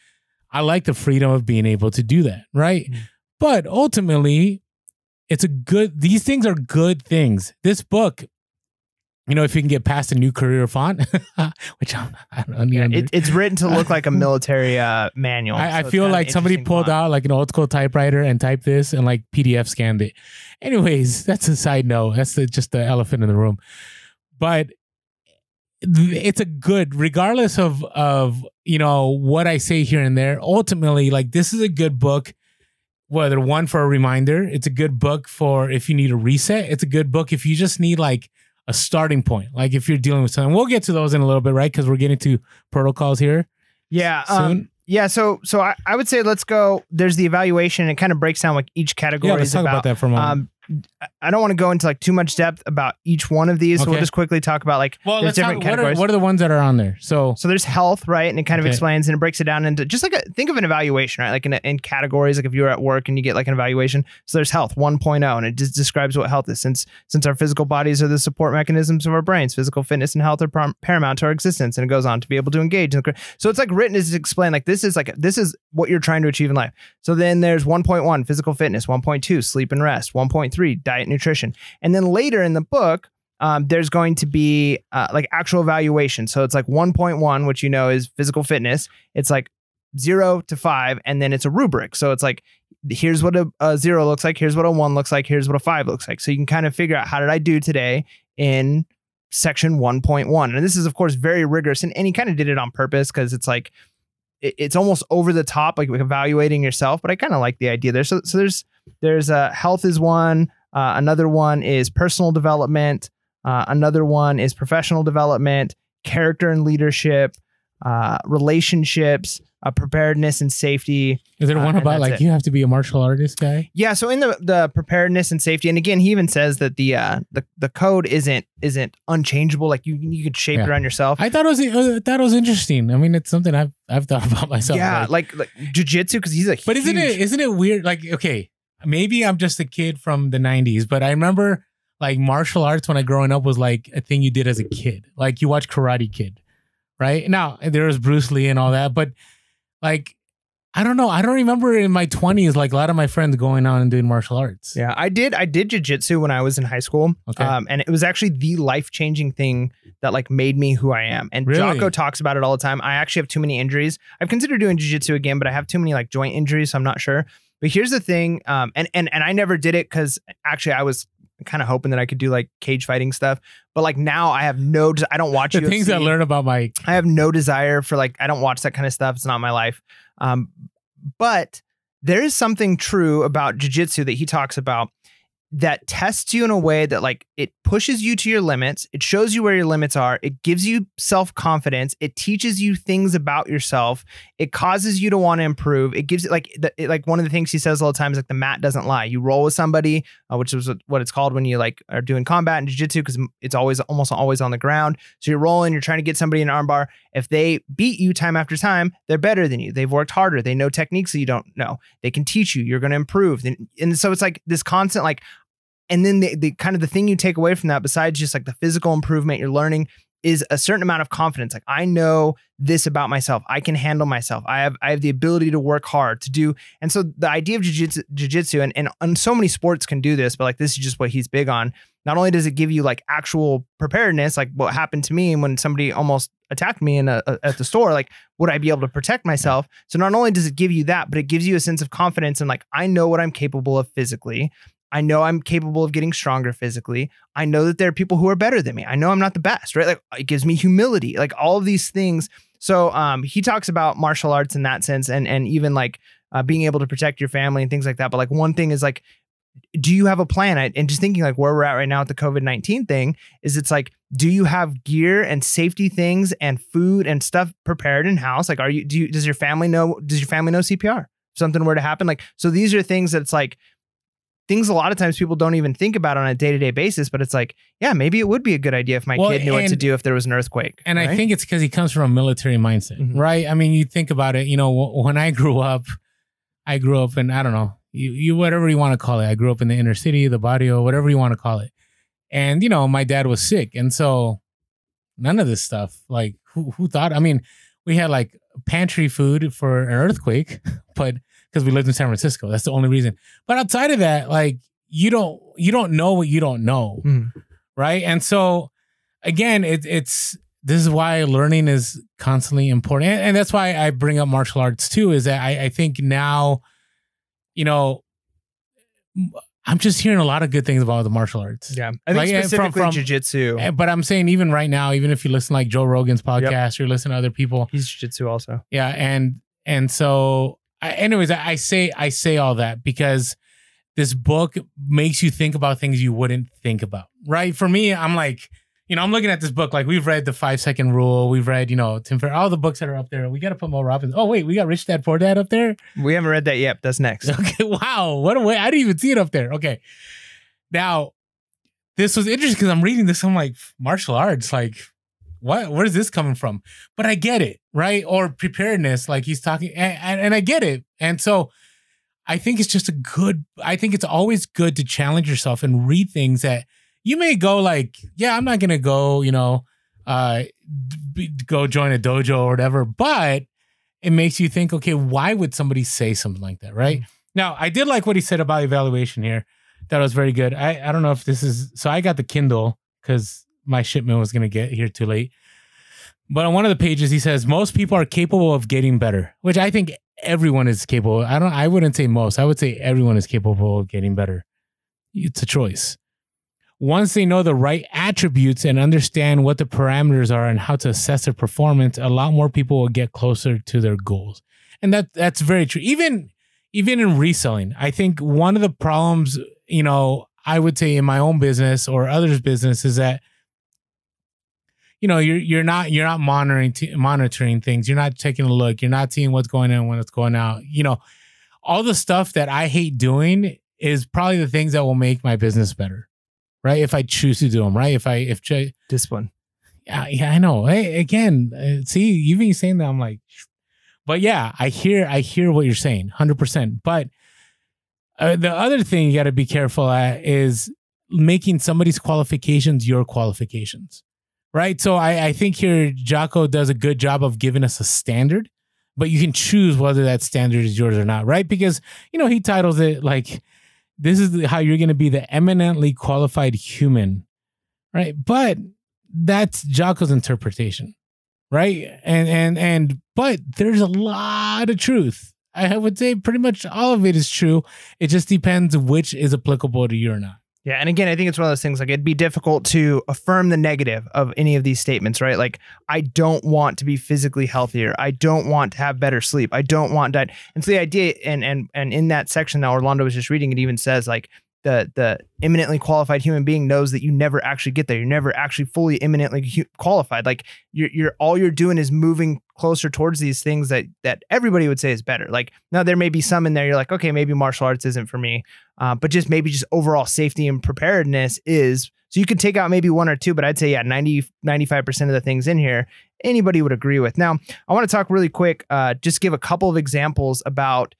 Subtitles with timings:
[0.50, 2.86] I like the freedom of being able to do that, right?
[2.88, 2.94] Hmm.
[3.38, 4.62] But ultimately,
[5.28, 6.00] it's a good.
[6.00, 7.52] These things are good things.
[7.62, 8.24] This book.
[9.28, 11.00] You know, if you can get past a new Courier font,
[11.80, 15.56] which I'm, I don't yeah, it, it's written to look like a military uh, manual.
[15.56, 16.94] I, I So it's feel like somebody pulled font.
[16.94, 20.12] out like an old school typewriter and typed this and like PDF scanned it.
[20.62, 22.14] Anyways, that's a side note.
[22.14, 23.58] That's the, just the elephant in the room.
[24.38, 24.68] But
[25.82, 30.40] it's a good, regardless of of you know what I say here and there.
[30.40, 32.34] Ultimately, like this is a good book.
[33.08, 36.68] Whether one for a reminder, it's a good book for if you need a reset.
[36.70, 38.30] It's a good book if you just need like
[38.66, 39.50] a starting point.
[39.54, 41.70] Like if you're dealing with something, we'll get to those in a little bit, right?
[41.70, 42.40] Because we're getting to
[42.72, 43.46] protocols here.
[43.90, 44.24] Yeah.
[44.24, 44.36] soon.
[44.38, 45.06] Um, yeah.
[45.06, 46.82] So so I, I would say let's go.
[46.90, 47.88] There's the evaluation.
[47.88, 50.06] It kind of breaks down like each category Yeah, let's is talk about, that for
[50.06, 50.30] a moment.
[50.30, 50.50] Um,
[51.22, 53.84] I- don't want to go into like too much depth about each one of these.
[53.86, 55.98] We'll just quickly talk about like Well, there's let's talk, different what, are, categories.
[55.98, 56.96] what are the ones that are on there?
[57.00, 58.30] So, So there's health, right?
[58.30, 58.70] And it kind of Okay.
[58.70, 61.30] explains and it breaks it down into just like a think of an evaluation, right?
[61.30, 64.04] Like in, in categories, like if you're at work and you get like an evaluation.
[64.26, 66.60] So there's health 1.0 and it just describes what health is.
[66.60, 70.22] Since since our physical bodies are the support mechanisms of our brains, physical fitness and
[70.22, 71.76] health are prom- paramount to our existence.
[71.78, 72.94] And it goes on to be able to engage.
[72.94, 74.52] In the, so it's like written is explained.
[74.52, 76.72] like this is like this is what you're trying to achieve in life.
[77.02, 82.06] So then there's 1.1 physical fitness, 1.2 sleep and rest, 1.3 diet nutrition, and then
[82.06, 83.08] later in the book
[83.40, 86.26] um, there's going to be uh, like actual evaluation.
[86.26, 88.88] So it's like 1.1, which you know is physical fitness.
[89.14, 89.50] It's like
[89.98, 91.94] zero to five, and then it's a rubric.
[91.96, 92.42] So it's like,
[92.88, 95.54] here's what a, a zero looks like, here's what a one looks like, here's what
[95.56, 96.18] a five looks like.
[96.20, 98.06] So you can kind of figure out how did I do today
[98.38, 98.86] in
[99.30, 100.54] section 1.1.
[100.56, 101.82] And this is, of course, very rigorous.
[101.82, 103.70] And, and he kind of did it on purpose because it's like,
[104.40, 107.02] it- it's almost over the top, like evaluating yourself.
[107.02, 108.04] But I kind of like the idea there.
[108.04, 108.64] So, so there's
[109.02, 110.50] there's a health is one.
[110.72, 113.10] Uh, another one is personal development.
[113.44, 115.74] Uh, another one is professional development,
[116.04, 117.34] character and leadership,
[117.84, 118.18] uh,
[118.66, 121.20] relationships, uh, preparedness and safety.
[121.40, 122.20] Is there Uh, one about like it.
[122.20, 123.70] you have to be a martial artist guy?
[123.74, 126.94] Yeah, so in the the preparedness and safety, and again, he even says that the
[126.96, 129.68] uh, the the code isn't isn't unchangeable.
[129.68, 130.64] Like you you could shape Yeah.
[130.64, 131.20] it around yourself.
[131.20, 132.90] I thought it was uh, thought it was interesting.
[132.90, 134.76] I mean, it's something I've I've thought about myself.
[134.78, 137.84] yeah, like- like like jujitsu because he's a but isn't it huge- isn't it weird?
[137.84, 138.50] Like, okay,
[138.86, 141.64] maybe I'm just a kid from the '90s, but I remember
[142.00, 144.64] like martial arts when I growing up was like a thing you did as a
[144.64, 145.06] kid.
[145.16, 146.40] Like you watch Karate Kid,
[147.00, 147.28] right?
[147.28, 149.12] Now there was Bruce Lee and all that, but
[149.82, 150.14] like
[150.74, 151.08] I don't know.
[151.08, 153.90] I don't remember in my 20s like a lot of my friends going on and
[153.90, 154.76] doing martial arts.
[154.76, 155.32] Yeah, I did.
[155.32, 157.14] I did jujitsu when I was in high school.
[157.30, 157.42] Okay.
[157.42, 159.72] Um, and it was actually the life changing thing
[160.02, 161.30] that like made me who I am.
[161.32, 161.60] And Really?
[161.60, 162.82] Jocko talks about it all the time.
[162.82, 163.98] I actually have too many injuries.
[164.20, 166.84] I've considered doing jujitsu again, but I have too many like joint injuries, so I'm
[166.84, 167.24] not sure.
[167.60, 170.82] But here's the thing, um, and and and I never did it because actually I
[170.82, 171.06] was
[171.44, 173.40] kind of hoping that I could do like cage fighting stuff.
[173.74, 174.92] But like now I have no.
[174.92, 175.68] des- I don't watch the UFC.
[175.68, 178.72] things I learn about my I have no desire for like I don't watch that
[178.72, 179.16] kind of stuff.
[179.16, 179.80] It's not my life.
[180.18, 180.50] Um,
[181.18, 181.62] but
[182.02, 184.88] there is something true about jujitsu that he talks about
[185.52, 188.86] that tests you in a way that like it pushes you to your limits.
[188.92, 190.18] It shows you where your limits are.
[190.22, 191.94] It gives you self confidence.
[192.00, 194.04] It teaches you things about yourself.
[194.38, 195.94] It causes you to want to improve.
[195.94, 198.12] It gives like the, it, like one of the things he says all the time
[198.12, 199.04] is like the mat doesn't lie.
[199.04, 202.24] You roll with somebody, uh, which is what it's called when you like are doing
[202.24, 204.98] combat and jujitsu because it's always almost always on the ground.
[205.20, 205.72] So you're rolling.
[205.72, 206.86] You're trying to get somebody in an armbar.
[207.14, 209.72] If they beat you time after time, they're better than you.
[209.72, 210.42] They've worked harder.
[210.42, 211.78] They know techniques that you don't know.
[212.02, 212.64] They can teach you.
[212.64, 213.44] You're going to improve.
[213.44, 215.22] And, and so it's like this constant like
[215.88, 218.34] and then the, the kind of the thing you take away from that besides just
[218.34, 219.88] like the physical improvement you're learning
[220.22, 221.54] is a certain amount of confidence.
[221.54, 223.42] Like i know this about myself.
[223.48, 224.42] I can handle myself.
[224.46, 227.56] I have i have the ability to work hard to do and so the idea
[227.56, 230.72] of jiu-jitsu, jiu-jitsu and, and, and so many sports can do this but like this
[230.72, 231.72] is just what he's big on.
[232.04, 235.56] Not only does it give you like actual preparedness like what happened to me when
[235.56, 238.08] somebody almost attacked me in a, a- at the store like
[238.38, 239.68] would i be able to protect myself?
[239.88, 241.90] So not only does it give you that but it gives you a sense of
[241.90, 244.50] confidence and like i know what i'm capable of physically
[244.92, 247.10] I know I'm capable of getting stronger physically.
[247.34, 248.84] I know that there are people who are better than me.
[248.84, 249.86] I know I'm not the best, right?
[249.86, 252.28] Like it gives me humility, like all of these things.
[252.58, 255.98] So um, he talks about martial arts in that sense, and and even like
[256.32, 258.10] uh, being able to protect your family and things like that.
[258.10, 259.02] But like one thing is like,
[259.80, 260.72] do you have a plan?
[260.74, 263.56] And just thinking like where we're at right now with the COVID nineteen thing is
[263.56, 268.16] it's like, do you have gear and safety things and food and stuff prepared in
[268.16, 268.48] house?
[268.48, 270.00] Like, are you do you does your family know?
[270.04, 271.00] Does your family know CPR?
[271.00, 273.58] If something were to happen, like so these are things that it's like
[274.48, 277.20] things a lot of times people don't even think about on a day-to-day basis but
[277.20, 279.52] it's like yeah maybe it would be a good idea if my Well, kid knew
[279.54, 281.90] what to do if there was an earthquake And I think it's because he comes
[281.92, 283.16] from a military mindset, Mhm.
[283.16, 283.46] right?
[283.46, 284.46] I mean, you think about it.
[284.46, 285.84] You know, wh- when I grew up,
[286.66, 289.26] I grew up in I don't know, you, you whatever you want to call it.
[289.28, 291.70] I grew up in the inner city, the barrio, whatever you want to call it.
[292.30, 294.40] And you know, my dad was sick, and so
[295.18, 295.96] none of this stuff.
[296.08, 297.12] Like, who who thought?
[297.12, 297.40] I mean,
[297.86, 298.30] we had like
[298.66, 300.60] pantry food for an earthquake,
[300.96, 301.14] but
[301.52, 303.16] because we lived in San Francisco, that's the only reason.
[303.46, 307.32] But outside of that, like, you don't you don't know what you don't know Mhm.
[307.76, 308.02] right?
[308.02, 308.70] And so
[309.22, 313.90] again, it, it's this is why learning is constantly important, and, and that's why I
[313.90, 315.12] bring up martial arts too.
[315.12, 316.60] Is that I, I think now,
[317.54, 318.02] you know,
[319.68, 321.76] I'm just hearing a lot of good things about the martial arts.
[321.76, 324.92] yeah i think Like, from- specifically from- jiu-jitsu Eh, But I'm saying even right now,
[324.92, 328.28] even if you listen like Joe Rogan's podcast or listen to other people, he's jiu-jitsu
[328.28, 333.36] also yeah, and and so, I, anyways, I, I say I say all that because
[333.96, 334.54] this book
[334.88, 337.54] makes you think about things you wouldn't think about, right?
[337.56, 338.50] For me, I'm like,
[338.88, 341.48] you know, I'm looking at this book like we've read the Five Second Rule, we've
[341.48, 343.28] read, you know, Tim Ferriss, all the books that are up there.
[343.30, 344.14] We got to put Mel Robbins.
[344.16, 345.76] Oh wait, we got Rich Dad Poor Dad up there.
[346.00, 348.56] we haven't read that yet that's next Okay, wow, what a way!
[348.56, 349.52] I didn't even see it up there.
[349.54, 349.80] Okay,
[350.70, 351.12] now
[351.96, 353.24] this was interesting because I'm reading this.
[353.24, 354.76] I'm like martial arts, like
[355.46, 355.70] what?
[355.70, 356.62] Where is this coming from?
[356.96, 358.04] But I get it, right?
[358.06, 360.84] Or preparedness, like he's talking, and, and, and I get it.
[360.98, 361.50] And so
[362.26, 363.44] I think it's just a good.
[363.62, 366.66] I think it's always good to challenge yourself and read things that
[367.04, 369.64] you may go like, yeah, I'm not gonna go, you know,
[370.06, 370.42] uh,
[371.46, 373.44] go join a dojo or whatever, but
[374.02, 377.02] it makes you think, okay, why would somebody say something like that, right?
[377.34, 379.46] Now, I did like what he said about evaluation here.
[379.90, 380.52] That was very good.
[380.52, 384.18] I, I don't know if this is so I got the Kindle because my shipment
[384.18, 385.32] was gonna get here too late.
[386.28, 389.34] But on one of the pages he says most people are capable of getting better,
[389.42, 389.92] which I think
[390.22, 391.24] everyone is capable.
[391.24, 392.38] I don't I wouldn't say most.
[392.38, 394.44] I would say everyone is capable of getting better.
[395.14, 395.96] It's a choice.
[396.78, 400.90] Once they know the right attributes and understand what the parameters are and how to
[400.90, 404.42] assess their performance, a lot more people will get closer to their goals.
[404.82, 405.80] And that that's very true.
[405.82, 406.30] Even
[406.72, 411.04] even in reselling, I think one of the problems, you know, I would say in
[411.06, 413.22] my own business or others' business is that
[415.00, 417.88] you know you're you're not you're not monitoring t- monitoring things.
[417.88, 418.82] You're not taking a look.
[418.82, 420.62] You're not seeing what's going in when it's going out.
[420.64, 420.98] You know
[421.62, 425.34] all the stuff that i hate doing is probably the things that will make my
[425.34, 426.08] business better
[426.62, 426.82] right?
[426.82, 427.94] If i choose to do them right?
[427.94, 429.30] If i if ch- Discipline.
[429.86, 430.66] yeah, yeah, I know.
[430.66, 433.20] Hey, again, uh, see, you being saying that, I'm like,
[434.04, 436.82] but yeah, I hear, I hear what you're saying, hundred percent.
[436.82, 437.08] But
[438.18, 440.72] uh, the other thing you got to be careful at is
[441.10, 444.02] making somebody's qualifications your qualifications,
[444.56, 444.80] right?
[444.80, 448.48] So I, I think here Jocko does a good job of giving us a standard,
[448.96, 451.46] but you can choose whether that standard is yours or not, right?
[451.46, 453.42] Because you know he titles it like,
[453.98, 457.26] "This is how you're going to be the eminently qualified human,"
[457.92, 458.14] right?
[458.24, 458.56] But
[459.14, 460.94] that's Jocko's interpretation,
[461.50, 461.90] right?
[462.02, 465.34] And and and but there's a lot of truth.
[465.54, 467.62] I would say pretty much all of it is true.
[468.00, 470.36] It just depends which is applicable to you or not.
[470.66, 473.00] Yeah, and again, I think it's one of those things like it'd be difficult to
[473.06, 475.38] affirm the negative of any of these statements, right?
[475.38, 477.94] Like, I don't want to be physically healthier.
[478.00, 479.54] I don't want to have better sleep.
[479.54, 480.30] I don't want diet.
[480.56, 483.52] And so the idea, and and and in that section that Orlando was just reading,
[483.52, 484.28] it even says like
[484.64, 487.98] the the eminently qualified human being knows that you never actually get there.
[487.98, 490.26] You're never actually fully eminently qualified.
[490.26, 490.42] Like
[490.72, 494.80] you're you're all you're doing is moving closer towards these things that that everybody would
[494.80, 495.26] say is better.
[495.28, 498.06] Like now there may be some in there you're like okay maybe martial arts isn't
[498.06, 498.42] for me,
[498.78, 501.90] uh, but just maybe just overall safety and preparedness is.
[502.08, 505.02] So you could take out maybe one or two, but I'd say yeah 90 95%
[505.02, 505.86] of the things in here
[506.24, 507.18] anybody would agree with.
[507.18, 507.38] Now
[507.68, 510.94] I want to talk really quick, uh, just give a couple of examples about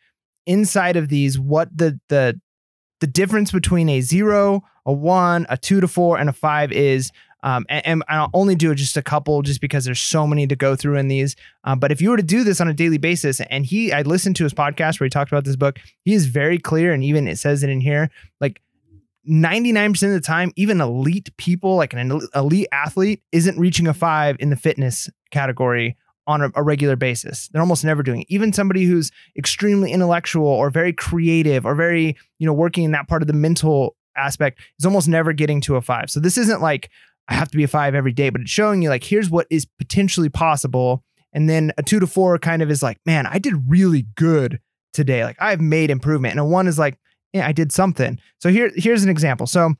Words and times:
inside 0.46 0.96
of 0.96 1.08
these 1.08 1.38
what 1.38 1.76
the 1.76 1.98
the 2.08 2.40
the 3.00 3.06
difference 3.06 3.52
between 3.52 3.88
a 3.88 4.00
zero, 4.00 4.62
a 4.86 4.92
one, 4.92 5.46
a 5.50 5.56
two 5.56 5.80
to 5.80 5.88
four, 5.88 6.18
and 6.18 6.28
a 6.30 6.32
five 6.32 6.72
is. 6.72 7.12
Um, 7.42 7.66
and, 7.68 7.86
and 7.86 8.04
I'll 8.08 8.30
only 8.34 8.54
do 8.54 8.74
just 8.74 8.96
a 8.96 9.02
couple 9.02 9.42
just 9.42 9.60
because 9.60 9.84
there's 9.84 10.00
so 10.00 10.26
many 10.26 10.46
to 10.46 10.56
go 10.56 10.74
through 10.74 10.96
in 10.96 11.08
these. 11.08 11.36
Uh, 11.64 11.76
but 11.76 11.92
if 11.92 12.00
you 12.00 12.10
were 12.10 12.16
to 12.16 12.22
do 12.22 12.44
this 12.44 12.60
on 12.60 12.68
a 12.68 12.74
daily 12.74 12.98
basis, 12.98 13.40
and 13.40 13.64
he, 13.66 13.92
I 13.92 14.02
listened 14.02 14.36
to 14.36 14.44
his 14.44 14.54
podcast 14.54 14.98
where 14.98 15.06
he 15.06 15.10
talked 15.10 15.30
about 15.30 15.44
this 15.44 15.56
book, 15.56 15.78
he 16.04 16.14
is 16.14 16.26
very 16.26 16.58
clear, 16.58 16.92
and 16.92 17.04
even 17.04 17.28
it 17.28 17.38
says 17.38 17.62
it 17.62 17.70
in 17.70 17.80
here, 17.80 18.10
like 18.40 18.60
99% 19.28 19.90
of 20.02 20.12
the 20.12 20.20
time, 20.20 20.52
even 20.56 20.80
elite 20.80 21.36
people, 21.36 21.76
like 21.76 21.92
an 21.92 22.20
elite 22.34 22.68
athlete, 22.72 23.22
isn't 23.32 23.58
reaching 23.58 23.86
a 23.86 23.94
five 23.94 24.36
in 24.38 24.50
the 24.50 24.56
fitness 24.56 25.10
category 25.30 25.96
on 26.28 26.42
a, 26.42 26.50
a, 26.54 26.62
regular 26.62 26.96
basis. 26.96 27.48
They're 27.48 27.62
almost 27.62 27.84
never 27.84 28.02
doing 28.02 28.22
it. 28.22 28.26
Even 28.28 28.52
somebody 28.52 28.84
who's 28.84 29.12
extremely 29.36 29.92
intellectual 29.92 30.46
or 30.46 30.70
very 30.70 30.92
creative 30.92 31.64
or 31.64 31.74
very, 31.74 32.16
you 32.38 32.46
know, 32.46 32.52
working 32.52 32.84
in 32.84 32.92
that 32.92 33.08
part 33.08 33.22
of 33.22 33.28
the 33.28 33.34
mental 33.34 33.96
aspect 34.16 34.60
is 34.78 34.86
almost 34.86 35.08
never 35.08 35.32
getting 35.32 35.60
to 35.62 35.76
a 35.76 35.82
five. 35.82 36.10
So 36.10 36.20
this 36.20 36.38
isn't 36.38 36.60
like 36.60 36.90
I 37.28 37.34
have 37.34 37.50
to 37.50 37.56
be 37.56 37.64
a 37.64 37.68
five 37.68 37.94
every 37.94 38.12
day, 38.12 38.30
but 38.30 38.40
it's 38.40 38.50
showing 38.50 38.82
you 38.82 38.88
like 38.88 39.04
here's 39.04 39.30
what 39.30 39.46
is 39.50 39.66
potentially 39.78 40.28
possible. 40.28 41.04
And 41.32 41.48
then 41.48 41.72
a 41.76 41.82
two 41.82 42.00
to 42.00 42.06
four 42.06 42.38
kind 42.38 42.62
of 42.62 42.70
is 42.70 42.82
like, 42.82 42.98
man, 43.04 43.26
I 43.26 43.38
did 43.38 43.54
really 43.68 44.06
good 44.14 44.60
today. 44.94 45.24
Like 45.24 45.36
I've 45.38 45.60
made 45.60 45.90
improvement. 45.90 46.32
And 46.32 46.40
a 46.40 46.44
one 46.44 46.66
is 46.66 46.78
like, 46.78 46.98
yeah, 47.32 47.46
I 47.46 47.52
did 47.52 47.72
something. 47.72 48.18
So 48.40 48.48
here, 48.48 48.70
here's 48.74 49.04
an 49.04 49.10
example. 49.10 49.46
So 49.46 49.74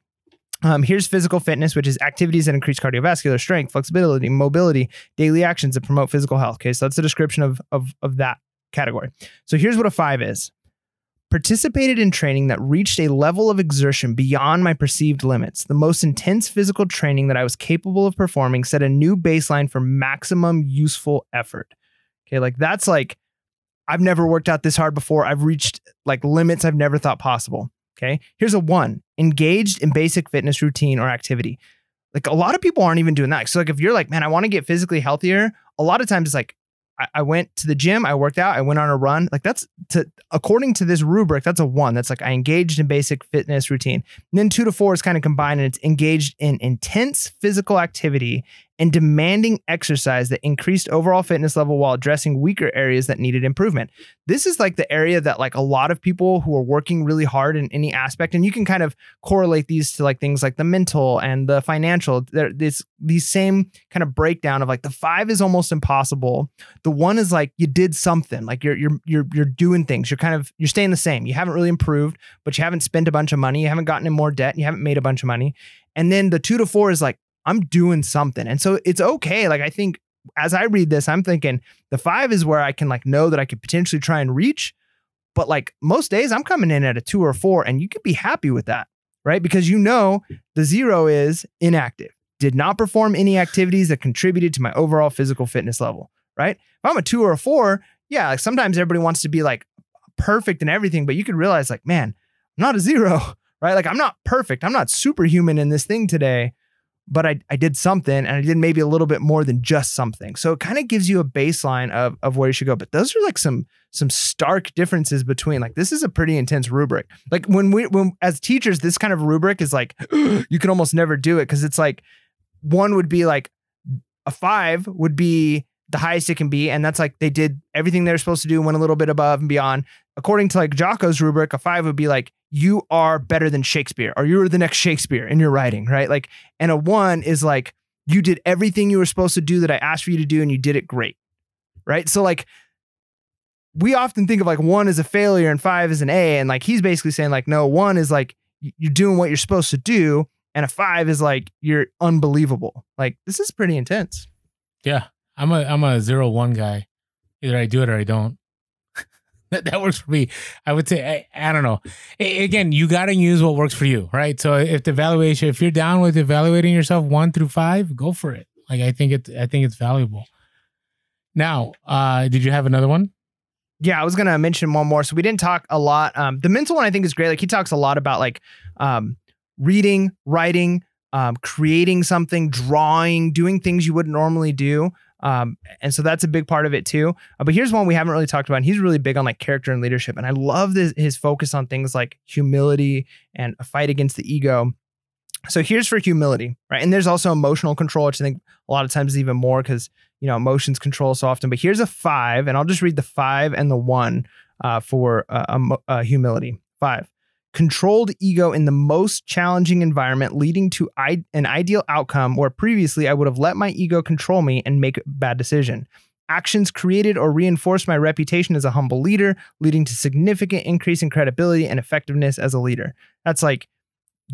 um, 0.62 0.82
here's 0.82 1.06
physical 1.06 1.40
fitness, 1.40 1.76
which 1.76 1.86
is 1.86 1.98
activities 2.00 2.46
that 2.46 2.54
increase 2.54 2.78
cardiovascular 2.78 3.40
strength, 3.40 3.72
flexibility, 3.72 4.28
mobility, 4.28 4.88
daily 5.16 5.44
actions 5.44 5.74
that 5.74 5.82
promote 5.82 6.10
physical 6.10 6.38
health. 6.38 6.56
Okay, 6.56 6.72
so 6.72 6.84
that's 6.84 6.96
the 6.96 7.02
description 7.02 7.42
of, 7.42 7.60
of, 7.72 7.94
of 8.02 8.16
that 8.16 8.38
category. 8.72 9.10
So 9.44 9.56
here's 9.56 9.76
what 9.76 9.86
a 9.86 9.90
five 9.90 10.22
is 10.22 10.50
participated 11.30 11.98
in 11.98 12.10
training 12.10 12.46
that 12.46 12.60
reached 12.60 13.00
a 13.00 13.08
level 13.08 13.50
of 13.50 13.58
exertion 13.58 14.14
beyond 14.14 14.62
my 14.62 14.72
perceived 14.72 15.24
limits. 15.24 15.64
The 15.64 15.74
most 15.74 16.04
intense 16.04 16.48
physical 16.48 16.86
training 16.86 17.28
that 17.28 17.36
I 17.36 17.42
was 17.42 17.56
capable 17.56 18.06
of 18.06 18.16
performing 18.16 18.64
set 18.64 18.82
a 18.82 18.88
new 18.88 19.16
baseline 19.16 19.70
for 19.70 19.80
maximum 19.80 20.62
useful 20.64 21.26
effort. 21.32 21.72
Okay, 22.26 22.38
like 22.38 22.56
that's 22.56 22.86
like, 22.86 23.16
I've 23.88 24.00
never 24.00 24.26
worked 24.26 24.48
out 24.48 24.62
this 24.62 24.76
hard 24.76 24.94
before. 24.94 25.24
I've 25.24 25.42
reached 25.42 25.80
like 26.04 26.24
limits 26.24 26.64
I've 26.64 26.74
never 26.74 26.98
thought 26.98 27.18
possible. 27.18 27.70
Okay. 27.98 28.20
Here's 28.36 28.54
a 28.54 28.60
one 28.60 29.02
engaged 29.16 29.82
in 29.82 29.90
basic 29.90 30.30
fitness 30.30 30.60
routine 30.60 30.98
or 30.98 31.08
activity. 31.08 31.58
Like 32.12 32.26
a 32.26 32.34
lot 32.34 32.54
of 32.54 32.60
people 32.60 32.82
aren't 32.82 32.98
even 32.98 33.14
doing 33.14 33.30
that. 33.30 33.48
So, 33.48 33.58
like, 33.58 33.70
if 33.70 33.80
you're 33.80 33.92
like, 33.92 34.10
man, 34.10 34.22
I 34.22 34.28
want 34.28 34.44
to 34.44 34.48
get 34.48 34.66
physically 34.66 35.00
healthier, 35.00 35.52
a 35.78 35.82
lot 35.82 36.00
of 36.00 36.06
times 36.06 36.28
it's 36.28 36.34
like, 36.34 36.56
I, 37.14 37.22
went 37.22 37.54
to 37.56 37.66
the 37.66 37.74
gym, 37.74 38.06
I 38.06 38.14
worked 38.14 38.38
out, 38.38 38.56
I 38.56 38.60
went 38.62 38.78
on 38.78 38.88
a 38.88 38.96
run. 38.96 39.28
Like, 39.30 39.42
that's 39.42 39.66
to, 39.90 40.10
according 40.30 40.74
to 40.74 40.84
this 40.84 41.02
rubric, 41.02 41.44
that's 41.44 41.60
a 41.60 41.66
one. 41.66 41.94
That's 41.94 42.10
like, 42.10 42.22
I 42.22 42.32
engaged 42.32 42.78
in 42.78 42.86
basic 42.86 43.24
fitness 43.24 43.70
routine. 43.70 44.02
And 44.32 44.38
then 44.38 44.48
two 44.48 44.64
to 44.64 44.72
four 44.72 44.94
is 44.94 45.02
kind 45.02 45.16
of 45.16 45.22
combined 45.22 45.60
and 45.60 45.66
it's 45.66 45.82
engaged 45.84 46.36
in 46.38 46.58
intense 46.60 47.32
physical 47.40 47.78
activity 47.78 48.44
and 48.78 48.92
demanding 48.92 49.60
exercise 49.68 50.28
that 50.28 50.40
increased 50.42 50.88
overall 50.90 51.22
fitness 51.22 51.56
level 51.56 51.78
while 51.78 51.94
addressing 51.94 52.40
weaker 52.40 52.70
areas 52.74 53.06
that 53.06 53.18
needed 53.18 53.44
improvement. 53.44 53.90
This 54.26 54.44
is 54.44 54.60
like 54.60 54.76
the 54.76 54.90
area 54.92 55.20
that 55.20 55.38
like 55.38 55.54
a 55.54 55.60
lot 55.60 55.90
of 55.90 56.00
people 56.00 56.42
who 56.42 56.54
are 56.56 56.62
working 56.62 57.04
really 57.04 57.24
hard 57.24 57.56
in 57.56 57.72
any 57.72 57.92
aspect 57.92 58.34
and 58.34 58.44
you 58.44 58.52
can 58.52 58.64
kind 58.64 58.82
of 58.82 58.94
correlate 59.22 59.66
these 59.68 59.92
to 59.92 60.04
like 60.04 60.20
things 60.20 60.42
like 60.42 60.56
the 60.56 60.64
mental 60.64 61.18
and 61.20 61.48
the 61.48 61.62
financial 61.62 62.26
there 62.32 62.52
this 62.52 62.82
these 62.98 63.26
same 63.26 63.70
kind 63.90 64.02
of 64.02 64.14
breakdown 64.14 64.62
of 64.62 64.68
like 64.68 64.82
the 64.82 64.90
5 64.90 65.30
is 65.30 65.40
almost 65.40 65.72
impossible. 65.72 66.50
The 66.82 66.90
1 66.90 67.18
is 67.18 67.32
like 67.32 67.52
you 67.56 67.66
did 67.66 67.94
something. 67.94 68.44
Like 68.44 68.62
you're 68.62 68.76
you're 68.76 68.98
you're 69.06 69.26
you're 69.32 69.44
doing 69.44 69.84
things. 69.84 70.10
You're 70.10 70.18
kind 70.18 70.34
of 70.34 70.52
you're 70.58 70.68
staying 70.68 70.90
the 70.90 70.96
same. 70.96 71.26
You 71.26 71.34
haven't 71.34 71.54
really 71.54 71.68
improved, 71.68 72.18
but 72.44 72.58
you 72.58 72.64
haven't 72.64 72.80
spent 72.80 73.08
a 73.08 73.12
bunch 73.12 73.32
of 73.32 73.38
money, 73.38 73.62
you 73.62 73.68
haven't 73.68 73.84
gotten 73.84 74.06
in 74.06 74.12
more 74.12 74.30
debt, 74.30 74.58
you 74.58 74.64
haven't 74.64 74.82
made 74.82 74.98
a 74.98 75.02
bunch 75.02 75.22
of 75.22 75.26
money. 75.26 75.54
And 75.94 76.12
then 76.12 76.28
the 76.28 76.38
2 76.38 76.58
to 76.58 76.66
4 76.66 76.90
is 76.90 77.00
like 77.00 77.18
I'm 77.46 77.60
doing 77.60 78.02
something. 78.02 78.46
And 78.46 78.60
so 78.60 78.78
it's 78.84 79.00
okay. 79.00 79.48
Like 79.48 79.62
I 79.62 79.70
think 79.70 80.00
as 80.36 80.52
I 80.52 80.64
read 80.64 80.90
this, 80.90 81.08
I'm 81.08 81.22
thinking 81.22 81.60
the 81.90 81.98
five 81.98 82.32
is 82.32 82.44
where 82.44 82.60
I 82.60 82.72
can 82.72 82.88
like 82.88 83.06
know 83.06 83.30
that 83.30 83.40
I 83.40 83.44
could 83.44 83.62
potentially 83.62 84.00
try 84.00 84.20
and 84.20 84.34
reach. 84.34 84.74
But 85.34 85.48
like 85.48 85.74
most 85.80 86.10
days, 86.10 86.32
I'm 86.32 86.42
coming 86.42 86.70
in 86.70 86.82
at 86.82 86.96
a 86.96 87.00
two 87.00 87.22
or 87.22 87.32
four, 87.32 87.66
and 87.66 87.80
you 87.80 87.88
could 87.88 88.02
be 88.02 88.14
happy 88.14 88.50
with 88.50 88.66
that, 88.66 88.88
right? 89.24 89.42
Because 89.42 89.68
you 89.68 89.78
know 89.78 90.22
the 90.54 90.64
zero 90.64 91.06
is 91.06 91.46
inactive, 91.60 92.10
did 92.40 92.54
not 92.54 92.78
perform 92.78 93.14
any 93.14 93.38
activities 93.38 93.88
that 93.90 94.00
contributed 94.00 94.54
to 94.54 94.62
my 94.62 94.72
overall 94.72 95.10
physical 95.10 95.46
fitness 95.46 95.80
level, 95.80 96.10
right? 96.38 96.56
If 96.56 96.90
I'm 96.90 96.96
a 96.96 97.02
two 97.02 97.22
or 97.22 97.32
a 97.32 97.38
four, 97.38 97.82
yeah, 98.08 98.28
like 98.28 98.40
sometimes 98.40 98.78
everybody 98.78 99.00
wants 99.00 99.22
to 99.22 99.28
be 99.28 99.42
like 99.42 99.66
perfect 100.16 100.62
and 100.62 100.70
everything, 100.70 101.04
but 101.04 101.16
you 101.16 101.24
could 101.24 101.36
realize 101.36 101.68
like, 101.68 101.86
man, 101.86 102.14
I'm 102.58 102.62
not 102.62 102.74
a 102.74 102.80
zero, 102.80 103.20
right? 103.60 103.74
Like 103.74 103.86
I'm 103.86 103.98
not 103.98 104.16
perfect. 104.24 104.64
I'm 104.64 104.72
not 104.72 104.90
superhuman 104.90 105.58
in 105.58 105.68
this 105.68 105.84
thing 105.84 106.06
today 106.06 106.54
but 107.08 107.24
I, 107.24 107.40
I 107.50 107.56
did 107.56 107.76
something 107.76 108.14
and 108.14 108.28
I 108.28 108.40
did 108.40 108.56
maybe 108.56 108.80
a 108.80 108.86
little 108.86 109.06
bit 109.06 109.20
more 109.20 109.44
than 109.44 109.62
just 109.62 109.94
something. 109.94 110.34
So 110.34 110.52
it 110.52 110.60
kind 110.60 110.78
of 110.78 110.88
gives 110.88 111.08
you 111.08 111.20
a 111.20 111.24
baseline 111.24 111.92
of, 111.92 112.16
of 112.22 112.36
where 112.36 112.48
you 112.48 112.52
should 112.52 112.66
go. 112.66 112.74
But 112.74 112.92
those 112.92 113.14
are 113.14 113.22
like 113.22 113.38
some 113.38 113.66
some 113.92 114.10
stark 114.10 114.74
differences 114.74 115.24
between 115.24 115.60
like 115.60 115.74
this 115.74 115.92
is 115.92 116.02
a 116.02 116.08
pretty 116.08 116.36
intense 116.36 116.70
rubric. 116.70 117.06
Like 117.30 117.46
when 117.46 117.70
we 117.70 117.86
when 117.86 118.12
as 118.22 118.40
teachers, 118.40 118.80
this 118.80 118.98
kind 118.98 119.12
of 119.12 119.22
rubric 119.22 119.60
is 119.60 119.72
like 119.72 119.94
you 120.12 120.58
can 120.58 120.70
almost 120.70 120.94
never 120.94 121.16
do 121.16 121.38
it 121.38 121.42
because 121.42 121.64
it's 121.64 121.78
like 121.78 122.02
one 122.62 122.96
would 122.96 123.08
be 123.08 123.24
like 123.24 123.50
a 124.26 124.30
five 124.32 124.86
would 124.88 125.14
be 125.14 125.64
the 125.88 125.98
highest 125.98 126.28
it 126.30 126.36
can 126.36 126.48
be. 126.48 126.70
And 126.70 126.84
that's 126.84 126.98
like 126.98 127.18
they 127.18 127.30
did 127.30 127.60
everything 127.74 128.04
they're 128.04 128.18
supposed 128.18 128.42
to 128.42 128.48
do, 128.48 128.60
went 128.60 128.76
a 128.76 128.80
little 128.80 128.96
bit 128.96 129.08
above 129.08 129.40
and 129.40 129.48
beyond. 129.48 129.84
According 130.16 130.48
to 130.50 130.58
like 130.58 130.74
Jocko's 130.74 131.20
rubric, 131.20 131.52
a 131.52 131.58
five 131.58 131.84
would 131.84 131.96
be 131.96 132.08
like 132.08 132.32
you 132.50 132.82
are 132.90 133.18
better 133.18 133.50
than 133.50 133.62
Shakespeare 133.62 134.12
or 134.16 134.24
you're 134.24 134.48
the 134.48 134.58
next 134.58 134.78
Shakespeare 134.78 135.26
in 135.26 135.38
your 135.38 135.50
writing, 135.50 135.86
right? 135.86 136.08
Like, 136.08 136.28
and 136.58 136.70
a 136.70 136.76
one 136.76 137.22
is 137.22 137.44
like, 137.44 137.74
you 138.06 138.22
did 138.22 138.40
everything 138.46 138.88
you 138.88 138.98
were 138.98 139.06
supposed 139.06 139.34
to 139.34 139.40
do 139.40 139.60
that 139.60 139.70
I 139.70 139.76
asked 139.76 140.04
for 140.04 140.10
you 140.12 140.18
to 140.18 140.24
do 140.24 140.40
and 140.42 140.50
you 140.50 140.58
did 140.58 140.76
it 140.76 140.86
great, 140.86 141.16
right? 141.86 142.08
So, 142.08 142.22
like, 142.22 142.46
we 143.74 143.94
often 143.94 144.26
think 144.26 144.40
of 144.40 144.46
like 144.46 144.60
one 144.60 144.88
as 144.88 144.98
a 144.98 145.04
failure 145.04 145.50
and 145.50 145.60
five 145.60 145.90
as 145.90 146.02
an 146.02 146.08
A. 146.08 146.38
And 146.38 146.48
like, 146.48 146.62
he's 146.62 146.80
basically 146.80 147.10
saying, 147.10 147.30
like, 147.30 147.46
no, 147.46 147.66
one 147.66 147.96
is 147.98 148.10
like, 148.10 148.36
you're 148.78 148.92
doing 148.92 149.18
what 149.18 149.28
you're 149.28 149.36
supposed 149.36 149.70
to 149.70 149.76
do. 149.78 150.26
and 150.56 150.64
a 150.64 150.68
five 150.68 151.08
is 151.08 151.20
like 151.20 151.52
you're 151.60 151.88
unbelievable. 152.00 152.86
Like 152.96 153.18
this 153.26 153.38
is 153.38 153.50
pretty 153.50 153.76
intense. 153.76 154.26
Yeah, 154.84 155.04
I'm 155.36 155.52
a 155.52 155.64
I'm 155.64 155.84
a 155.84 156.00
zero 156.00 156.28
one 156.28 156.52
guy. 156.52 156.86
Either 157.42 157.56
I 157.56 157.66
do 157.66 157.82
it 157.82 157.88
or 157.88 157.96
I 157.96 158.04
don't. 158.04 158.38
that, 159.50 159.64
that 159.66 159.80
works 159.80 159.98
for 159.98 160.10
me. 160.10 160.28
I 160.64 160.72
would 160.72 160.88
say 160.88 161.26
I, 161.34 161.48
I 161.48 161.52
don't 161.52 161.62
know. 161.62 161.80
A- 162.18 162.44
again, 162.44 162.72
you 162.72 162.88
got 162.88 163.06
to 163.06 163.14
use 163.14 163.42
what 163.42 163.54
works 163.54 163.74
for 163.74 163.84
you, 163.84 164.08
right? 164.12 164.40
So 164.40 164.54
if 164.54 164.84
the 164.84 164.90
evaluation, 164.90 165.48
if 165.48 165.60
you're 165.60 165.70
down 165.70 166.00
with 166.00 166.16
evaluating 166.16 166.74
yourself 166.74 167.04
one 167.04 167.32
through 167.32 167.48
five, 167.48 167.94
go 167.94 168.12
for 168.12 168.32
it. 168.32 168.46
Like 168.68 168.80
I 168.80 168.92
think 168.92 169.12
it, 169.12 169.28
I 169.38 169.46
think 169.46 169.64
it's 169.64 169.76
valuable. 169.76 170.24
Now, 171.34 171.72
uh, 171.86 172.28
did 172.28 172.42
you 172.42 172.50
have 172.50 172.66
another 172.66 172.88
one? 172.88 173.10
Yeah, 173.80 174.00
I 174.00 174.04
was 174.04 174.16
gonna 174.16 174.38
mention 174.38 174.72
one 174.72 174.86
more. 174.86 175.02
So 175.02 175.14
we 175.14 175.22
didn't 175.22 175.40
talk 175.40 175.66
a 175.68 175.78
lot. 175.78 176.16
Um, 176.16 176.40
the 176.40 176.48
mental 176.48 176.76
one 176.76 176.86
I 176.86 176.90
think 176.90 177.04
is 177.04 177.12
great. 177.12 177.28
Like 177.28 177.40
he 177.40 177.46
talks 177.46 177.70
a 177.70 177.76
lot 177.76 177.98
about 177.98 178.20
like 178.20 178.40
um, 178.78 179.18
reading, 179.58 180.12
writing, 180.24 180.82
um, 181.12 181.36
creating 181.36 182.02
something, 182.02 182.48
drawing, 182.48 183.32
doing 183.32 183.60
things 183.60 183.86
you 183.86 183.92
wouldn't 183.92 184.14
normally 184.14 184.52
do. 184.52 184.90
Um, 185.26 185.58
and 185.82 185.92
so 185.92 186.02
that's 186.02 186.22
a 186.22 186.28
big 186.28 186.46
part 186.46 186.66
of 186.66 186.74
it 186.74 186.86
too. 186.86 187.12
Uh, 187.40 187.44
but 187.44 187.52
here's 187.52 187.72
one 187.72 187.88
we 187.88 187.94
haven't 187.94 188.12
really 188.12 188.28
talked 188.28 188.48
about. 188.48 188.62
He's 188.62 188.78
really 188.78 188.98
big 188.98 189.16
on 189.16 189.24
like 189.24 189.40
character 189.40 189.72
and 189.72 189.82
leadership. 189.82 190.16
And 190.16 190.24
I 190.24 190.30
love 190.30 190.74
this, 190.74 190.94
his 190.96 191.16
focus 191.16 191.52
on 191.52 191.66
things 191.66 191.96
like 191.96 192.16
humility 192.26 193.06
and 193.34 193.56
a 193.58 193.64
fight 193.64 193.90
against 193.90 194.14
the 194.14 194.32
ego. 194.32 194.72
So 195.48 195.64
here's 195.64 195.88
for 195.88 195.98
humility, 195.98 196.56
right? 196.70 196.80
And 196.80 196.92
there's 196.92 197.08
also 197.08 197.32
emotional 197.32 197.74
control, 197.74 198.06
which 198.06 198.20
I 198.20 198.24
think 198.24 198.40
a 198.68 198.72
lot 198.72 198.84
of 198.84 198.92
times 198.92 199.14
is 199.14 199.18
even 199.18 199.36
more 199.36 199.62
because 199.62 199.90
you 200.20 200.28
know 200.28 200.36
emotions 200.36 200.78
control 200.78 201.14
so 201.16 201.26
often. 201.26 201.50
But 201.50 201.58
here's 201.58 201.80
a 201.80 201.86
five, 201.86 202.46
and 202.46 202.56
I'll 202.56 202.64
just 202.64 202.82
read 202.82 202.96
the 202.96 203.02
five 203.02 203.52
and 203.52 203.68
the 203.68 203.76
one 203.76 204.26
uh, 204.62 204.80
for 204.80 205.24
uh, 205.28 205.44
um, 205.48 205.76
humility. 206.04 206.58
Five, 206.78 207.08
controlled 207.56 208.10
ego 208.20 208.52
in 208.52 208.66
the 208.66 208.70
most 208.70 209.24
challenging 209.24 209.80
environment, 209.80 210.36
leading 210.36 210.68
to 210.68 210.90
I- 210.98 211.24
an 211.32 211.46
ideal 211.46 211.84
outcome 211.88 212.36
where 212.36 212.50
previously 212.50 213.08
I 213.08 213.14
would 213.14 213.26
have 213.26 213.38
let 213.38 213.56
my 213.56 213.70
ego 213.70 214.02
control 214.02 214.42
me 214.42 214.62
and 214.66 214.78
make 214.78 214.98
a 214.98 215.02
bad 215.06 215.38
decision. 215.38 215.88
Actions 216.28 216.70
created 216.70 217.16
or 217.16 217.32
reinforced 217.32 217.88
my 217.88 217.96
reputation 217.96 218.56
as 218.56 218.66
a 218.66 218.72
humble 218.72 219.00
leader, 219.00 219.36
leading 219.58 219.86
to 219.86 219.94
significant 219.94 220.66
increase 220.66 221.02
in 221.02 221.08
credibility 221.08 221.66
and 221.66 221.78
effectiveness 221.78 222.38
as 222.38 222.52
a 222.52 222.60
leader. 222.60 222.94
That's 223.24 223.42
like 223.42 223.68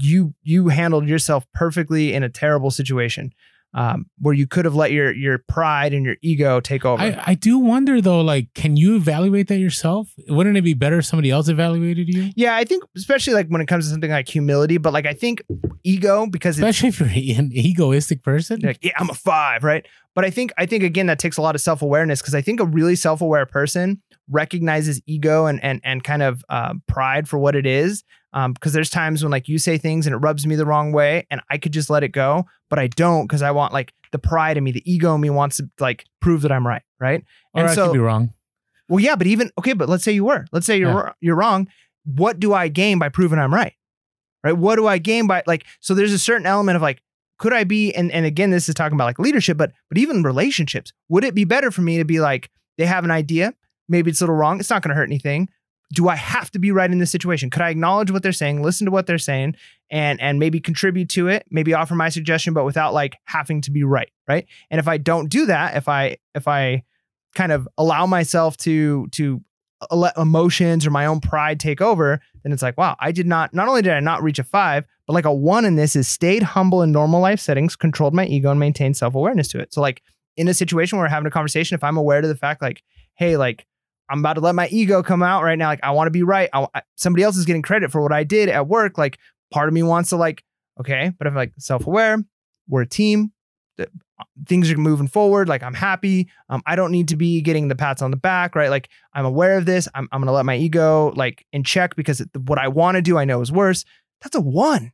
you 0.01 0.35
you 0.43 0.67
handled 0.67 1.07
yourself 1.07 1.47
perfectly 1.55 2.15
in 2.15 2.25
a 2.25 2.29
terrible 2.29 2.73
situation 2.73 3.33
um, 3.75 4.07
where 4.19 4.35
you 4.35 4.47
could 4.47 4.65
have 4.65 4.75
let 4.75 4.93
your 4.93 5.13
your 5.13 5.39
pride 5.49 5.95
and 5.95 6.05
your 6.05 6.17
ego 6.23 6.61
take 6.61 6.85
over. 6.85 7.03
I, 7.03 7.23
I 7.29 7.35
do 7.35 7.59
wonder 7.59 8.01
though, 8.01 8.21
like, 8.21 8.49
can 8.55 8.77
you 8.77 8.97
evaluate 8.97 9.49
that 9.49 9.59
yourself? 9.59 10.11
Wouldn't 10.29 10.57
it 10.57 10.63
be 10.63 10.75
better 10.75 10.99
if 10.99 11.07
somebody 11.07 11.31
else 11.31 11.49
evaluated 11.49 12.09
you? 12.09 12.31
yeah, 12.37 12.55
I 12.57 12.65
think 12.65 12.85
especially 12.97 13.35
like 13.35 13.49
when 13.49 13.61
it 13.61 13.67
comes 13.67 13.87
to 13.87 13.91
something 13.91 14.11
like 14.11 14.29
humility, 14.29 14.77
but 14.79 14.93
like 14.93 15.07
I 15.07 15.15
think 15.15 15.43
ego 15.85 16.27
because 16.27 16.59
it's 16.59 16.69
Especially 16.69 16.89
if 16.91 17.01
you're 17.01 17.39
an 17.39 17.51
egoistic 17.53 18.23
person. 18.23 18.61
like 18.61 18.79
yeah 18.83 18.93
i'm 18.99 19.11
a 19.11 19.15
five 19.15 19.65
right 19.65 19.85
but 20.15 20.25
i 20.25 20.31
think 20.31 20.53
i 20.57 20.65
think 20.65 20.85
again 20.85 21.07
that 21.07 21.19
takes 21.19 21.37
a 21.37 21.43
lot 21.43 21.55
of 21.57 21.61
self-awareness 21.61 22.21
because 22.21 22.35
i 22.37 22.41
think 22.41 22.61
a 22.61 22.65
really 22.65 22.95
self-aware 22.95 23.47
person 23.47 24.01
recognizes 24.33 25.01
ego 25.07 25.47
and 25.47 25.63
and 25.63 25.81
and 25.85 26.03
kind 26.05 26.23
of 26.23 26.45
uh, 26.49 26.75
pride 26.89 27.29
for 27.29 27.39
what 27.39 27.55
it 27.55 27.67
is 27.67 28.03
um 28.33 28.53
because 28.53 28.73
there's 28.73 28.91
times 28.91 29.23
when 29.23 29.31
like 29.31 29.49
you 29.49 29.59
say 29.59 29.77
things 29.79 30.07
and 30.07 30.15
it 30.15 30.19
rubs 30.19 30.47
me 30.47 30.57
the 30.57 30.65
wrong 30.67 30.91
way 30.93 31.27
and 31.31 31.41
i 31.51 31.59
could 31.59 31.73
just 31.73 31.91
let 31.91 32.03
it 32.03 32.09
go 32.09 32.45
but 32.71 32.79
i 32.79 32.87
don't 32.87 33.27
because 33.27 33.43
i 33.43 33.51
want 33.51 33.73
like 33.73 33.93
the 34.11 34.19
pride 34.19 34.57
in 34.57 34.65
me 34.65 34.73
the 34.73 34.83
ego 34.91 35.15
in 35.15 35.21
me 35.21 35.31
wants 35.31 35.59
to 35.59 35.69
like 35.81 36.05
prove 36.21 36.43
that 36.43 36.51
i'm 36.53 36.67
right 36.67 36.83
right 36.99 37.23
or 37.55 37.61
and 37.63 37.71
I 37.71 37.75
so- 37.75 37.87
could 37.89 37.93
be 37.95 37.99
wrong. 37.99 38.33
well 38.89 39.01
yeah 39.01 39.17
but 39.17 39.27
even 39.27 39.51
okay 39.59 39.75
but 39.75 39.89
let's 39.89 40.05
say 40.05 40.13
you 40.13 40.25
were 40.25 40.47
let's 40.53 40.67
say 40.67 40.79
you're 40.79 40.93
Yeah. 41.07 41.13
you're 41.21 41.37
wrong 41.37 41.69
what 42.05 42.41
do 42.41 42.53
i 42.55 42.69
gain 42.69 42.99
by 42.99 43.09
proving 43.11 43.39
i'm 43.39 43.53
right 43.55 43.75
right 44.43 44.57
what 44.57 44.77
do 44.77 44.87
i 44.87 44.99
gain 44.99 45.27
by 45.27 45.43
like 45.47 45.65
so 45.81 45.95
there's 45.95 46.13
a 46.13 46.19
certain 46.19 46.47
element 46.47 46.77
of 46.77 46.83
like 46.83 47.03
could 47.39 47.53
i 47.53 47.65
be 47.65 47.93
and 47.95 48.11
and 48.13 48.25
again 48.27 48.51
this 48.51 48.69
is 48.69 48.75
talking 48.75 48.95
about 48.97 49.05
like 49.07 49.19
leadership 49.19 49.57
but 49.57 49.73
but 49.89 49.99
even 49.99 50.23
relationships 50.23 50.93
would 51.09 51.25
it 51.25 51.35
be 51.35 51.45
better 51.45 51.71
for 51.71 51.83
me 51.83 51.99
to 51.99 52.05
be 52.05 52.21
like 52.21 52.51
they 52.79 52.87
have 52.87 53.05
an 53.05 53.11
idea 53.11 53.53
maybe 53.89 54.11
it's 54.11 54.21
a 54.21 54.25
little 54.25 54.37
wrong 54.37 54.61
it's 54.61 54.71
not 54.71 54.83
going 54.83 54.91
to 54.91 54.95
hurt 54.95 55.09
anything. 55.09 55.49
Do 55.95 56.09
i 56.09 56.17
have 56.17 56.51
to 56.53 56.59
be 56.59 56.71
right 56.71 56.91
in 56.91 56.99
this 56.99 57.11
situation? 57.11 57.51
Could 57.51 57.63
i 57.63 57.71
acknowledge 57.71 58.11
what 58.11 58.23
they're 58.23 58.33
saying 58.33 58.63
listen 58.63 58.85
to 58.87 58.91
what 58.91 59.07
they're 59.07 59.19
saying 59.19 59.57
and 59.91 60.21
and 60.21 60.39
maybe 60.39 60.61
contribute 60.61 61.09
to 61.11 61.29
it 61.29 61.45
maybe 61.51 61.75
offer 61.75 61.95
my 61.95 62.09
suggestion 62.09 62.55
but 62.55 62.65
without 62.65 62.95
like 62.95 63.17
having 63.25 63.61
to 63.63 63.71
be 63.71 63.85
right 63.85 64.11
right? 64.29 64.47
And 64.71 64.79
if 64.79 64.89
i 64.89 64.97
don't 64.99 65.29
do 65.29 65.47
that 65.47 65.77
if 65.77 65.89
i 65.89 66.17
if 66.35 66.49
i 66.49 66.83
kind 67.35 67.53
of 67.53 67.69
allow 67.79 68.07
myself 68.07 68.57
to 68.59 69.07
to 69.09 69.43
uh, 69.91 69.97
let 69.97 70.17
emotions 70.17 70.87
or 70.87 70.91
my 70.91 71.07
own 71.07 71.21
pride 71.21 71.59
take 71.59 71.81
over 71.81 72.21
then 72.43 72.53
it's 72.53 72.63
like 72.63 72.77
wow 72.77 72.97
i 73.01 73.11
did 73.11 73.27
not 73.27 73.53
not 73.55 73.69
only 73.69 73.83
did 73.83 73.93
i 73.93 74.01
not 74.01 74.23
reach 74.23 74.39
a 74.39 74.45
five 74.45 74.85
but 75.07 75.15
like 75.15 75.25
a 75.25 75.33
one 75.33 75.65
in 75.65 75.77
this 75.77 75.97
is 75.97 76.09
stayed 76.09 76.43
humble 76.43 76.83
in 76.83 76.93
normal 76.93 77.21
life 77.21 77.41
settings 77.41 77.77
controlled 77.77 78.15
my 78.15 78.27
ego 78.27 78.51
and 78.51 78.61
maintained 78.61 78.97
self-awareness 78.97 79.49
to 79.49 79.59
it. 79.59 79.73
So 79.75 79.81
like 79.81 80.03
in 80.37 80.49
a 80.49 80.55
situation 80.55 80.97
where 80.97 81.05
we're 81.05 81.11
having 81.11 81.27
a 81.27 81.31
conversation 81.31 81.75
if 81.75 81.85
i'm 81.85 81.97
aware 81.97 82.21
to 82.21 82.29
the 82.29 82.37
fact 82.37 82.63
like 82.63 82.83
hey 83.15 83.37
like 83.37 83.67
i'm 84.13 84.21
about 84.21 84.35
to 84.35 84.41
let 84.41 84.55
my 84.55 84.69
ego 84.69 85.03
come 85.03 85.23
out 85.23 85.43
right 85.43 85.59
now. 85.59 85.69
Like 85.69 85.81
i 85.83 85.91
want 85.91 86.07
to 86.07 86.13
be 86.13 86.23
right. 86.23 86.49
I, 86.53 86.83
somebody 86.97 87.23
else 87.23 87.37
is 87.37 87.47
getting 87.47 87.63
credit 87.63 87.91
for 87.91 88.03
what 88.03 88.13
i 88.13 88.23
did 88.23 88.49
at 88.49 88.69
work. 88.69 88.99
Like 88.99 89.19
part 89.51 89.69
of 89.69 89.75
me 89.75 89.83
wants 89.83 90.11
to 90.11 90.17
like 90.17 90.45
okay 90.79 91.13
but 91.19 91.27
I'm 91.27 91.35
like 91.35 91.53
self-aware 91.59 92.19
we're 92.69 92.83
a 92.83 92.87
team 92.87 93.33
th- 93.77 93.89
things 94.47 94.71
are 94.71 94.77
moving 94.77 95.09
forward. 95.09 95.49
Like 95.49 95.63
i'm 95.63 95.75
happy. 95.75 96.29
Um, 96.49 96.63
i 96.67 96.77
don't 96.77 96.93
need 96.93 97.09
to 97.09 97.17
be 97.17 97.41
getting 97.41 97.69
the 97.69 97.75
pats 97.75 98.03
on 98.03 98.11
the 98.11 98.17
back 98.17 98.55
right? 98.55 98.71
Like 98.71 98.89
i'm 99.15 99.25
aware 99.25 99.57
of 99.59 99.67
this. 99.67 99.89
I'm, 99.95 100.09
I'm 100.13 100.21
gonna 100.21 100.33
let 100.33 100.47
my 100.47 100.57
ego 100.57 101.13
like 101.17 101.47
in 101.53 101.65
check 101.65 101.97
because 101.97 102.21
it, 102.21 102.29
what 102.37 102.59
i 102.59 102.69
want 102.69 102.97
to 102.97 103.03
do 103.03 103.19
i 103.19 103.25
know 103.25 103.41
is 103.41 103.51
worse. 103.51 103.85
That's 104.21 104.37
a 104.37 104.41
one 104.41 104.93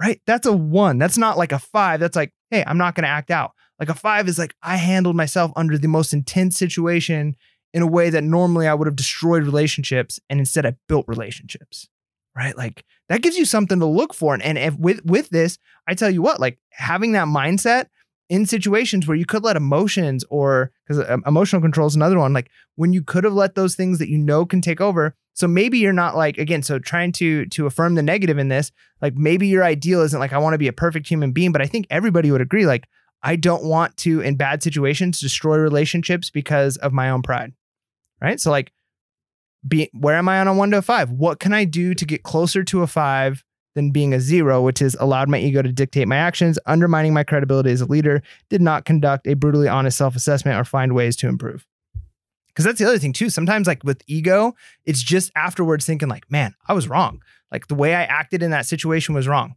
right? 0.00 0.18
That's 0.26 0.46
a 0.46 0.52
one. 0.52 0.96
That's 0.96 1.18
not 1.18 1.36
like 1.36 1.52
a 1.52 1.58
five. 1.58 2.00
That's 2.00 2.16
like 2.16 2.32
hey 2.50 2.64
i'm 2.66 2.78
not 2.78 2.94
gonna 2.94 3.08
act 3.08 3.30
out. 3.30 3.52
Like 3.78 3.88
a 3.88 3.94
five 3.94 4.28
is 4.28 4.38
like 4.38 4.54
i 4.62 4.76
handled 4.76 5.16
myself 5.16 5.52
under 5.56 5.78
the 5.78 5.88
most 5.88 6.12
intense 6.12 6.56
situation 6.58 7.36
in 7.72 7.82
a 7.82 7.86
way 7.86 8.10
that 8.10 8.24
normally 8.24 8.66
i 8.66 8.74
would 8.74 8.86
have 8.86 8.96
destroyed 8.96 9.42
relationships 9.44 10.18
and 10.28 10.38
instead 10.38 10.66
i 10.66 10.74
built 10.88 11.06
relationships 11.08 11.88
right? 12.36 12.56
Like 12.56 12.84
that 13.08 13.22
gives 13.22 13.36
you 13.36 13.44
something 13.44 13.80
to 13.80 13.86
look 13.86 14.14
for 14.14 14.34
and, 14.34 14.42
and 14.42 14.78
with 14.78 15.04
with 15.04 15.30
this 15.30 15.58
i 15.86 15.94
tell 15.94 16.10
you 16.10 16.22
what 16.22 16.40
like 16.40 16.58
having 16.70 17.12
that 17.12 17.26
mindset 17.26 17.86
in 18.28 18.46
situations 18.46 19.06
where 19.06 19.16
you 19.16 19.26
could 19.26 19.42
let 19.42 19.56
emotions 19.56 20.24
or 20.30 20.70
because 20.86 21.02
uh, 21.04 21.18
emotional 21.26 21.60
control 21.60 21.88
is 21.88 21.96
another 21.96 22.18
one 22.18 22.32
like 22.32 22.50
when 22.76 22.92
you 22.92 23.02
could 23.02 23.24
have 23.24 23.32
let 23.32 23.56
those 23.56 23.74
things 23.74 23.98
that 23.98 24.08
you 24.08 24.16
know 24.16 24.46
can 24.46 24.60
take 24.60 24.80
over 24.80 25.16
so 25.34 25.48
maybe 25.48 25.78
you're 25.78 25.92
not 25.92 26.16
like 26.16 26.38
again 26.38 26.62
so 26.62 26.78
trying 26.78 27.10
to 27.10 27.46
to 27.46 27.66
affirm 27.66 27.96
the 27.96 28.02
negative 28.02 28.38
in 28.38 28.48
this 28.48 28.70
like 29.02 29.14
maybe 29.16 29.48
your 29.48 29.64
ideal 29.64 30.00
isn't 30.00 30.20
like 30.20 30.32
i 30.32 30.38
want 30.38 30.54
to 30.54 30.58
be 30.58 30.68
a 30.68 30.72
perfect 30.72 31.08
human 31.08 31.32
being 31.32 31.50
but 31.50 31.60
i 31.60 31.66
think 31.66 31.86
everybody 31.90 32.30
would 32.30 32.40
agree 32.40 32.66
like 32.66 32.86
i 33.24 33.34
don't 33.34 33.64
want 33.64 33.96
to 33.96 34.20
in 34.20 34.36
bad 34.36 34.62
situations 34.62 35.18
destroy 35.18 35.58
relationships 35.58 36.30
because 36.30 36.76
of 36.76 36.92
my 36.92 37.10
own 37.10 37.22
pride 37.22 37.52
right 38.20 38.40
so 38.40 38.50
like 38.50 38.72
be 39.66 39.90
where 39.92 40.16
am 40.16 40.28
i 40.28 40.40
on 40.40 40.48
a 40.48 40.54
one 40.54 40.70
to 40.70 40.78
a 40.78 40.82
five 40.82 41.10
what 41.10 41.38
can 41.38 41.52
i 41.52 41.64
do 41.64 41.94
to 41.94 42.04
get 42.04 42.22
closer 42.22 42.64
to 42.64 42.82
a 42.82 42.86
five 42.86 43.44
than 43.74 43.90
being 43.90 44.12
a 44.12 44.20
zero, 44.20 44.62
which 44.62 44.82
is 44.82 44.96
allowed 44.98 45.28
my 45.28 45.38
ego 45.38 45.62
to 45.62 45.72
dictate 45.72 46.08
my 46.08 46.16
actions, 46.16 46.58
undermining 46.66 47.14
my 47.14 47.24
credibility 47.24 47.70
as 47.70 47.80
a 47.80 47.86
leader, 47.86 48.22
did 48.48 48.60
not 48.60 48.84
conduct 48.84 49.26
a 49.26 49.34
brutally 49.34 49.68
honest 49.68 49.96
self 49.96 50.16
assessment 50.16 50.58
or 50.58 50.64
find 50.64 50.94
ways 50.94 51.16
to 51.16 51.28
improve. 51.28 51.66
Because 52.48 52.64
that's 52.64 52.78
the 52.78 52.86
other 52.86 52.98
thing, 52.98 53.12
too. 53.12 53.30
Sometimes, 53.30 53.66
like 53.66 53.84
with 53.84 54.02
ego, 54.06 54.54
it's 54.84 55.02
just 55.02 55.30
afterwards 55.36 55.86
thinking, 55.86 56.08
like, 56.08 56.30
man, 56.30 56.54
I 56.66 56.72
was 56.72 56.88
wrong. 56.88 57.22
Like 57.52 57.68
the 57.68 57.74
way 57.74 57.94
I 57.94 58.04
acted 58.04 58.42
in 58.42 58.50
that 58.50 58.66
situation 58.66 59.14
was 59.14 59.26
wrong. 59.26 59.56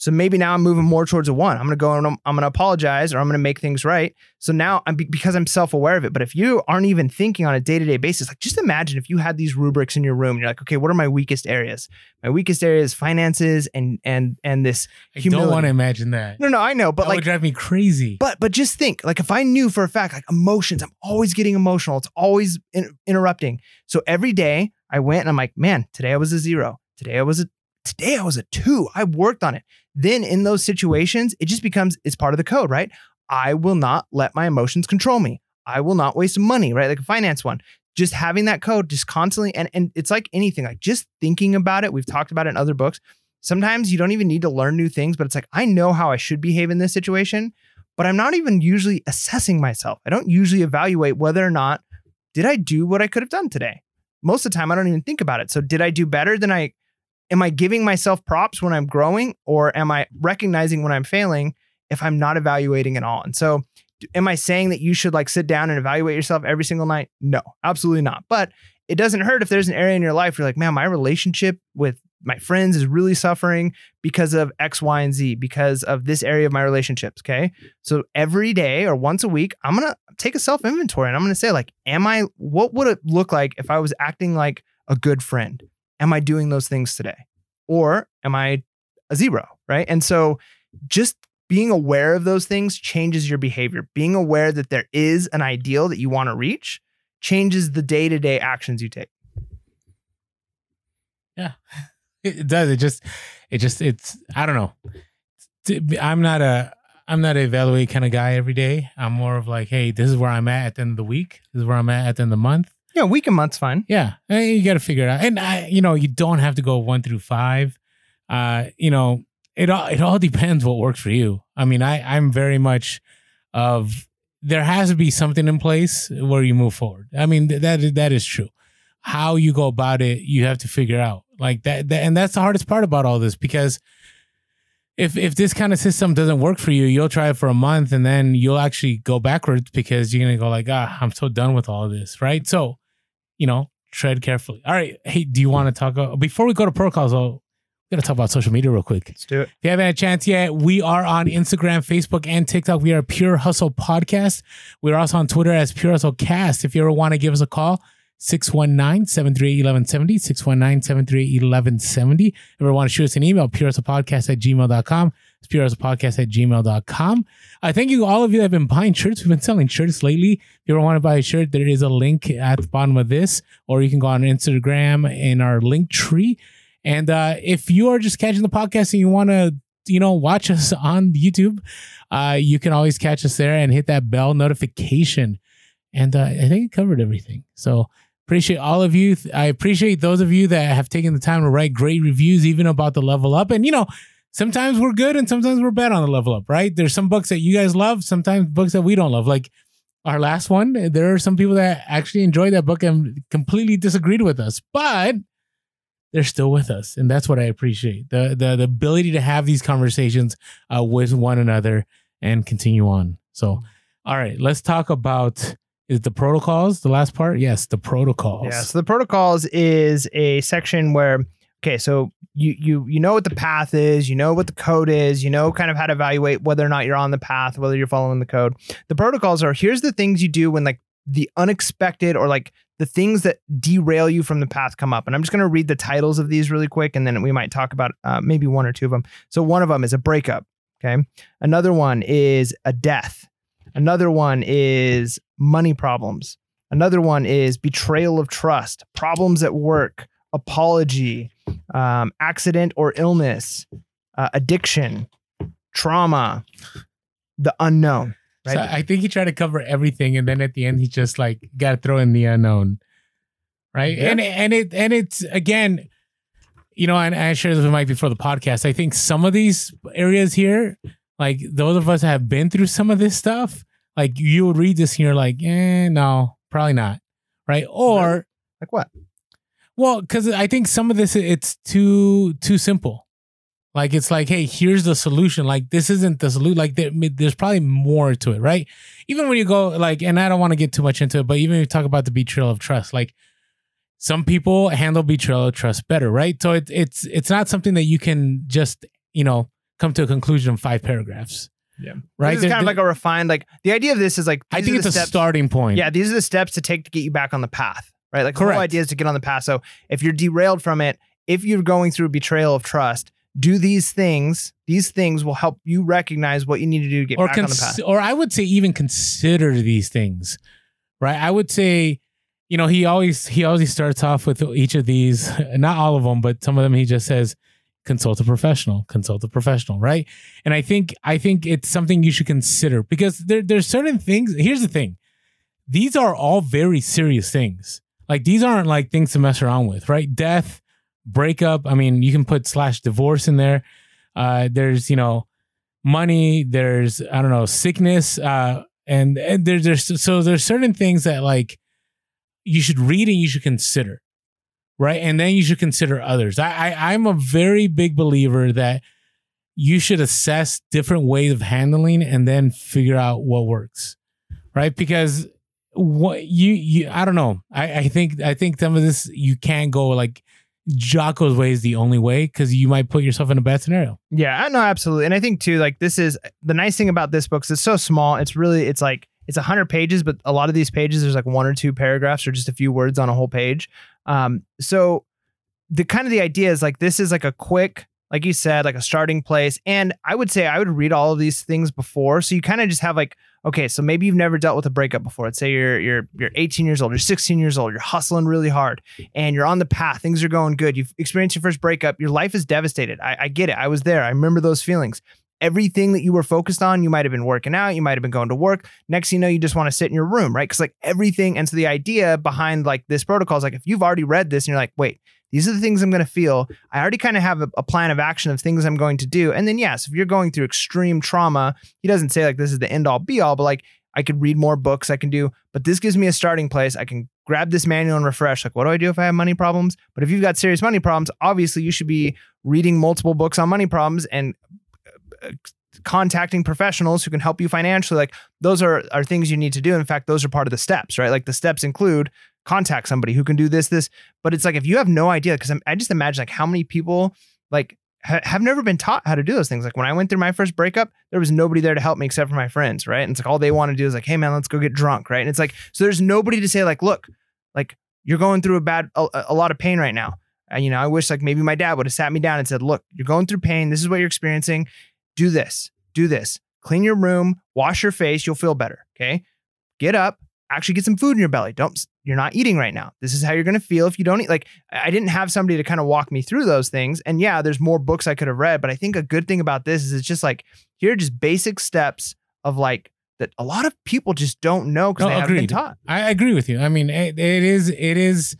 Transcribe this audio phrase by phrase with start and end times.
[0.00, 1.56] So maybe now I'm moving more towards a one.
[1.56, 3.60] I'm going to go and I'm, I'm going to apologize or I'm going to make
[3.60, 4.14] things right.
[4.38, 6.12] So now I'm because I'm self aware of it.
[6.12, 8.96] But if you aren't even thinking on a day to day basis, like just imagine
[8.96, 11.08] if you had these rubrics in your room and you're like, okay, what are my
[11.08, 11.88] weakest areas?
[12.22, 14.86] My weakest areas, finances and and and this.
[15.16, 15.46] I Humility.
[15.46, 16.38] don't want to imagine that.
[16.38, 18.18] No, no, I know, but that like would drive me crazy.
[18.20, 21.34] but but just think, like if I knew for a fact, like emotions, I'm always
[21.34, 21.98] getting emotional.
[21.98, 23.60] It's always in, interrupting.
[23.86, 26.78] So every day I went and I'm like, man, today I was a zero.
[26.96, 27.48] Today I was a
[27.84, 28.88] today I was a two.
[28.94, 29.64] I worked on it.
[29.98, 32.90] Then in those situations, it just becomes it's part of the code, right?
[33.28, 35.40] I will not let my emotions control me.
[35.66, 36.88] I will not waste money, right?
[36.88, 37.60] Like a finance one.
[37.96, 41.84] Just having that code just constantly and and it's like anything, like just thinking about
[41.84, 41.92] it.
[41.92, 43.00] We've talked about it in other books.
[43.40, 46.10] Sometimes you don't even need to learn new things, but it's like I know how
[46.10, 47.52] I should behave in this situation
[47.98, 49.98] but I'm not even usually assessing myself.
[50.06, 51.82] I don't usually evaluate whether or not
[52.32, 53.82] did I do what I could have done today.
[54.22, 55.50] Most of the time, I don't even think about it.
[55.50, 56.72] So, did I do better than I
[57.30, 61.54] am I giving myself props when I'm growing or am I recognizing when I'm failing
[61.90, 63.22] if I'm not evaluating at all?
[63.22, 63.64] And so
[64.14, 67.10] am I saying that you should like sit down and evaluate yourself every single night?
[67.20, 68.24] No, absolutely not.
[68.28, 68.52] But
[68.88, 71.58] it doesn't hurt if there's an area in your life you're like, man, my relationship
[71.74, 73.72] with my friends is really suffering
[74.02, 77.22] because of X, Y, and Z, because of this area of my relationships.
[77.22, 77.52] Okay.
[77.82, 81.16] So every day or once a week, I'm going to take a self inventory and
[81.16, 83.94] I'm going to say, like, am I, what would it look like if I was
[84.00, 85.62] acting like a good friend?
[86.00, 87.26] Am I doing those things today?
[87.66, 88.62] Or am I
[89.10, 89.46] a zero?
[89.68, 89.86] Right.
[89.88, 90.38] And so
[90.86, 91.16] just
[91.48, 93.88] being aware of those things changes your behavior.
[93.94, 96.80] Being aware that there is an ideal that you want to reach
[97.20, 99.08] changes the day to day actions you take.
[101.36, 101.52] Yeah,
[102.24, 102.68] it does.
[102.68, 103.02] It just,
[103.50, 104.72] it just, it's, I don't know.
[106.00, 106.72] I'm not a,
[107.06, 108.90] I'm not a evaluate kind of guy every day.
[108.96, 111.04] I'm more of like, hey, this is where I'm at at the end of the
[111.04, 111.40] week.
[111.52, 112.74] This is where I'm at at the end of the month.
[112.94, 113.84] Yeah, week and month's fine.
[113.88, 115.24] Yeah, you got to figure it out.
[115.24, 117.78] And I, you know, you don't have to go one through five.
[118.28, 119.24] Uh, you know,
[119.56, 121.42] it all it all depends what works for you.
[121.56, 123.00] I mean, I I'm very much
[123.52, 124.08] of
[124.42, 127.08] there has to be something in place where you move forward.
[127.16, 128.48] I mean, that that is true.
[129.00, 131.24] How you go about it, you have to figure out.
[131.40, 133.78] Like that, that and that's the hardest part about all this because
[134.98, 137.54] if if this kind of system doesn't work for you, you'll try it for a
[137.54, 141.28] month and then you'll actually go backwards because you're gonna go like, ah, I'm so
[141.28, 142.46] done with all of this, right?
[142.46, 142.78] So,
[143.38, 144.60] you know, tread carefully.
[144.66, 147.14] All right, hey, do you want to talk uh, before we go to protocols?
[147.14, 147.42] I'll
[147.90, 149.04] we're gonna talk about social media real quick.
[149.08, 149.48] Let's do it.
[149.48, 152.82] If you haven't had a chance yet, we are on Instagram, Facebook, and TikTok.
[152.82, 154.42] We are Pure Hustle Podcast.
[154.82, 156.66] We're also on Twitter as Pure Hustle Cast.
[156.66, 157.80] If you ever want to give us a call,
[158.18, 160.16] 619-738-1170,
[161.40, 162.28] 619-738-1170.
[162.28, 165.12] If ever want to shoot us an email, Podcast at gmail.com.
[165.40, 167.24] It's Podcast at gmail.com.
[167.62, 169.20] I thank you, all of you that have been buying shirts.
[169.22, 170.32] We've been selling shirts lately.
[170.32, 172.96] If you ever want to buy a shirt, there is a link at the bottom
[172.96, 176.38] of this, or you can go on Instagram in our link tree
[176.84, 179.54] and uh, if you are just catching the podcast and you want to,
[179.86, 181.58] you know, watch us on YouTube,
[182.10, 185.38] uh, you can always catch us there and hit that bell notification.
[185.92, 187.44] And uh, I think it covered everything.
[187.54, 187.88] So
[188.28, 189.16] appreciate all of you.
[189.32, 192.66] I appreciate those of you that have taken the time to write great reviews, even
[192.66, 193.50] about the level up.
[193.50, 193.86] And you know,
[194.32, 196.44] sometimes we're good and sometimes we're bad on the level up.
[196.46, 196.76] Right?
[196.76, 199.26] There's some books that you guys love, sometimes books that we don't love.
[199.26, 199.50] Like
[200.04, 204.20] our last one, there are some people that actually enjoyed that book and completely disagreed
[204.20, 205.14] with us, but
[206.12, 209.44] they're still with us and that's what i appreciate the the, the ability to have
[209.44, 210.36] these conversations
[210.74, 211.84] uh, with one another
[212.22, 213.60] and continue on so
[214.06, 215.54] all right let's talk about
[215.88, 220.40] is the protocols the last part yes the protocols yeah so the protocols is a
[220.42, 221.24] section where
[221.62, 224.88] okay so you you you know what the path is you know what the code
[224.88, 227.58] is you know kind of how to evaluate whether or not you're on the path
[227.58, 228.54] whether you're following the code
[228.88, 232.86] the protocols are here's the things you do when like the unexpected or like the
[232.86, 235.06] things that derail you from the path come up.
[235.06, 237.32] And I'm just going to read the titles of these really quick, and then we
[237.32, 239.04] might talk about uh, maybe one or two of them.
[239.28, 240.46] So one of them is a breakup.
[240.82, 241.04] Okay.
[241.40, 243.26] Another one is a death.
[243.78, 246.36] Another one is money problems.
[246.72, 251.30] Another one is betrayal of trust, problems at work, apology,
[251.72, 253.66] um, accident or illness,
[254.18, 255.06] uh, addiction,
[255.72, 256.44] trauma,
[257.38, 258.16] the unknown.
[258.44, 258.54] Right?
[258.54, 261.16] So I think he tried to cover everything, and then at the end, he just
[261.16, 262.80] like got to throw in the unknown,
[263.72, 263.96] right?
[263.96, 264.10] Yeah.
[264.10, 265.88] And and it and it's again,
[266.74, 268.66] you know, and I shared this with Mike before the podcast.
[268.66, 270.78] I think some of these areas here,
[271.20, 273.64] like those of us have been through some of this stuff,
[273.98, 277.00] like you would read this and you're like, eh, no, probably not,
[277.48, 277.66] right?
[277.68, 278.28] Or
[278.60, 278.88] like what?
[279.76, 283.08] Well, because I think some of this it's too too simple.
[283.74, 285.46] Like it's like, hey, here's the solution.
[285.46, 286.56] Like this isn't the solution.
[286.56, 288.68] Like there, there's probably more to it, right?
[289.08, 291.26] Even when you go like, and I don't want to get too much into it,
[291.26, 293.14] but even if you talk about the betrayal of trust, like
[293.98, 296.40] some people handle betrayal of trust better, right?
[296.40, 300.06] So it, it's it's not something that you can just you know come to a
[300.06, 301.50] conclusion in five paragraphs.
[301.80, 301.94] Yeah.
[302.18, 302.34] Right.
[302.34, 304.62] This is kind of like a refined, like the idea of this is like, I
[304.62, 305.78] think it's a starting point.
[305.78, 305.90] Yeah.
[305.90, 308.22] These are the steps to take to get you back on the path, right?
[308.22, 308.48] Like Correct.
[308.48, 309.44] the whole idea is to get on the path.
[309.44, 313.58] So if you're derailed from it, if you're going through a betrayal of trust, do
[313.58, 314.52] these things.
[314.66, 317.36] These things will help you recognize what you need to do to get or back
[317.36, 317.80] cons- on the path.
[317.86, 320.38] Or I would say even consider these things,
[321.00, 321.16] right?
[321.16, 322.00] I would say,
[322.48, 326.02] you know, he always he always starts off with each of these, not all of
[326.02, 326.74] them, but some of them.
[326.74, 327.36] He just says,
[327.84, 330.06] consult a professional, consult a professional, right?
[330.44, 334.34] And I think I think it's something you should consider because there there's certain things.
[334.38, 334.96] Here's the thing:
[335.66, 337.80] these are all very serious things.
[338.08, 340.14] Like these aren't like things to mess around with, right?
[340.14, 340.62] Death
[341.04, 341.66] breakup.
[341.66, 343.64] I mean, you can put slash divorce in there.
[344.14, 345.26] Uh, there's you know
[345.84, 346.44] money.
[346.44, 348.18] There's I don't know sickness.
[348.18, 351.58] Uh, and, and there's there's so there's certain things that like
[352.44, 354.00] you should read and you should consider,
[354.78, 355.00] right?
[355.00, 356.38] And then you should consider others.
[356.38, 358.82] I, I I'm a very big believer that
[359.56, 363.96] you should assess different ways of handling and then figure out what works,
[364.54, 364.74] right?
[364.74, 365.26] Because
[365.72, 367.42] what you you I don't know.
[367.52, 370.22] I I think I think some of this you can't go like
[370.68, 373.98] Jocko's way is the only way because you might put yourself in a bad scenario.
[374.10, 377.10] Yeah, I know absolutely, and I think too like this is the nice thing about
[377.10, 378.16] this book is it's so small.
[378.16, 381.14] It's really it's like it's a hundred pages, but a lot of these pages there's
[381.14, 383.68] like one or two paragraphs or just a few words on a whole page.
[384.08, 385.04] Um, so
[385.70, 388.64] the kind of the idea is like this is like a quick like you said,
[388.64, 389.58] like a starting place.
[389.66, 392.22] And I would say I would read all of these things before.
[392.22, 394.70] So you kind of just have like, okay, so maybe you've never dealt with a
[394.70, 395.26] breakup before.
[395.26, 398.48] Let's say you're you're you're 18 years old, you're 16 years old, you're hustling really
[398.48, 398.82] hard,
[399.14, 400.00] and you're on the path.
[400.00, 400.76] Things are going good.
[400.76, 402.00] You've experienced your first breakup.
[402.00, 402.98] Your life is devastated.
[403.00, 403.56] I, I get it.
[403.58, 404.02] I was there.
[404.02, 405.02] I remember those feelings.
[405.40, 408.02] Everything that you were focused on, you might have been working out, you might have
[408.02, 408.68] been going to work.
[408.88, 410.48] Next you know, you just want to sit in your room, right?
[410.48, 413.82] Because like everything, and so the idea behind like this protocol is like if you've
[413.82, 416.48] already read this and you're like, wait, these are the things I'm going to feel.
[416.72, 419.06] I already kind of have a, a, plan of action of things I'm going to
[419.06, 419.32] do.
[419.32, 422.58] And then, yes, if you're going through extreme trauma, he doesn't say like this is
[422.58, 423.62] the end all be all, but like
[423.94, 426.76] I could read more books, I can do, but this gives me a starting place.
[426.76, 428.44] I can grab this manual and refresh.
[428.44, 429.76] Like, what do I do if I have money problems?
[429.94, 433.48] But if you've got serious money problems, obviously you should be reading multiple books on
[433.48, 434.34] money problems and
[435.22, 435.30] Uh,
[435.84, 439.60] contacting professionals who can help you financially like those are are things you need to
[439.60, 442.10] do in fact those are part of the steps right like the steps include
[442.48, 443.90] contact somebody who can do this, this.
[444.24, 446.64] But it's like if you have no idea, because I just imagine like how many
[446.64, 447.14] people
[447.50, 449.64] like ha- have never been taught how to do those things.
[449.64, 452.06] Like when I went through my first breakup, there was nobody there to help me
[452.06, 453.02] except for my friends, right?
[453.02, 454.72] And it's like all they want to do is like, hey man, let's go get
[454.72, 455.20] drunk, right?
[455.20, 457.06] And it's like so there's nobody to say like, look,
[457.54, 460.14] like you're going through a bad a, a lot of pain right now.
[460.50, 462.48] And you know, I wish like maybe my dad would have sat me down and
[462.48, 463.68] said, look, you're going through pain.
[463.68, 464.66] This is what you're experiencing.
[465.18, 465.70] Do this.
[465.94, 466.38] Do this.
[466.62, 467.40] Clean your room.
[467.56, 468.24] Wash your face.
[468.24, 468.86] You'll feel better.
[468.96, 469.24] Okay.
[469.80, 470.18] Get up
[470.50, 471.52] actually get some food in your belly.
[471.52, 472.92] Don't you're not eating right now.
[473.00, 474.28] This is how you're going to feel if you don't eat.
[474.28, 477.00] Like I didn't have somebody to kind of walk me through those things.
[477.02, 479.40] And yeah, there's more books I could have read, but I think a good thing
[479.40, 480.44] about this is it's just like
[480.76, 482.14] here are just basic steps
[482.44, 485.46] of like that a lot of people just don't know because no, they haven't been
[485.48, 485.76] taught.
[485.86, 486.60] I agree with you.
[486.60, 488.36] I mean, it, it is it is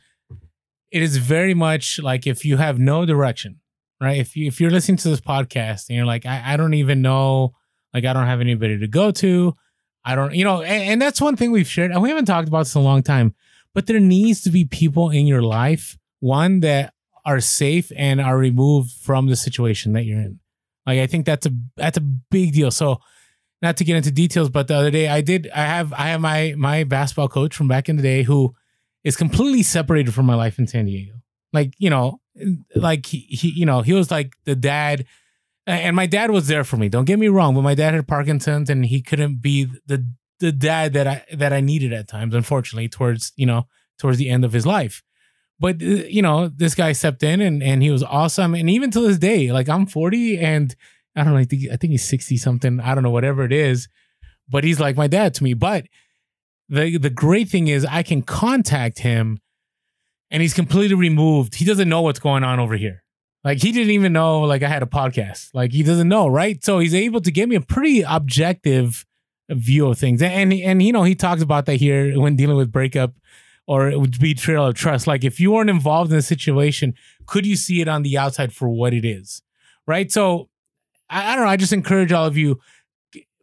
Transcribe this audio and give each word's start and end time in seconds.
it 0.91 1.03
is 1.03 1.19
very 1.19 1.55
much 1.55 1.99
like 1.99 2.27
if 2.27 2.45
you 2.45 2.57
have 2.57 2.79
no 2.79 3.05
direction, 3.05 3.61
right? 4.01 4.19
If 4.19 4.37
you 4.37 4.47
if 4.47 4.61
you're 4.61 4.71
listening 4.71 4.99
to 4.99 5.11
this 5.11 5.21
podcast 5.21 5.89
and 5.89 5.97
you're 5.97 6.07
like, 6.07 6.27
I, 6.27 6.55
I 6.55 6.57
don't 6.57 6.75
even 6.75 7.03
know, 7.03 7.55
like 7.93 8.05
I 8.05 8.13
don't 8.13 8.27
have 8.27 8.41
anybody 8.41 8.79
to 8.79 8.89
go 8.89 9.11
to 9.13 9.57
I 10.09 10.15
don't, 10.15 10.35
you 10.35 10.43
know, 10.43 10.63
and, 10.63 10.83
and 10.85 11.03
that's 11.03 11.21
one 11.21 11.37
thing 11.37 11.51
we've 11.51 11.69
shared, 11.69 11.91
and 11.91 12.01
we 12.03 12.09
haven't 12.09 12.25
talked 12.25 12.49
about 12.49 12.61
this 12.61 12.75
in 12.75 12.81
a 12.81 12.85
long 12.85 13.03
time. 13.03 13.35
But 13.75 13.87
there 13.87 14.01
needs 14.01 14.41
to 14.43 14.51
be 14.51 14.65
people 14.65 15.11
in 15.11 15.27
your 15.27 15.43
life, 15.43 15.99
one 16.21 16.61
that 16.61 16.95
are 17.27 17.41
safe 17.41 17.93
and 17.95 18.19
are 18.19 18.39
removed 18.39 18.91
from 18.91 19.27
the 19.27 19.37
situation 19.37 19.93
that 19.93 20.05
you're 20.05 20.21
in. 20.21 20.41
Like 20.87 21.01
I 21.01 21.07
think 21.07 21.27
that's 21.27 21.45
a 21.45 21.51
that's 21.77 21.99
a 21.99 22.01
big 22.01 22.55
deal. 22.55 22.71
So 22.71 23.01
not 23.61 23.77
to 23.77 23.85
get 23.85 23.97
into 23.97 24.11
details, 24.11 24.49
but 24.49 24.67
the 24.67 24.77
other 24.77 24.91
day 24.91 25.09
I 25.09 25.21
did 25.21 25.51
I 25.55 25.67
have 25.67 25.93
I 25.93 26.09
have 26.09 26.23
my 26.23 26.55
my 26.57 26.85
basketball 26.85 27.29
coach 27.29 27.55
from 27.55 27.69
back 27.69 27.91
in 27.91 27.97
the 27.97 28.03
day 28.03 28.23
who 28.23 28.55
is 29.05 29.17
completely 29.17 29.63
separated 29.63 30.15
from 30.15 30.25
my 30.25 30.35
life 30.35 30.59
in 30.59 30.67
San 30.67 30.87
Diego. 30.87 31.21
Like, 31.53 31.75
you 31.79 31.91
know, 31.91 32.21
like 32.75 33.07
he, 33.07 33.19
he 33.19 33.51
you 33.51 33.67
know, 33.67 33.83
he 33.83 33.93
was 33.93 34.11
like 34.11 34.37
the 34.45 34.57
dad 34.57 35.07
and 35.67 35.95
my 35.95 36.07
dad 36.07 36.31
was 36.31 36.49
there 36.49 36.65
for 36.65 36.77
me. 36.77 36.89
Don't 36.89 37.05
get 37.05 37.19
me 37.19 37.29
wrong, 37.29 37.55
but 37.55 37.61
my 37.63 37.75
dad 37.75 37.95
had 37.95 38.09
Parkinson's 38.09 38.71
and 38.71 38.87
he 38.87 39.03
couldn't 39.03 39.43
be 39.43 39.69
the 39.87 40.07
the 40.41 40.53
dad 40.53 40.93
that 40.95 41.07
I 41.07 41.25
that 41.35 41.53
I 41.53 41.61
needed 41.61 41.93
at 41.93 42.09
times. 42.09 42.35
Unfortunately, 42.35 42.89
towards 42.89 43.33
you 43.37 43.47
know 43.47 43.67
towards 43.99 44.19
the 44.19 44.31
end 44.31 44.45
of 44.45 44.53
his 44.53 44.67
life. 44.67 45.03
But 45.61 45.83
uh, 45.83 46.07
you 46.09 46.23
know, 46.23 46.49
this 46.49 46.75
guy 46.75 46.93
stepped 46.93 47.23
in 47.23 47.41
and 47.41 47.63
and 47.63 47.83
he 47.83 47.91
was 47.91 48.03
awesome. 48.03 48.55
And 48.55 48.71
even 48.71 48.91
to 48.93 49.01
this 49.01 49.19
day, 49.19 49.53
like 49.53 49.69
I'm 49.69 49.87
40 49.87 50.39
and 50.39 50.75
I 51.15 51.25
don't 51.25 51.35
know, 51.35 51.41
I 51.41 51.45
think 51.45 51.71
I 51.71 51.77
think 51.77 51.91
he's 51.91 52.09
60 52.09 52.37
something. 52.39 52.81
I 52.81 52.95
don't 52.95 53.03
know, 53.03 53.11
whatever 53.11 53.45
it 53.45 53.53
is. 53.53 53.89
But 54.49 54.65
he's 54.65 54.81
like 54.81 54.97
my 54.97 55.09
dad 55.09 55.35
to 55.35 55.45
me. 55.45 55.53
But 55.55 55.87
the 56.69 56.97
the 56.97 57.11
great 57.11 57.49
thing 57.49 57.69
is 57.69 57.85
I 57.85 58.03
can 58.03 58.23
contact 58.23 59.01
him 59.01 59.41
and 60.31 60.43
he's 60.43 60.55
completely 60.55 60.95
removed. 60.95 61.55
He 61.55 61.65
doesn't 61.65 61.89
know 61.89 62.03
what's 62.03 62.19
going 62.19 62.45
on 62.45 62.61
over 62.61 62.77
here. 62.77 63.03
Like 63.45 63.63
he 63.63 63.73
didn't 63.73 63.93
even 63.93 64.13
know 64.13 64.41
like 64.41 64.63
I 64.63 64.69
had 64.69 64.83
a 64.83 64.87
podcast. 64.87 65.51
Like 65.55 65.73
he 65.73 65.83
doesn't 65.83 66.09
know, 66.09 66.27
right? 66.27 66.63
So 66.65 66.81
he's 66.81 66.95
able 66.95 67.21
to 67.21 67.31
give 67.31 67.49
me 67.49 67.57
a 67.57 67.61
pretty 67.61 68.03
objective 68.03 69.07
view 69.49 69.87
of 69.87 69.99
things. 69.99 70.21
And 70.21 70.53
and 70.53 70.83
you 70.83 70.93
know, 70.93 71.05
he 71.05 71.15
talks 71.15 71.43
about 71.43 71.67
that 71.67 71.77
here 71.77 72.19
when 72.21 72.37
dealing 72.37 72.57
with 72.57 72.73
breakup 72.73 73.15
or 73.67 73.89
it 73.89 74.01
would 74.01 74.19
be 74.19 74.35
betrayal 74.35 74.67
of 74.67 74.75
trust. 74.75 75.07
Like 75.07 75.25
if 75.25 75.39
you 75.39 75.53
weren't 75.53 75.71
involved 75.71 76.11
in 76.11 76.19
a 76.19 76.23
situation, 76.23 76.95
could 77.27 77.47
you 77.47 77.57
see 77.57 77.81
it 77.81 77.89
on 77.89 78.03
the 78.03 78.19
outside 78.19 78.53
for 78.53 78.69
what 78.69 78.93
it 78.93 79.05
is? 79.05 79.43
Right? 79.87 80.11
So 80.11 80.49
I, 81.09 81.33
I 81.33 81.37
don't 81.37 81.45
know. 81.45 81.51
I 81.51 81.57
just 81.57 81.73
encourage 81.73 82.13
all 82.13 82.27
of 82.27 82.37
you 82.37 82.59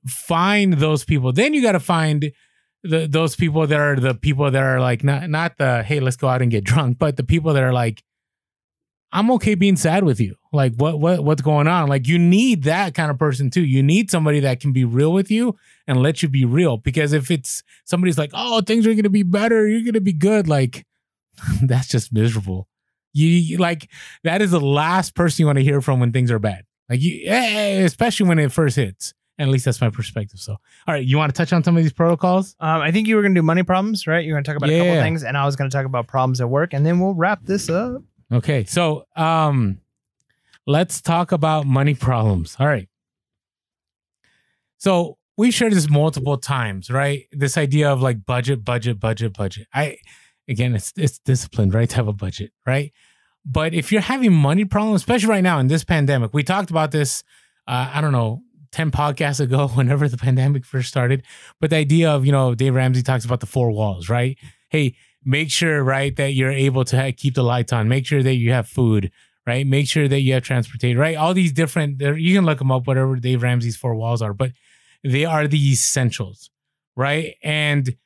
find 0.06 0.74
those 0.74 1.04
people. 1.04 1.32
Then 1.32 1.54
you 1.54 1.62
got 1.62 1.74
to 1.74 1.80
find 1.80 2.32
the, 2.86 3.08
those 3.08 3.36
people 3.36 3.66
that 3.68 3.80
are 3.80 3.96
the 4.00 4.14
people 4.14 4.50
that 4.50 4.62
are 4.62 4.80
like 4.80 5.04
not 5.04 5.30
not 5.30 5.58
the 5.58 5.84
hey 5.84 6.00
let's 6.00 6.18
go 6.18 6.28
out 6.28 6.42
and 6.42 6.52
get 6.52 6.64
drunk, 6.64 6.98
but 6.98 7.18
the 7.18 7.24
people 7.24 7.54
that 7.54 7.64
are 7.64 7.74
like 7.74 8.04
I'm 9.12 9.32
okay 9.32 9.56
being 9.56 9.78
sad 9.78 10.04
with 10.04 10.20
you. 10.20 10.36
Like 10.52 10.76
what 10.76 11.00
what 11.00 11.24
what's 11.24 11.42
going 11.42 11.68
on? 11.68 11.88
Like 11.88 12.08
you 12.08 12.20
need 12.20 12.64
that 12.64 12.94
kind 12.94 13.10
of 13.10 13.18
person 13.18 13.50
too. 13.50 13.64
You 13.64 13.82
need 13.82 14.12
somebody 14.12 14.42
that 14.42 14.60
can 14.60 14.74
be 14.74 14.84
real 14.84 15.14
with 15.14 15.32
you 15.32 15.56
and 15.88 16.02
let 16.02 16.22
you 16.22 16.30
be 16.30 16.46
real. 16.46 16.78
Because 16.78 17.14
if 17.14 17.32
it's 17.32 17.64
somebody's 17.86 18.18
like, 18.18 18.32
oh, 18.34 18.62
things 18.62 18.86
are 18.86 18.94
gonna 18.94 19.10
be 19.10 19.24
better, 19.24 19.68
you're 19.68 19.86
gonna 19.86 20.02
be 20.02 20.14
good, 20.14 20.48
like 20.48 20.86
that's 21.64 21.88
just 21.88 22.14
miserable. 22.14 22.68
You 23.14 23.58
like 23.58 23.90
that 24.26 24.42
is 24.42 24.52
the 24.52 24.60
last 24.60 25.16
person 25.16 25.44
you 25.44 25.46
want 25.46 25.58
to 25.58 25.64
hear 25.64 25.80
from 25.80 26.02
when 26.02 26.12
things 26.12 26.30
are 26.30 26.40
bad. 26.40 26.66
Like 26.90 27.02
you, 27.02 27.24
eh, 27.26 27.80
eh, 27.80 27.84
especially 27.84 28.28
when 28.28 28.40
it 28.40 28.52
first 28.52 28.76
hits. 28.76 29.14
At 29.38 29.48
least 29.48 29.66
that's 29.66 29.82
my 29.82 29.90
perspective. 29.90 30.40
So, 30.40 30.54
all 30.54 30.94
right, 30.94 31.06
you 31.06 31.18
want 31.18 31.34
to 31.34 31.38
touch 31.38 31.52
on 31.52 31.64
some 31.64 31.76
of 31.76 31.84
these 31.84 31.94
protocols? 31.94 32.56
Um, 32.60 32.82
I 32.82 32.92
think 32.92 33.08
you 33.08 33.16
were 33.16 33.22
going 33.22 33.34
to 33.34 33.40
do 33.40 33.44
money 33.44 33.64
problems, 33.64 34.08
right? 34.08 34.24
You're 34.24 34.36
going 34.36 34.44
to 34.44 34.50
talk 34.50 34.58
about 34.58 34.70
yeah. 34.70 34.78
a 34.78 34.80
couple 34.86 35.02
things, 35.02 35.24
and 35.24 35.38
I 35.38 35.46
was 35.46 35.56
going 35.56 35.70
to 35.70 35.76
talk 35.76 35.86
about 35.86 36.08
problems 36.08 36.42
at 36.42 36.50
work, 36.50 36.74
and 36.74 36.86
then 36.86 37.00
we'll 37.00 37.14
wrap 37.14 37.46
this 37.46 37.70
up. 37.70 38.02
Okay, 38.32 38.64
so 38.66 39.06
um, 39.16 39.80
let's 40.66 41.02
talk 41.02 41.32
about 41.32 41.66
money 41.66 41.94
problems. 41.94 42.56
All 42.60 42.68
right. 42.68 42.88
So 44.78 45.18
we 45.38 45.52
shared 45.52 45.74
this 45.74 45.90
multiple 45.90 46.38
times, 46.38 46.90
right? 46.90 47.26
This 47.32 47.58
idea 47.58 47.92
of 47.92 48.02
like 48.02 48.26
budget, 48.26 48.64
budget, 48.64 49.00
budget, 49.00 49.34
budget. 49.34 49.68
I 49.74 49.98
again, 50.48 50.76
it's 50.76 50.94
it's 50.96 51.20
disciplined, 51.20 51.74
right? 51.74 51.90
To 51.90 51.96
have 51.98 52.08
a 52.08 52.14
budget, 52.14 52.52
right? 52.66 52.94
But 53.46 53.74
if 53.74 53.92
you're 53.92 54.02
having 54.02 54.34
money 54.34 54.66
problems, 54.66 55.02
especially 55.02 55.30
right 55.30 55.44
now 55.44 55.60
in 55.60 55.68
this 55.68 55.84
pandemic, 55.84 56.34
we 56.34 56.44
talked 56.44 56.72
about 56.72 56.92
this. 56.92 57.24
Uh, 57.68 57.90
I 57.94 58.02
don't 58.02 58.12
know, 58.12 58.44
10 58.76 58.92
podcasts 58.92 59.40
ago, 59.40 59.68
whenever 59.74 60.08
the 60.08 60.18
pandemic 60.18 60.66
first 60.66 60.90
started. 60.90 61.24
But 61.60 61.70
the 61.70 61.78
idea 61.78 62.12
of, 62.12 62.26
you 62.26 62.32
know, 62.32 62.54
Dave 62.54 62.76
Ramsey 62.76 63.02
talks 63.02 63.26
about 63.26 63.40
the 63.40 63.46
four 63.46 63.72
walls, 63.72 64.10
right? 64.10 64.38
Hey, 64.70 64.96
make 65.24 65.50
sure 65.50 65.84
right 65.84 66.16
that 66.18 66.34
you're 66.34 66.52
able 66.52 66.84
to 66.86 67.12
keep 67.14 67.34
the 67.34 67.44
lights 67.44 67.74
on 67.74 67.88
make 67.88 68.06
sure 68.06 68.22
that 68.22 68.36
you 68.36 68.52
have 68.52 68.68
food 68.68 69.12
right 69.48 69.66
make 69.66 69.88
sure 69.88 70.08
that 70.08 70.20
you 70.20 70.34
have 70.34 70.44
transportation 70.44 71.00
right 71.00 71.18
all 71.18 71.34
these 71.34 71.52
different 71.52 72.00
you 72.00 72.36
can 72.36 72.46
look 72.46 72.60
them 72.60 72.72
up 72.72 72.86
whatever 72.86 73.16
dave 73.16 73.42
ramsey's 73.42 73.76
four 73.76 73.96
walls 73.96 74.22
are 74.22 74.36
but 74.36 74.52
they 75.04 75.26
are 75.26 75.48
the 75.48 75.72
essentials 75.72 76.52
right 76.96 77.38
and 77.42 77.98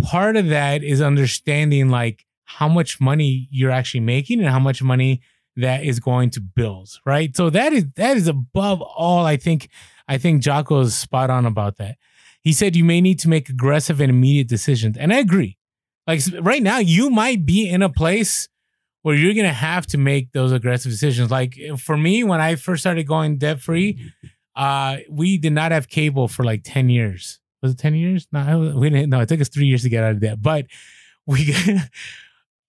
part 0.00 0.36
of 0.36 0.46
that 0.50 0.84
is 0.84 1.02
understanding 1.02 1.88
like 1.88 2.24
how 2.44 2.68
much 2.68 3.00
money 3.00 3.48
you're 3.50 3.72
actually 3.72 3.98
making 3.98 4.38
and 4.38 4.48
how 4.48 4.60
much 4.60 4.80
money 4.80 5.20
that 5.58 5.82
is 5.82 5.98
going 5.98 6.30
to 6.30 6.40
bills, 6.40 7.00
right? 7.04 7.36
So 7.36 7.50
that 7.50 7.72
is 7.72 7.86
that 7.96 8.16
is 8.16 8.28
above 8.28 8.80
all. 8.80 9.26
I 9.26 9.36
think 9.36 9.68
I 10.08 10.18
think 10.18 10.42
Jocko 10.42 10.80
is 10.80 10.96
spot 10.96 11.30
on 11.30 11.46
about 11.46 11.76
that. 11.76 11.96
He 12.42 12.52
said 12.52 12.74
you 12.74 12.84
may 12.84 13.00
need 13.00 13.18
to 13.20 13.28
make 13.28 13.48
aggressive 13.48 14.00
and 14.00 14.10
immediate 14.10 14.48
decisions, 14.48 14.96
and 14.96 15.12
I 15.12 15.18
agree. 15.18 15.58
Like 16.06 16.20
right 16.40 16.62
now, 16.62 16.78
you 16.78 17.10
might 17.10 17.44
be 17.44 17.68
in 17.68 17.82
a 17.82 17.90
place 17.90 18.48
where 19.02 19.14
you're 19.14 19.34
gonna 19.34 19.52
have 19.52 19.86
to 19.88 19.98
make 19.98 20.32
those 20.32 20.52
aggressive 20.52 20.90
decisions. 20.90 21.30
Like 21.30 21.58
for 21.78 21.96
me, 21.96 22.24
when 22.24 22.40
I 22.40 22.54
first 22.54 22.82
started 22.82 23.06
going 23.06 23.36
debt 23.36 23.60
free, 23.60 24.12
uh, 24.56 24.98
we 25.10 25.36
did 25.36 25.52
not 25.52 25.72
have 25.72 25.88
cable 25.88 26.26
for 26.26 26.44
like 26.44 26.62
ten 26.64 26.88
years. 26.88 27.40
Was 27.62 27.72
it 27.72 27.78
ten 27.78 27.94
years? 27.94 28.26
No, 28.32 28.72
we 28.76 28.88
didn't. 28.88 29.10
No, 29.10 29.20
it 29.20 29.28
took 29.28 29.40
us 29.40 29.48
three 29.48 29.66
years 29.66 29.82
to 29.82 29.90
get 29.90 30.02
out 30.02 30.12
of 30.12 30.20
debt, 30.20 30.40
but 30.40 30.66
we. 31.26 31.54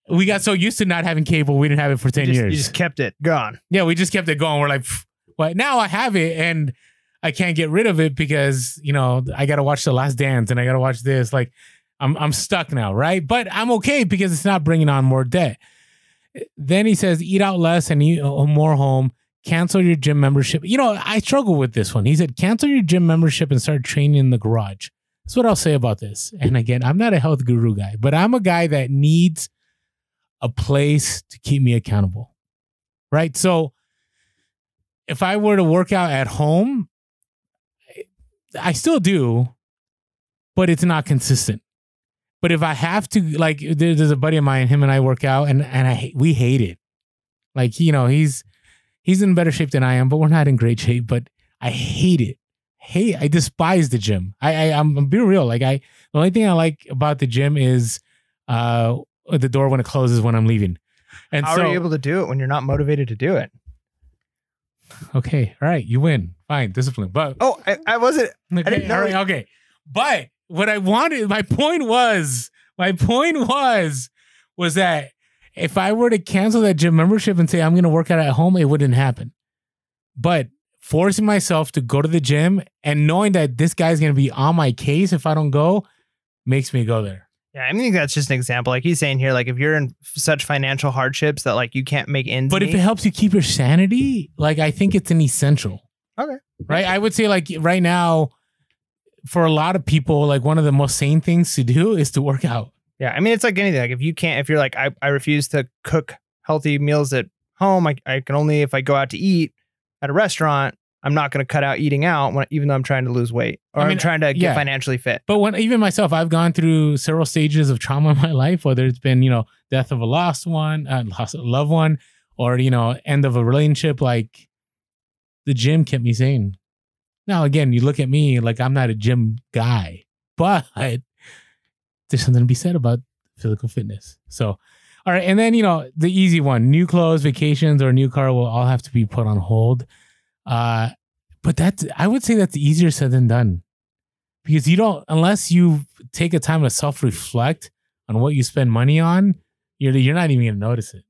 we 0.10 0.26
got 0.26 0.42
so 0.42 0.54
used 0.54 0.80
to 0.80 0.86
not 0.86 1.04
having 1.04 1.24
cable, 1.24 1.58
we 1.58 1.68
didn't 1.68 1.80
have 1.80 1.92
it 1.92 2.00
for 2.00 2.10
10 2.10 2.22
you 2.22 2.34
just, 2.34 2.42
years. 2.42 2.54
You 2.54 2.58
just 2.58 2.74
kept 2.74 3.00
it 3.00 3.14
gone. 3.22 3.60
Yeah, 3.70 3.84
we 3.84 3.94
just 3.94 4.12
kept 4.12 4.28
it 4.28 4.36
going. 4.36 4.60
We're 4.60 4.68
like, 4.68 4.84
but 5.38 5.56
now 5.56 5.78
I 5.78 5.88
have 5.88 6.16
it 6.16 6.36
and 6.36 6.74
I 7.22 7.32
can't 7.32 7.56
get 7.56 7.70
rid 7.70 7.86
of 7.86 8.00
it 8.00 8.16
because, 8.16 8.80
you 8.84 8.94
know, 8.94 9.24
I 9.36 9.46
got 9.46 9.58
to 9.58 9.64
watch 9.64 9.84
The 9.84 9.92
Last 9.92 10.16
Dance 10.16 10.52
and 10.52 10.60
I 10.60 10.66
got 10.66 10.74
to 10.74 10.80
watch 10.80 11.02
this. 11.02 11.34
Like, 11.34 11.52
I'm, 12.00 12.16
I'm 12.18 12.32
stuck 12.32 12.72
now, 12.72 12.94
right? 12.94 13.26
But 13.26 13.48
I'm 13.52 13.72
okay 13.72 14.06
because 14.06 14.32
it's 14.32 14.46
not 14.46 14.64
bringing 14.64 14.88
on 14.88 15.04
more 15.04 15.26
debt. 15.26 15.58
Then 16.56 16.86
he 16.86 16.96
says, 16.96 17.22
eat 17.22 17.42
out 17.42 17.60
less 17.60 17.90
and 17.90 18.02
eat 18.02 18.22
uh, 18.22 18.46
more 18.46 18.76
home. 18.76 19.12
Cancel 19.46 19.82
your 19.82 19.96
gym 19.96 20.20
membership. 20.20 20.64
You 20.64 20.78
know, 20.78 21.00
I 21.04 21.20
struggle 21.20 21.56
with 21.56 21.74
this 21.74 21.94
one. 21.94 22.06
He 22.06 22.16
said, 22.16 22.36
cancel 22.38 22.70
your 22.70 22.84
gym 22.84 23.06
membership 23.08 23.52
and 23.52 23.62
start 23.62 23.84
training 23.84 24.20
in 24.20 24.30
the 24.30 24.38
garage. 24.38 24.90
That's 25.26 25.36
what 25.36 25.46
I'll 25.46 25.56
say 25.56 25.74
about 25.74 26.00
this. 26.00 26.34
And 26.40 26.58
again, 26.58 26.84
I'm 26.84 26.98
not 26.98 27.14
a 27.14 27.20
health 27.20 27.46
guru 27.46 27.76
guy, 27.76 27.96
but 28.00 28.14
I'm 28.14 28.34
a 28.34 28.40
guy 28.40 28.68
that 28.68 28.90
needs 28.90 29.50
a 30.42 30.50
place 30.50 31.22
to 31.30 31.40
keep 31.40 31.62
me 31.62 31.74
accountable. 31.74 32.36
Right. 33.12 33.36
So 33.36 33.74
if 35.08 35.24
I 35.24 35.38
were 35.38 35.56
to 35.56 35.64
work 35.64 35.92
out 35.92 36.12
at 36.12 36.28
home, 36.28 36.89
I 38.60 38.72
still 38.74 39.00
do, 39.00 39.50
but 40.56 40.70
it's 40.70 40.84
not 40.84 41.06
consistent. 41.06 41.62
But 42.42 42.52
if 42.52 42.64
I 42.64 42.74
have 42.74 43.08
to, 43.10 43.22
like, 43.38 43.60
there's 43.60 44.12
a 44.12 44.16
buddy 44.16 44.38
of 44.38 44.44
mine, 44.44 44.68
him 44.68 44.82
and 44.82 44.92
I 44.92 45.02
work 45.02 45.24
out, 45.24 45.50
and 45.50 45.62
and 45.64 45.88
I 45.88 46.12
we 46.16 46.34
hate 46.34 46.62
it. 46.62 46.80
Like, 47.54 47.80
you 47.80 47.92
know, 47.92 48.08
he's 48.08 48.44
he's 49.02 49.22
in 49.22 49.36
better 49.36 49.52
shape 49.52 49.72
than 49.72 49.84
I 49.84 49.96
am, 49.96 50.08
but 50.08 50.18
we're 50.18 50.30
not 50.30 50.48
in 50.48 50.56
great 50.56 50.80
shape. 50.80 51.06
But 51.08 51.30
I 51.60 51.70
hate 51.70 52.22
it. 52.22 52.38
Hate. 52.78 53.18
I 53.18 53.28
despise 53.28 53.90
the 53.90 53.98
gym. 53.98 54.36
I, 54.42 54.70
I 54.70 54.80
I'm, 54.80 54.98
I'm 54.98 55.08
being 55.08 55.28
real. 55.28 55.46
Like, 55.46 55.62
I 55.62 55.82
the 56.14 56.20
only 56.20 56.30
thing 56.30 56.48
I 56.48 56.54
like 56.54 56.88
about 56.90 57.20
the 57.20 57.28
gym 57.28 57.58
is 57.58 58.00
uh 58.48 58.98
the 59.30 59.50
door 59.50 59.68
when 59.68 59.80
it 59.80 59.86
closes 59.86 60.22
when 60.22 60.36
I'm 60.36 60.48
leaving. 60.48 60.78
And 61.32 61.46
How 61.46 61.56
so, 61.56 61.62
are 61.64 61.68
you 61.68 61.74
able 61.74 61.90
to 61.92 61.98
do 61.98 62.22
it 62.22 62.28
when 62.28 62.40
you're 62.40 62.48
not 62.48 62.64
motivated 62.64 63.10
to 63.10 63.16
do 63.16 63.36
it? 63.36 63.52
Okay, 65.16 65.56
all 65.62 65.68
right, 65.68 65.86
you 65.86 66.00
win. 66.00 66.36
Fine, 66.48 66.72
discipline. 66.72 67.10
But 67.10 67.38
Oh, 67.40 67.60
I, 67.68 67.78
I 67.86 67.98
wasn't. 67.98 68.32
okay, 68.54 68.64
didn't 68.70 68.92
all 68.92 69.02
right, 69.02 69.12
it- 69.12 69.16
okay. 69.18 69.48
But 69.92 70.28
what 70.48 70.70
I 70.70 70.78
wanted, 70.80 71.30
my 71.30 71.42
point 71.42 71.86
was, 71.88 72.50
my 72.78 72.92
point 72.92 73.48
was, 73.48 74.10
was 74.58 74.76
that 74.76 75.12
if 75.56 75.78
I 75.78 75.94
were 75.94 76.10
to 76.10 76.20
cancel 76.20 76.62
that 76.62 76.76
gym 76.76 76.96
membership 76.96 77.38
and 77.40 77.50
say 77.50 77.62
I'm 77.62 77.74
going 77.74 77.84
to 77.84 77.90
work 77.90 78.12
out 78.12 78.20
at 78.20 78.34
home, 78.34 78.56
it 78.58 78.66
wouldn't 78.66 78.94
happen. 78.94 79.34
But 80.16 80.48
forcing 80.80 81.26
myself 81.26 81.72
to 81.74 81.82
go 81.82 82.02
to 82.02 82.08
the 82.08 82.20
gym 82.20 82.62
and 82.84 83.06
knowing 83.08 83.32
that 83.34 83.58
this 83.58 83.74
guy's 83.74 84.00
going 84.00 84.12
to 84.12 84.16
be 84.22 84.32
on 84.32 84.56
my 84.56 84.72
case 84.72 85.14
if 85.14 85.26
I 85.26 85.34
don't 85.34 85.52
go 85.52 85.86
makes 86.46 86.74
me 86.74 86.84
go 86.86 87.02
there. 87.02 87.29
Yeah, 87.54 87.62
I 87.64 87.74
mean 87.74 87.94
that's 87.94 88.14
just 88.14 88.30
an 88.30 88.36
example. 88.36 88.72
Like 88.72 88.84
he's 88.84 89.00
saying 89.00 89.20
here, 89.20 89.34
like 89.34 89.48
if 89.48 89.58
you're 89.58 89.76
in 89.76 89.96
such 90.04 90.46
financial 90.46 90.92
hardships 90.92 91.44
that 91.44 91.54
like 91.54 91.74
you 91.74 91.84
can't 91.84 92.08
make 92.08 92.28
ends 92.28 92.52
But 92.52 92.62
if 92.62 92.74
it 92.74 92.80
helps 92.80 93.06
you 93.06 93.12
keep 93.12 93.34
your 93.34 93.42
sanity, 93.42 94.32
like 94.38 94.60
I 94.60 94.70
think 94.72 94.94
it's 94.94 95.10
an 95.10 95.22
essential. 95.22 95.82
Okay. 96.20 96.38
Right. 96.68 96.86
I 96.86 96.98
would 96.98 97.14
say 97.14 97.28
like 97.28 97.48
right 97.60 97.82
now, 97.82 98.30
for 99.26 99.46
a 99.46 99.52
lot 99.52 99.76
of 99.76 99.86
people, 99.86 100.28
like 100.28 100.44
one 100.44 100.58
of 100.58 100.64
the 100.64 100.72
most 100.72 100.98
sane 100.98 101.22
things 101.22 101.56
to 101.56 101.64
do 101.64 101.96
is 101.96 102.12
to 102.12 102.22
work 102.22 102.46
out. 102.46 102.72
yeah, 103.00 103.14
I 103.16 103.20
mean 103.20 103.34
it's 103.34 103.44
like 103.44 103.58
anything. 103.58 103.82
Like 103.82 103.92
if 103.92 104.02
you 104.02 104.14
can't, 104.14 104.40
if 104.40 104.50
you're 104.50 104.60
like 104.60 104.76
I, 104.76 104.92
I 105.02 105.08
refuse 105.08 105.48
to 105.50 105.68
cook 105.84 106.16
healthy 106.44 106.78
meals 106.78 107.14
at 107.14 107.26
home. 107.58 107.88
I, 107.88 107.96
I 108.06 108.20
can 108.22 108.36
only 108.36 108.62
if 108.62 108.74
I 108.74 108.82
go 108.82 108.96
out 108.96 109.10
to 109.12 109.18
eat 109.18 109.54
at 110.02 110.10
a 110.10 110.14
restaurant. 110.14 110.76
I'm 111.02 111.14
not 111.14 111.32
going 111.32 111.46
to 111.46 111.48
cut 111.48 111.64
out 111.64 111.80
eating 111.80 112.04
out 112.04 112.34
when, 112.34 112.46
even 112.50 112.68
though 112.68 112.76
I'm 112.76 112.84
trying 112.84 113.06
to 113.06 113.12
lose 113.12 113.32
weight 113.32 113.62
or 113.74 113.82
I 113.82 113.86
I 113.86 113.88
mean, 113.88 113.94
am 113.94 114.00
trying 114.00 114.20
to 114.22 114.34
get 114.34 114.42
yeah. 114.42 114.54
financially 114.54 114.98
fit. 114.98 115.22
But 115.28 115.40
when 115.40 115.56
even 115.56 115.80
myself, 115.80 116.12
I've 116.12 116.30
gone 116.30 116.52
through 116.52 116.98
several 116.98 117.26
stages 117.26 117.70
of 117.70 117.80
trauma 117.80 118.10
in 118.12 118.18
my 118.18 118.32
life, 118.34 118.66
whether 118.66 118.86
it's 118.86 119.00
been, 119.00 119.24
you 119.24 119.30
know, 119.30 119.46
death 119.72 119.92
of 119.92 120.02
a 120.02 120.06
lost 120.06 120.46
one, 120.46 120.88
uh, 120.88 121.04
lost 121.18 121.36
a 121.36 121.42
loved 121.42 121.72
one, 121.72 122.00
or, 122.38 122.58
you 122.58 122.70
know, 122.70 122.98
end 123.06 123.26
of 123.26 123.36
a 123.36 123.44
relationship. 123.44 124.02
Like 124.02 124.50
the 125.46 125.54
gym 125.54 125.86
kept 125.86 126.04
me 126.04 126.14
sane. 126.14 126.58
Now, 127.28 127.44
again, 127.44 127.72
you 127.74 127.82
look 127.82 128.00
at 128.00 128.10
me 128.10 128.40
like 128.40 128.60
I'm 128.60 128.74
not 128.74 128.90
a 128.90 128.96
gym 128.96 129.38
guy, 129.54 130.04
but 130.36 130.66
there's 132.10 132.24
something 132.24 132.42
to 132.42 132.48
be 132.48 132.56
said 132.56 132.76
about 132.76 133.00
physical 133.38 133.70
fitness. 133.70 134.18
So, 134.28 134.58
all 135.06 135.14
right. 135.14 135.24
And 135.24 135.40
then, 135.40 135.54
you 135.54 135.64
know, 135.64 135.90
the 135.96 136.12
easy 136.12 136.42
one 136.42 136.70
new 136.70 136.86
clothes, 136.86 137.24
vacations, 137.24 137.82
or 137.82 137.94
new 137.94 138.10
car 138.10 138.34
will 138.34 138.46
all 138.46 138.66
have 138.66 138.82
to 138.82 138.92
be 138.92 139.06
put 139.06 139.28
on 139.28 139.38
hold. 139.38 139.86
Uh, 140.50 140.90
but 141.44 141.56
that's, 141.56 141.86
I 141.96 142.08
would 142.08 142.24
say 142.24 142.34
that's 142.34 142.58
easier 142.58 142.92
said 142.92 143.12
than 143.12 143.28
done 143.28 143.62
because 144.44 144.68
you 144.68 144.76
don't, 144.76 145.06
unless 145.08 145.52
you 145.52 145.82
take 146.12 146.34
a 146.34 146.40
time 146.40 146.64
to 146.64 146.70
self 146.70 147.04
reflect 147.04 147.72
on 148.10 148.20
what 148.20 148.34
you 148.34 148.44
spend 148.44 148.72
money 148.72 149.00
on, 149.00 149.36
you're, 149.78 149.96
you're 149.96 150.16
not 150.16 150.32
even 150.32 150.54
to 150.54 150.60
notice 150.60 150.94
it. 150.94 151.04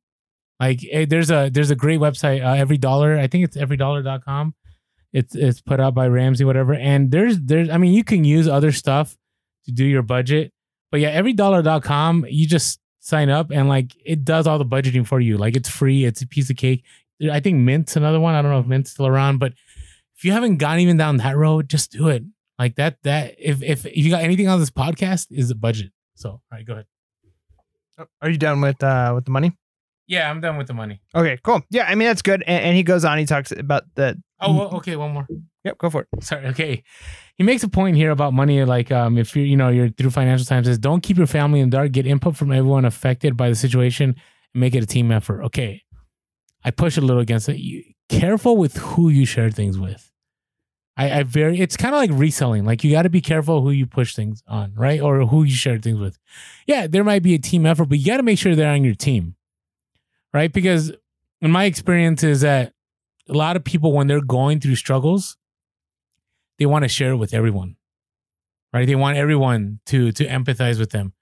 Like 0.60 0.82
eh, 0.92 1.06
there's 1.10 1.32
a, 1.32 1.50
there's 1.50 1.72
a 1.72 1.76
great 1.76 2.02
website, 2.02 2.46
uh, 2.46 2.54
every 2.54 2.78
dollar, 2.78 3.18
I 3.18 3.28
think 3.28 3.46
it's 3.46 3.56
everydollar.com. 3.56 4.54
It's, 5.14 5.34
it's 5.34 5.62
put 5.62 5.80
out 5.80 5.96
by 5.96 6.08
Ramsey, 6.08 6.44
whatever. 6.44 6.74
And 6.74 7.10
there's, 7.10 7.40
there's, 7.40 7.70
I 7.70 7.78
mean, 7.78 7.94
you 7.94 8.04
can 8.04 8.26
use 8.26 8.48
other 8.48 8.74
stuff 8.74 9.18
to 9.66 9.72
do 9.72 9.86
your 9.86 10.04
budget, 10.04 10.52
but 10.92 11.00
yeah, 11.00 11.20
everydollar.com, 11.20 12.26
you 12.30 12.46
just 12.46 12.80
sign 13.00 13.30
up 13.30 13.52
and 13.52 13.70
like 13.70 13.96
it 14.06 14.24
does 14.26 14.46
all 14.46 14.58
the 14.58 14.66
budgeting 14.66 15.08
for 15.08 15.20
you. 15.20 15.38
Like 15.38 15.56
it's 15.56 15.70
free. 15.70 16.06
It's 16.06 16.22
a 16.22 16.28
piece 16.28 16.50
of 16.50 16.58
cake. 16.58 16.84
I 17.32 17.40
think 17.40 17.58
Mint's 17.58 17.96
another 17.96 18.20
one. 18.20 18.36
I 18.36 18.42
don't 18.42 18.52
know 18.52 18.60
if 18.60 18.68
Mint's 18.68 18.92
still 18.92 19.08
around, 19.08 19.40
but 19.40 19.54
if 20.16 20.24
you 20.24 20.32
haven't 20.32 20.58
gone 20.58 20.80
even 20.80 20.98
down 20.98 21.18
that 21.18 21.36
road, 21.36 21.70
just 21.70 21.92
do 21.92 22.10
it. 22.10 22.24
Like 22.58 22.76
that, 22.76 22.98
that 23.04 23.36
if 23.40 23.64
if, 23.64 23.86
if 23.86 23.98
you 23.98 24.10
got 24.10 24.24
anything 24.24 24.48
on 24.48 24.60
this 24.60 24.70
podcast 24.70 25.28
is 25.32 25.50
a 25.50 25.56
budget. 25.56 25.92
So 26.16 26.30
all 26.30 26.42
right, 26.52 26.66
go 26.66 26.74
ahead. 26.74 26.86
Are 28.22 28.30
you 28.30 28.38
done 28.38 28.62
with 28.62 28.82
uh 28.84 29.14
with 29.16 29.26
the 29.26 29.32
money? 29.32 29.58
Yeah, 30.08 30.30
I'm 30.30 30.42
done 30.42 30.58
with 30.58 30.68
the 30.68 30.74
money. 30.74 31.02
Okay, 31.14 31.38
cool. 31.44 31.62
Yeah, 31.70 31.86
I 31.88 31.96
mean 31.96 32.08
that's 32.08 32.22
good. 32.22 32.44
And, 32.48 32.66
and 32.66 32.76
he 32.76 32.84
goes 32.84 33.06
on. 33.06 33.18
He 33.18 33.26
talks 33.26 33.52
about 33.52 33.84
the. 33.96 34.22
Oh, 34.42 34.58
well, 34.58 34.76
okay, 34.78 34.96
one 34.96 35.12
more. 35.12 35.28
Yep, 35.66 35.78
go 35.78 35.90
for 35.90 36.02
it. 36.02 36.24
Sorry. 36.24 36.48
Okay. 36.48 36.84
He 37.36 37.44
makes 37.44 37.64
a 37.64 37.70
point 37.70 37.98
here 37.98 38.12
about 38.12 38.34
money. 38.34 38.64
Like, 38.64 38.92
um, 38.92 39.18
if 39.18 39.36
you're, 39.36 39.46
you 39.46 39.58
know, 39.58 39.70
you're 39.70 39.90
through 39.90 40.10
financial 40.12 40.46
times, 40.46 40.68
says 40.68 40.78
don't 40.78 41.02
keep 41.02 41.18
your 41.18 41.28
family 41.28 41.60
in 41.60 41.70
the 41.70 41.78
dark. 41.78 41.92
Get 41.92 42.08
input 42.08 42.36
from 42.36 42.52
everyone 42.52 42.86
affected 42.86 43.38
by 43.38 43.50
the 43.50 43.56
situation 43.56 44.16
and 44.54 44.62
make 44.62 44.76
it 44.76 44.84
a 44.84 44.88
team 44.88 45.12
effort. 45.12 45.44
Okay. 45.44 45.84
I 46.64 46.72
push 46.72 46.98
a 46.98 47.02
little 47.02 47.22
against 47.22 47.50
it. 47.50 47.58
You, 47.58 47.84
careful 48.10 48.58
with 48.58 48.78
who 48.78 49.10
you 49.10 49.26
share 49.26 49.52
things 49.52 49.78
with. 49.78 50.12
I, 50.98 51.20
I 51.20 51.24
very, 51.24 51.60
it's 51.60 51.78
kind 51.78 51.96
of 51.96 52.00
like 52.00 52.12
reselling. 52.14 52.66
Like, 52.66 52.84
you 52.84 52.92
got 52.92 53.04
to 53.04 53.10
be 53.10 53.22
careful 53.22 53.62
who 53.62 53.72
you 53.72 53.86
push 53.86 54.16
things 54.16 54.44
on, 54.48 54.74
right? 54.76 55.00
Or 55.00 55.26
who 55.26 55.44
you 55.44 55.56
share 55.56 55.78
things 55.78 56.00
with. 56.00 56.18
Yeah, 56.66 56.88
there 56.88 57.04
might 57.04 57.24
be 57.24 57.34
a 57.36 57.40
team 57.40 57.66
effort, 57.66 57.86
but 57.86 58.00
you 58.00 58.06
got 58.06 58.18
to 58.18 58.24
make 58.24 58.38
sure 58.40 58.56
they're 58.56 58.74
on 58.74 58.84
your 58.84 58.96
team, 58.96 59.36
right? 60.34 60.52
Because 60.52 60.92
in 61.42 61.52
my 61.52 61.66
experience 61.66 62.24
is 62.24 62.42
that 62.42 62.74
a 63.30 63.34
lot 63.34 63.56
of 63.56 63.64
people, 63.64 63.94
when 63.94 64.08
they're 64.08 64.22
going 64.22 64.60
through 64.60 64.76
struggles, 64.76 65.38
they 66.58 66.66
want 66.66 66.84
to 66.84 66.90
share 66.90 67.12
it 67.12 67.18
with 67.18 67.34
everyone 67.34 67.78
right 68.74 68.88
they 68.88 68.96
want 68.96 69.18
everyone 69.18 69.80
to 69.86 70.12
to 70.12 70.26
empathize 70.28 70.80
with 70.80 70.92
them 70.92 71.14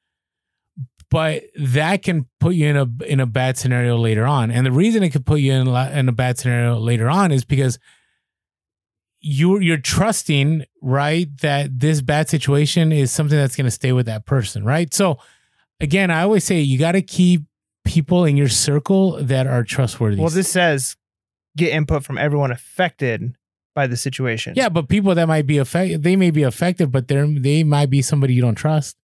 but 1.09 1.43
that 1.57 2.03
can 2.03 2.25
put 2.39 2.55
you 2.55 2.67
in 2.67 2.77
a 2.77 2.87
in 3.05 3.19
a 3.19 3.25
bad 3.25 3.57
scenario 3.57 3.97
later 3.97 4.25
on. 4.25 4.51
And 4.51 4.65
the 4.65 4.71
reason 4.71 5.03
it 5.03 5.11
could 5.11 5.25
put 5.25 5.39
you 5.39 5.53
in 5.53 5.67
a, 5.67 5.91
in 5.91 6.09
a 6.09 6.11
bad 6.11 6.37
scenario 6.37 6.77
later 6.77 7.09
on 7.09 7.31
is 7.31 7.45
because 7.45 7.79
you're 9.19 9.61
you're 9.61 9.77
trusting 9.77 10.65
right 10.81 11.27
that 11.41 11.79
this 11.79 12.01
bad 12.01 12.29
situation 12.29 12.91
is 12.91 13.11
something 13.11 13.37
that's 13.37 13.55
going 13.55 13.65
to 13.65 13.71
stay 13.71 13.91
with 13.91 14.05
that 14.05 14.25
person 14.25 14.63
right? 14.63 14.93
So 14.93 15.17
again 15.79 16.09
i 16.09 16.23
always 16.23 16.43
say 16.43 16.59
you 16.59 16.79
got 16.79 16.93
to 16.93 17.03
keep 17.03 17.43
people 17.85 18.25
in 18.25 18.35
your 18.35 18.49
circle 18.49 19.23
that 19.23 19.47
are 19.47 19.63
trustworthy. 19.63 20.19
Well, 20.19 20.29
this 20.29 20.49
says 20.49 20.97
get 21.55 21.71
input 21.71 22.03
from 22.03 22.17
everyone 22.17 22.51
affected 22.51 23.35
by 23.73 23.87
the 23.87 23.95
situation. 23.95 24.53
yeah 24.55 24.69
but 24.69 24.89
people 24.89 25.15
that 25.15 25.27
might 25.27 25.45
be 25.47 25.57
affected 25.57 26.03
they 26.03 26.15
may 26.15 26.31
be 26.31 26.43
affected 26.43 26.91
but 26.91 27.07
they're 27.07 27.27
they 27.27 27.63
might 27.63 27.89
be 27.89 28.01
somebody 28.01 28.33
you 28.33 28.41
don't 28.41 28.55
trust. 28.55 28.97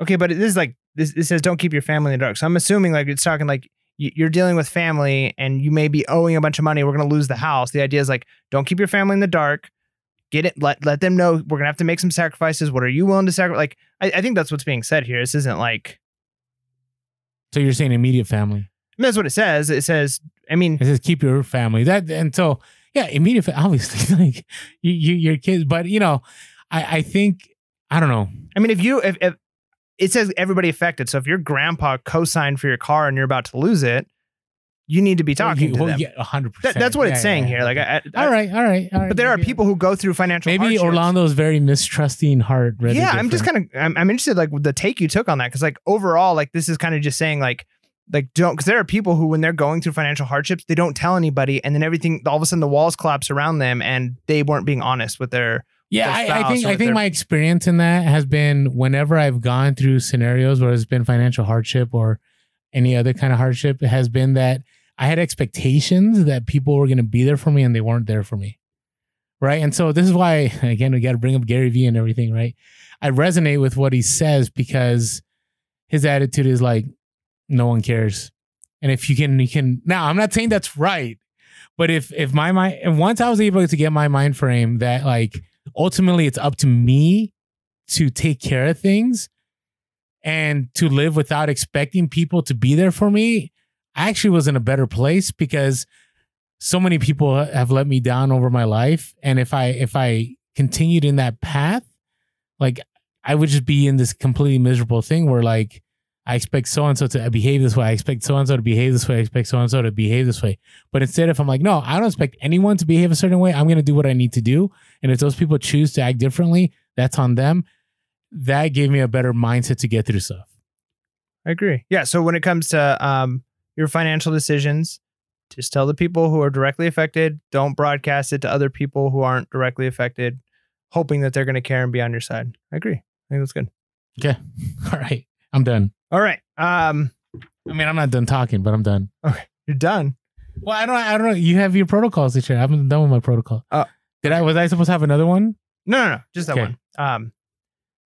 Okay, 0.00 0.16
but 0.16 0.28
this 0.30 0.38
is 0.38 0.56
like 0.56 0.76
this. 0.96 1.12
It 1.12 1.24
says 1.24 1.40
don't 1.40 1.58
keep 1.58 1.72
your 1.72 1.82
family 1.82 2.12
in 2.12 2.18
the 2.18 2.24
dark. 2.24 2.36
So 2.36 2.46
I'm 2.46 2.56
assuming 2.56 2.92
like 2.92 3.06
it's 3.08 3.22
talking 3.22 3.46
like 3.46 3.70
you're 3.98 4.28
dealing 4.28 4.56
with 4.56 4.68
family 4.68 5.34
and 5.38 5.62
you 5.62 5.70
may 5.70 5.88
be 5.88 6.06
owing 6.08 6.36
a 6.36 6.40
bunch 6.40 6.58
of 6.58 6.64
money. 6.64 6.84
We're 6.84 6.96
gonna 6.96 7.08
lose 7.08 7.28
the 7.28 7.36
house. 7.36 7.70
The 7.70 7.80
idea 7.80 8.00
is 8.00 8.08
like 8.08 8.26
don't 8.50 8.66
keep 8.66 8.78
your 8.78 8.88
family 8.88 9.14
in 9.14 9.20
the 9.20 9.26
dark. 9.26 9.70
Get 10.30 10.44
it. 10.44 10.60
Let 10.60 10.84
let 10.84 11.00
them 11.00 11.16
know 11.16 11.42
we're 11.46 11.58
gonna 11.58 11.66
have 11.66 11.76
to 11.78 11.84
make 11.84 12.00
some 12.00 12.10
sacrifices. 12.10 12.70
What 12.70 12.82
are 12.82 12.88
you 12.88 13.06
willing 13.06 13.26
to 13.26 13.32
sacrifice? 13.32 13.58
Like 13.58 13.76
I, 14.00 14.18
I 14.18 14.22
think 14.22 14.34
that's 14.36 14.50
what's 14.50 14.64
being 14.64 14.82
said 14.82 15.06
here. 15.06 15.20
This 15.20 15.34
isn't 15.34 15.58
like 15.58 16.00
So 17.52 17.60
you're 17.60 17.72
saying 17.72 17.92
immediate 17.92 18.26
family. 18.26 18.58
I 18.58 19.02
mean, 19.02 19.08
that's 19.08 19.16
what 19.16 19.26
it 19.26 19.30
says. 19.30 19.70
It 19.70 19.82
says, 19.84 20.20
I 20.50 20.56
mean, 20.56 20.78
It 20.80 20.86
says 20.86 21.00
keep 21.00 21.22
your 21.22 21.42
family. 21.42 21.84
That 21.84 22.10
and 22.10 22.34
so 22.34 22.60
yeah, 22.94 23.06
immediate. 23.08 23.42
Fa- 23.44 23.58
obviously, 23.58 24.16
like 24.24 24.46
you, 24.80 24.92
you, 24.92 25.14
your 25.14 25.36
kids. 25.36 25.64
But 25.64 25.86
you 25.86 26.00
know, 26.00 26.22
I, 26.70 26.98
I 26.98 27.02
think 27.02 27.48
I 27.90 28.00
don't 28.00 28.08
know. 28.08 28.28
I 28.56 28.60
mean, 28.60 28.70
if 28.70 28.82
you 28.82 29.00
if, 29.02 29.16
if 29.20 29.34
it 29.98 30.12
says 30.12 30.32
everybody 30.36 30.68
affected, 30.68 31.08
so 31.08 31.18
if 31.18 31.26
your 31.26 31.38
grandpa 31.38 31.96
co-signed 31.98 32.60
for 32.60 32.68
your 32.68 32.76
car 32.76 33.08
and 33.08 33.16
you're 33.16 33.24
about 33.24 33.46
to 33.46 33.56
lose 33.56 33.82
it, 33.82 34.06
you 34.88 35.02
need 35.02 35.18
to 35.18 35.24
be 35.24 35.34
talking 35.34 35.72
to 35.72 35.78
well, 35.80 35.88
them. 35.88 35.98
yeah, 35.98 36.22
hundred 36.22 36.54
percent. 36.54 36.78
that's 36.78 36.94
what 36.94 37.08
it's 37.08 37.20
saying 37.20 37.44
here. 37.46 37.64
Like, 37.64 37.76
I, 37.76 38.02
I, 38.14 38.24
all 38.24 38.30
right, 38.30 38.52
all 38.52 38.62
right, 38.62 38.88
all 38.92 39.00
right. 39.00 39.08
but 39.08 39.16
there 39.16 39.28
are 39.28 39.38
people 39.38 39.64
who 39.64 39.74
go 39.74 39.96
through 39.96 40.14
financial. 40.14 40.50
Maybe 40.50 40.76
hardships. 40.76 40.84
Orlando's 40.84 41.32
very 41.32 41.58
mistrusting 41.58 42.40
heart. 42.40 42.76
yeah, 42.80 43.10
I'm 43.10 43.28
just 43.28 43.44
kind 43.44 43.56
of 43.56 43.64
I'm, 43.74 43.96
I'm 43.96 44.10
interested 44.10 44.36
like 44.36 44.50
the 44.52 44.72
take 44.72 45.00
you 45.00 45.08
took 45.08 45.28
on 45.28 45.38
that 45.38 45.48
because 45.48 45.62
like 45.62 45.78
overall 45.86 46.34
like 46.34 46.52
this 46.52 46.68
is 46.68 46.78
kind 46.78 46.94
of 46.94 47.00
just 47.00 47.18
saying 47.18 47.40
like 47.40 47.66
like 48.12 48.32
don't 48.34 48.54
because 48.54 48.66
there 48.66 48.78
are 48.78 48.84
people 48.84 49.16
who 49.16 49.26
when 49.26 49.40
they're 49.40 49.52
going 49.52 49.80
through 49.80 49.92
financial 49.92 50.26
hardships 50.26 50.64
they 50.68 50.76
don't 50.76 50.96
tell 50.96 51.16
anybody 51.16 51.62
and 51.64 51.74
then 51.74 51.82
everything 51.82 52.22
all 52.26 52.36
of 52.36 52.42
a 52.42 52.46
sudden 52.46 52.60
the 52.60 52.68
walls 52.68 52.94
collapse 52.94 53.30
around 53.30 53.58
them 53.58 53.82
and 53.82 54.16
they 54.26 54.44
weren't 54.44 54.66
being 54.66 54.82
honest 54.82 55.18
with 55.18 55.32
their 55.32 55.64
Yeah, 55.88 56.12
I, 56.12 56.40
I 56.40 56.48
think 56.48 56.66
I 56.66 56.76
think 56.76 56.92
my 56.92 57.04
experience 57.04 57.66
in 57.66 57.76
that 57.76 58.04
has 58.04 58.26
been 58.26 58.74
whenever 58.74 59.16
I've 59.16 59.40
gone 59.40 59.76
through 59.76 60.00
scenarios 60.00 60.60
where 60.60 60.72
it's 60.72 60.84
been 60.84 61.04
financial 61.04 61.44
hardship 61.44 61.90
or 61.92 62.18
any 62.72 62.96
other 62.96 63.12
kind 63.12 63.32
of 63.32 63.38
hardship, 63.38 63.82
it 63.82 63.88
has 63.88 64.08
been 64.08 64.34
that 64.34 64.62
I 64.98 65.06
had 65.06 65.18
expectations 65.18 66.24
that 66.24 66.46
people 66.46 66.76
were 66.76 66.86
going 66.86 66.96
to 66.96 67.04
be 67.04 67.24
there 67.24 67.36
for 67.36 67.50
me 67.50 67.62
and 67.62 67.74
they 67.74 67.80
weren't 67.80 68.06
there 68.06 68.24
for 68.24 68.36
me. 68.36 68.58
Right. 69.40 69.62
And 69.62 69.74
so 69.74 69.92
this 69.92 70.06
is 70.06 70.12
why, 70.12 70.52
again, 70.62 70.92
we 70.92 71.00
got 71.00 71.12
to 71.12 71.18
bring 71.18 71.36
up 71.36 71.46
Gary 71.46 71.68
Vee 71.68 71.86
and 71.86 71.96
everything. 71.96 72.32
Right. 72.32 72.56
I 73.00 73.10
resonate 73.10 73.60
with 73.60 73.76
what 73.76 73.92
he 73.92 74.02
says 74.02 74.50
because 74.50 75.22
his 75.88 76.04
attitude 76.04 76.46
is 76.46 76.62
like, 76.62 76.86
no 77.48 77.66
one 77.66 77.80
cares. 77.80 78.32
And 78.82 78.90
if 78.90 79.08
you 79.08 79.16
can, 79.16 79.38
you 79.38 79.48
can. 79.48 79.82
Now, 79.84 80.06
I'm 80.06 80.16
not 80.16 80.32
saying 80.32 80.48
that's 80.48 80.76
right, 80.76 81.18
but 81.78 81.90
if 81.90 82.12
if 82.12 82.34
my 82.34 82.52
mind, 82.52 82.78
and 82.82 82.98
once 82.98 83.20
I 83.20 83.30
was 83.30 83.40
able 83.40 83.66
to 83.66 83.76
get 83.76 83.92
my 83.92 84.08
mind 84.08 84.36
frame 84.36 84.78
that 84.78 85.04
like 85.04 85.34
ultimately 85.76 86.26
it's 86.26 86.38
up 86.38 86.56
to 86.56 86.66
me 86.66 87.32
to 87.88 88.10
take 88.10 88.40
care 88.40 88.66
of 88.66 88.78
things 88.78 89.28
and 90.22 90.68
to 90.74 90.88
live 90.88 91.14
without 91.14 91.48
expecting 91.48 92.08
people 92.08 92.42
to 92.42 92.54
be 92.54 92.74
there 92.74 92.90
for 92.90 93.10
me, 93.10 93.52
I 93.94 94.08
actually 94.08 94.30
was 94.30 94.48
in 94.48 94.56
a 94.56 94.60
better 94.60 94.86
place 94.86 95.30
because 95.30 95.86
so 96.58 96.80
many 96.80 96.98
people 96.98 97.44
have 97.44 97.70
let 97.70 97.86
me 97.86 98.00
down 98.00 98.32
over 98.32 98.50
my 98.50 98.64
life. 98.64 99.14
And 99.22 99.38
if 99.38 99.54
I 99.54 99.66
if 99.66 99.94
I 99.94 100.34
continued 100.56 101.04
in 101.04 101.16
that 101.16 101.40
path, 101.40 101.84
like 102.58 102.80
I 103.22 103.34
would 103.34 103.48
just 103.48 103.64
be 103.64 103.86
in 103.86 103.96
this 103.96 104.12
completely 104.12 104.58
miserable 104.58 105.00
thing 105.00 105.30
where 105.30 105.42
like 105.42 105.82
I 106.26 106.34
expect 106.34 106.66
so 106.68 106.86
and 106.86 106.98
so 106.98 107.06
to 107.06 107.30
behave 107.30 107.62
this 107.62 107.76
way. 107.76 107.86
I 107.86 107.90
expect 107.92 108.24
so 108.24 108.36
and 108.36 108.48
so 108.48 108.56
to 108.56 108.62
behave 108.62 108.92
this 108.92 109.08
way. 109.08 109.16
I 109.16 109.18
expect 109.20 109.46
so 109.46 109.58
and 109.58 109.70
so 109.70 109.80
to 109.80 109.92
behave 109.92 110.26
this 110.26 110.42
way. 110.42 110.58
But 110.92 111.02
instead, 111.02 111.28
if 111.28 111.38
I'm 111.38 111.46
like, 111.46 111.60
no, 111.60 111.82
I 111.84 111.98
don't 111.98 112.06
expect 112.06 112.36
anyone 112.40 112.76
to 112.78 112.86
behave 112.86 113.12
a 113.12 113.14
certain 113.14 113.38
way, 113.38 113.52
I'm 113.52 113.66
going 113.66 113.76
to 113.76 113.82
do 113.82 113.94
what 113.94 114.06
I 114.06 114.12
need 114.12 114.32
to 114.32 114.40
do. 114.40 114.70
And 115.02 115.12
if 115.12 115.20
those 115.20 115.36
people 115.36 115.56
choose 115.58 115.92
to 115.94 116.02
act 116.02 116.18
differently, 116.18 116.72
that's 116.96 117.18
on 117.18 117.36
them. 117.36 117.64
That 118.32 118.68
gave 118.68 118.90
me 118.90 118.98
a 118.98 119.06
better 119.06 119.32
mindset 119.32 119.78
to 119.78 119.88
get 119.88 120.04
through 120.06 120.18
stuff. 120.18 120.48
I 121.46 121.52
agree. 121.52 121.84
Yeah. 121.88 122.02
So 122.02 122.22
when 122.22 122.34
it 122.34 122.42
comes 122.42 122.68
to 122.68 123.06
um, 123.06 123.44
your 123.76 123.86
financial 123.86 124.32
decisions, 124.32 124.98
just 125.54 125.72
tell 125.72 125.86
the 125.86 125.94
people 125.94 126.28
who 126.28 126.40
are 126.42 126.50
directly 126.50 126.88
affected. 126.88 127.38
Don't 127.52 127.74
broadcast 127.76 128.32
it 128.32 128.40
to 128.42 128.50
other 128.50 128.68
people 128.68 129.10
who 129.10 129.20
aren't 129.22 129.48
directly 129.50 129.86
affected, 129.86 130.40
hoping 130.90 131.20
that 131.20 131.32
they're 131.32 131.44
going 131.44 131.54
to 131.54 131.60
care 131.60 131.84
and 131.84 131.92
be 131.92 132.00
on 132.02 132.10
your 132.10 132.20
side. 132.20 132.58
I 132.72 132.76
agree. 132.78 132.94
I 132.94 133.34
think 133.34 133.42
that's 133.42 133.52
good. 133.52 133.70
Okay. 134.18 134.36
All 134.92 134.98
right. 134.98 135.24
I'm 135.52 135.64
done. 135.64 135.92
All 136.10 136.20
right. 136.20 136.40
Um, 136.58 137.10
I 137.68 137.72
mean, 137.72 137.88
I'm 137.88 137.96
not 137.96 138.10
done 138.10 138.26
talking, 138.26 138.62
but 138.62 138.72
I'm 138.74 138.82
done. 138.82 139.10
Okay, 139.26 139.42
you're 139.66 139.76
done. 139.76 140.16
Well, 140.60 140.76
I 140.76 140.86
don't. 140.86 140.94
I 140.96 141.18
don't 141.18 141.26
know. 141.28 141.34
You 141.34 141.56
have 141.56 141.74
your 141.76 141.86
protocols 141.86 142.34
this 142.34 142.48
year. 142.48 142.58
I 142.58 142.60
haven't 142.60 142.88
done 142.88 143.02
with 143.02 143.10
my 143.10 143.20
protocol. 143.20 143.64
Uh, 143.70 143.84
Did 144.22 144.32
I? 144.32 144.42
Was 144.42 144.56
I 144.56 144.66
supposed 144.68 144.86
to 144.86 144.92
have 144.92 145.02
another 145.02 145.26
one? 145.26 145.56
No, 145.84 146.04
no, 146.04 146.10
no. 146.16 146.20
Just 146.34 146.46
that 146.48 146.54
Okay. 146.54 146.62
one. 146.62 146.78
Um, 146.98 147.32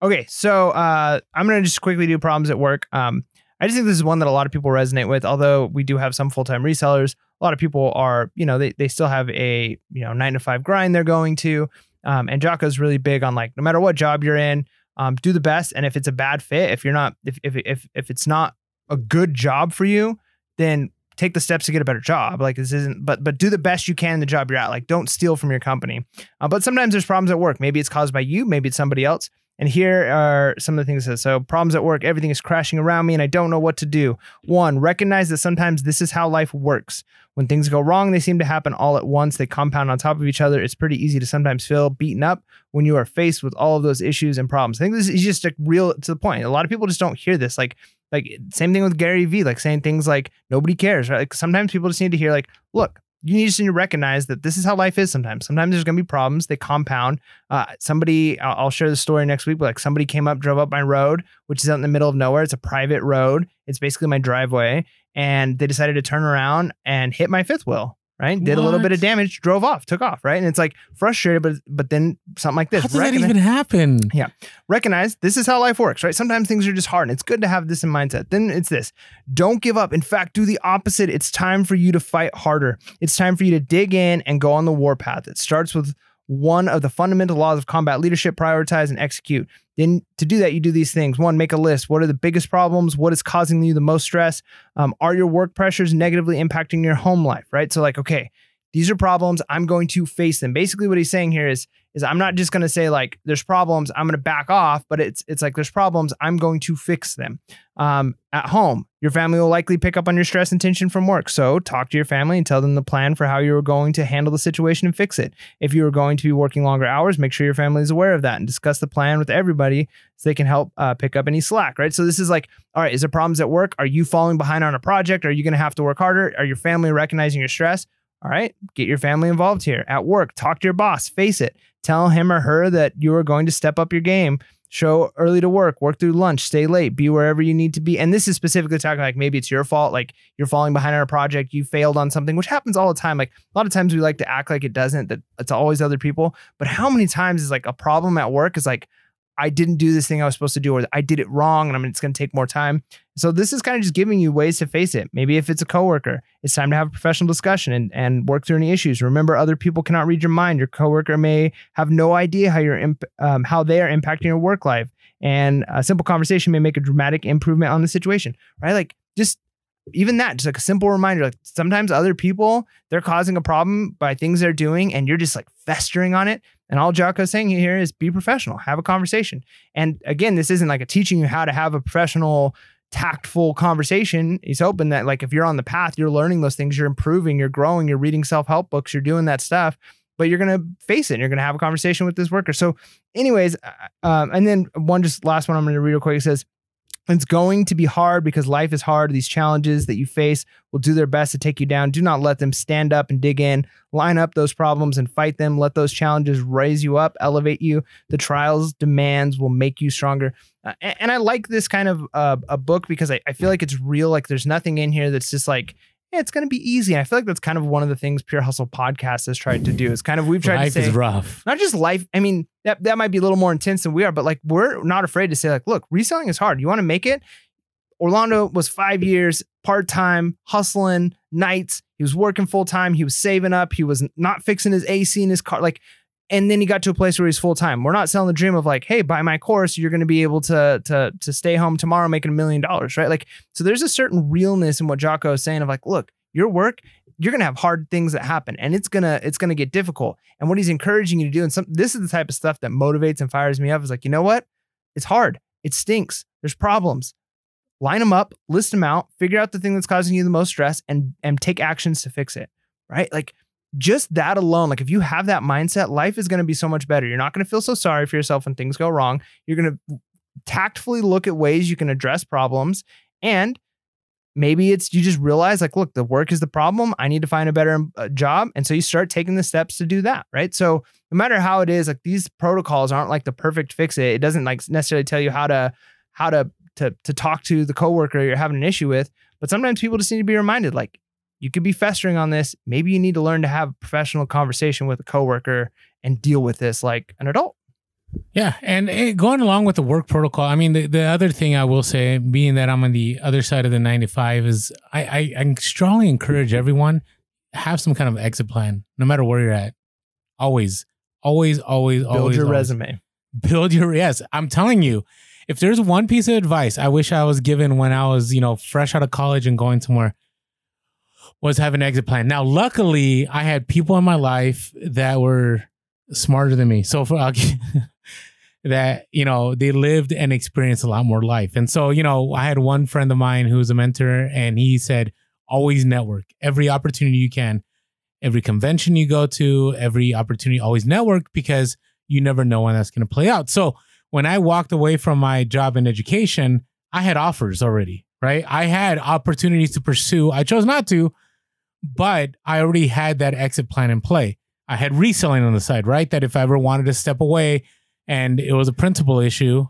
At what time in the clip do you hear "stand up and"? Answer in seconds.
202.52-203.20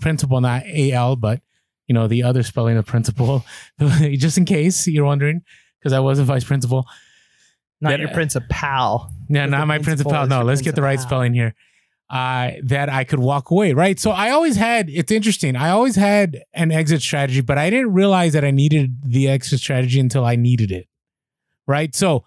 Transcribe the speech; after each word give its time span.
principal, 0.00 0.40
not 0.40 0.64
AL, 0.66 1.16
but 1.16 1.40
you 1.86 1.94
know, 1.94 2.06
the 2.06 2.22
other 2.22 2.42
spelling 2.42 2.76
of 2.76 2.86
principal, 2.86 3.44
just 3.78 4.38
in 4.38 4.44
case 4.44 4.86
you're 4.86 5.04
wondering, 5.04 5.42
because 5.78 5.92
I 5.92 6.00
was 6.00 6.18
a 6.18 6.24
vice 6.24 6.44
principal. 6.44 6.86
Not 7.80 7.90
That- 7.90 8.00
your 8.00 8.08
principal. 8.10 8.48
Yeah, 9.28 9.46
not 9.46 9.66
my 9.66 9.78
principal 9.78 10.12
principal. 10.12 10.38
No, 10.38 10.44
let's 10.44 10.60
get 10.62 10.74
the 10.74 10.82
right 10.82 11.00
spelling 11.00 11.34
here. 11.34 11.54
Uh, 12.10 12.52
that 12.64 12.90
I 12.90 13.04
could 13.04 13.20
walk 13.20 13.50
away, 13.50 13.72
right? 13.72 13.98
So 13.98 14.10
I 14.10 14.30
always 14.30 14.56
had, 14.56 14.90
it's 14.90 15.10
interesting. 15.10 15.56
I 15.56 15.70
always 15.70 15.96
had 15.96 16.42
an 16.52 16.70
exit 16.70 17.00
strategy, 17.00 17.40
but 17.40 17.56
I 17.56 17.70
didn't 17.70 17.94
realize 17.94 18.34
that 18.34 18.44
I 18.44 18.50
needed 18.50 18.98
the 19.02 19.28
exit 19.28 19.60
strategy 19.60 19.98
until 19.98 20.22
I 20.22 20.36
needed 20.36 20.70
it, 20.70 20.88
right? 21.66 21.94
So 21.94 22.24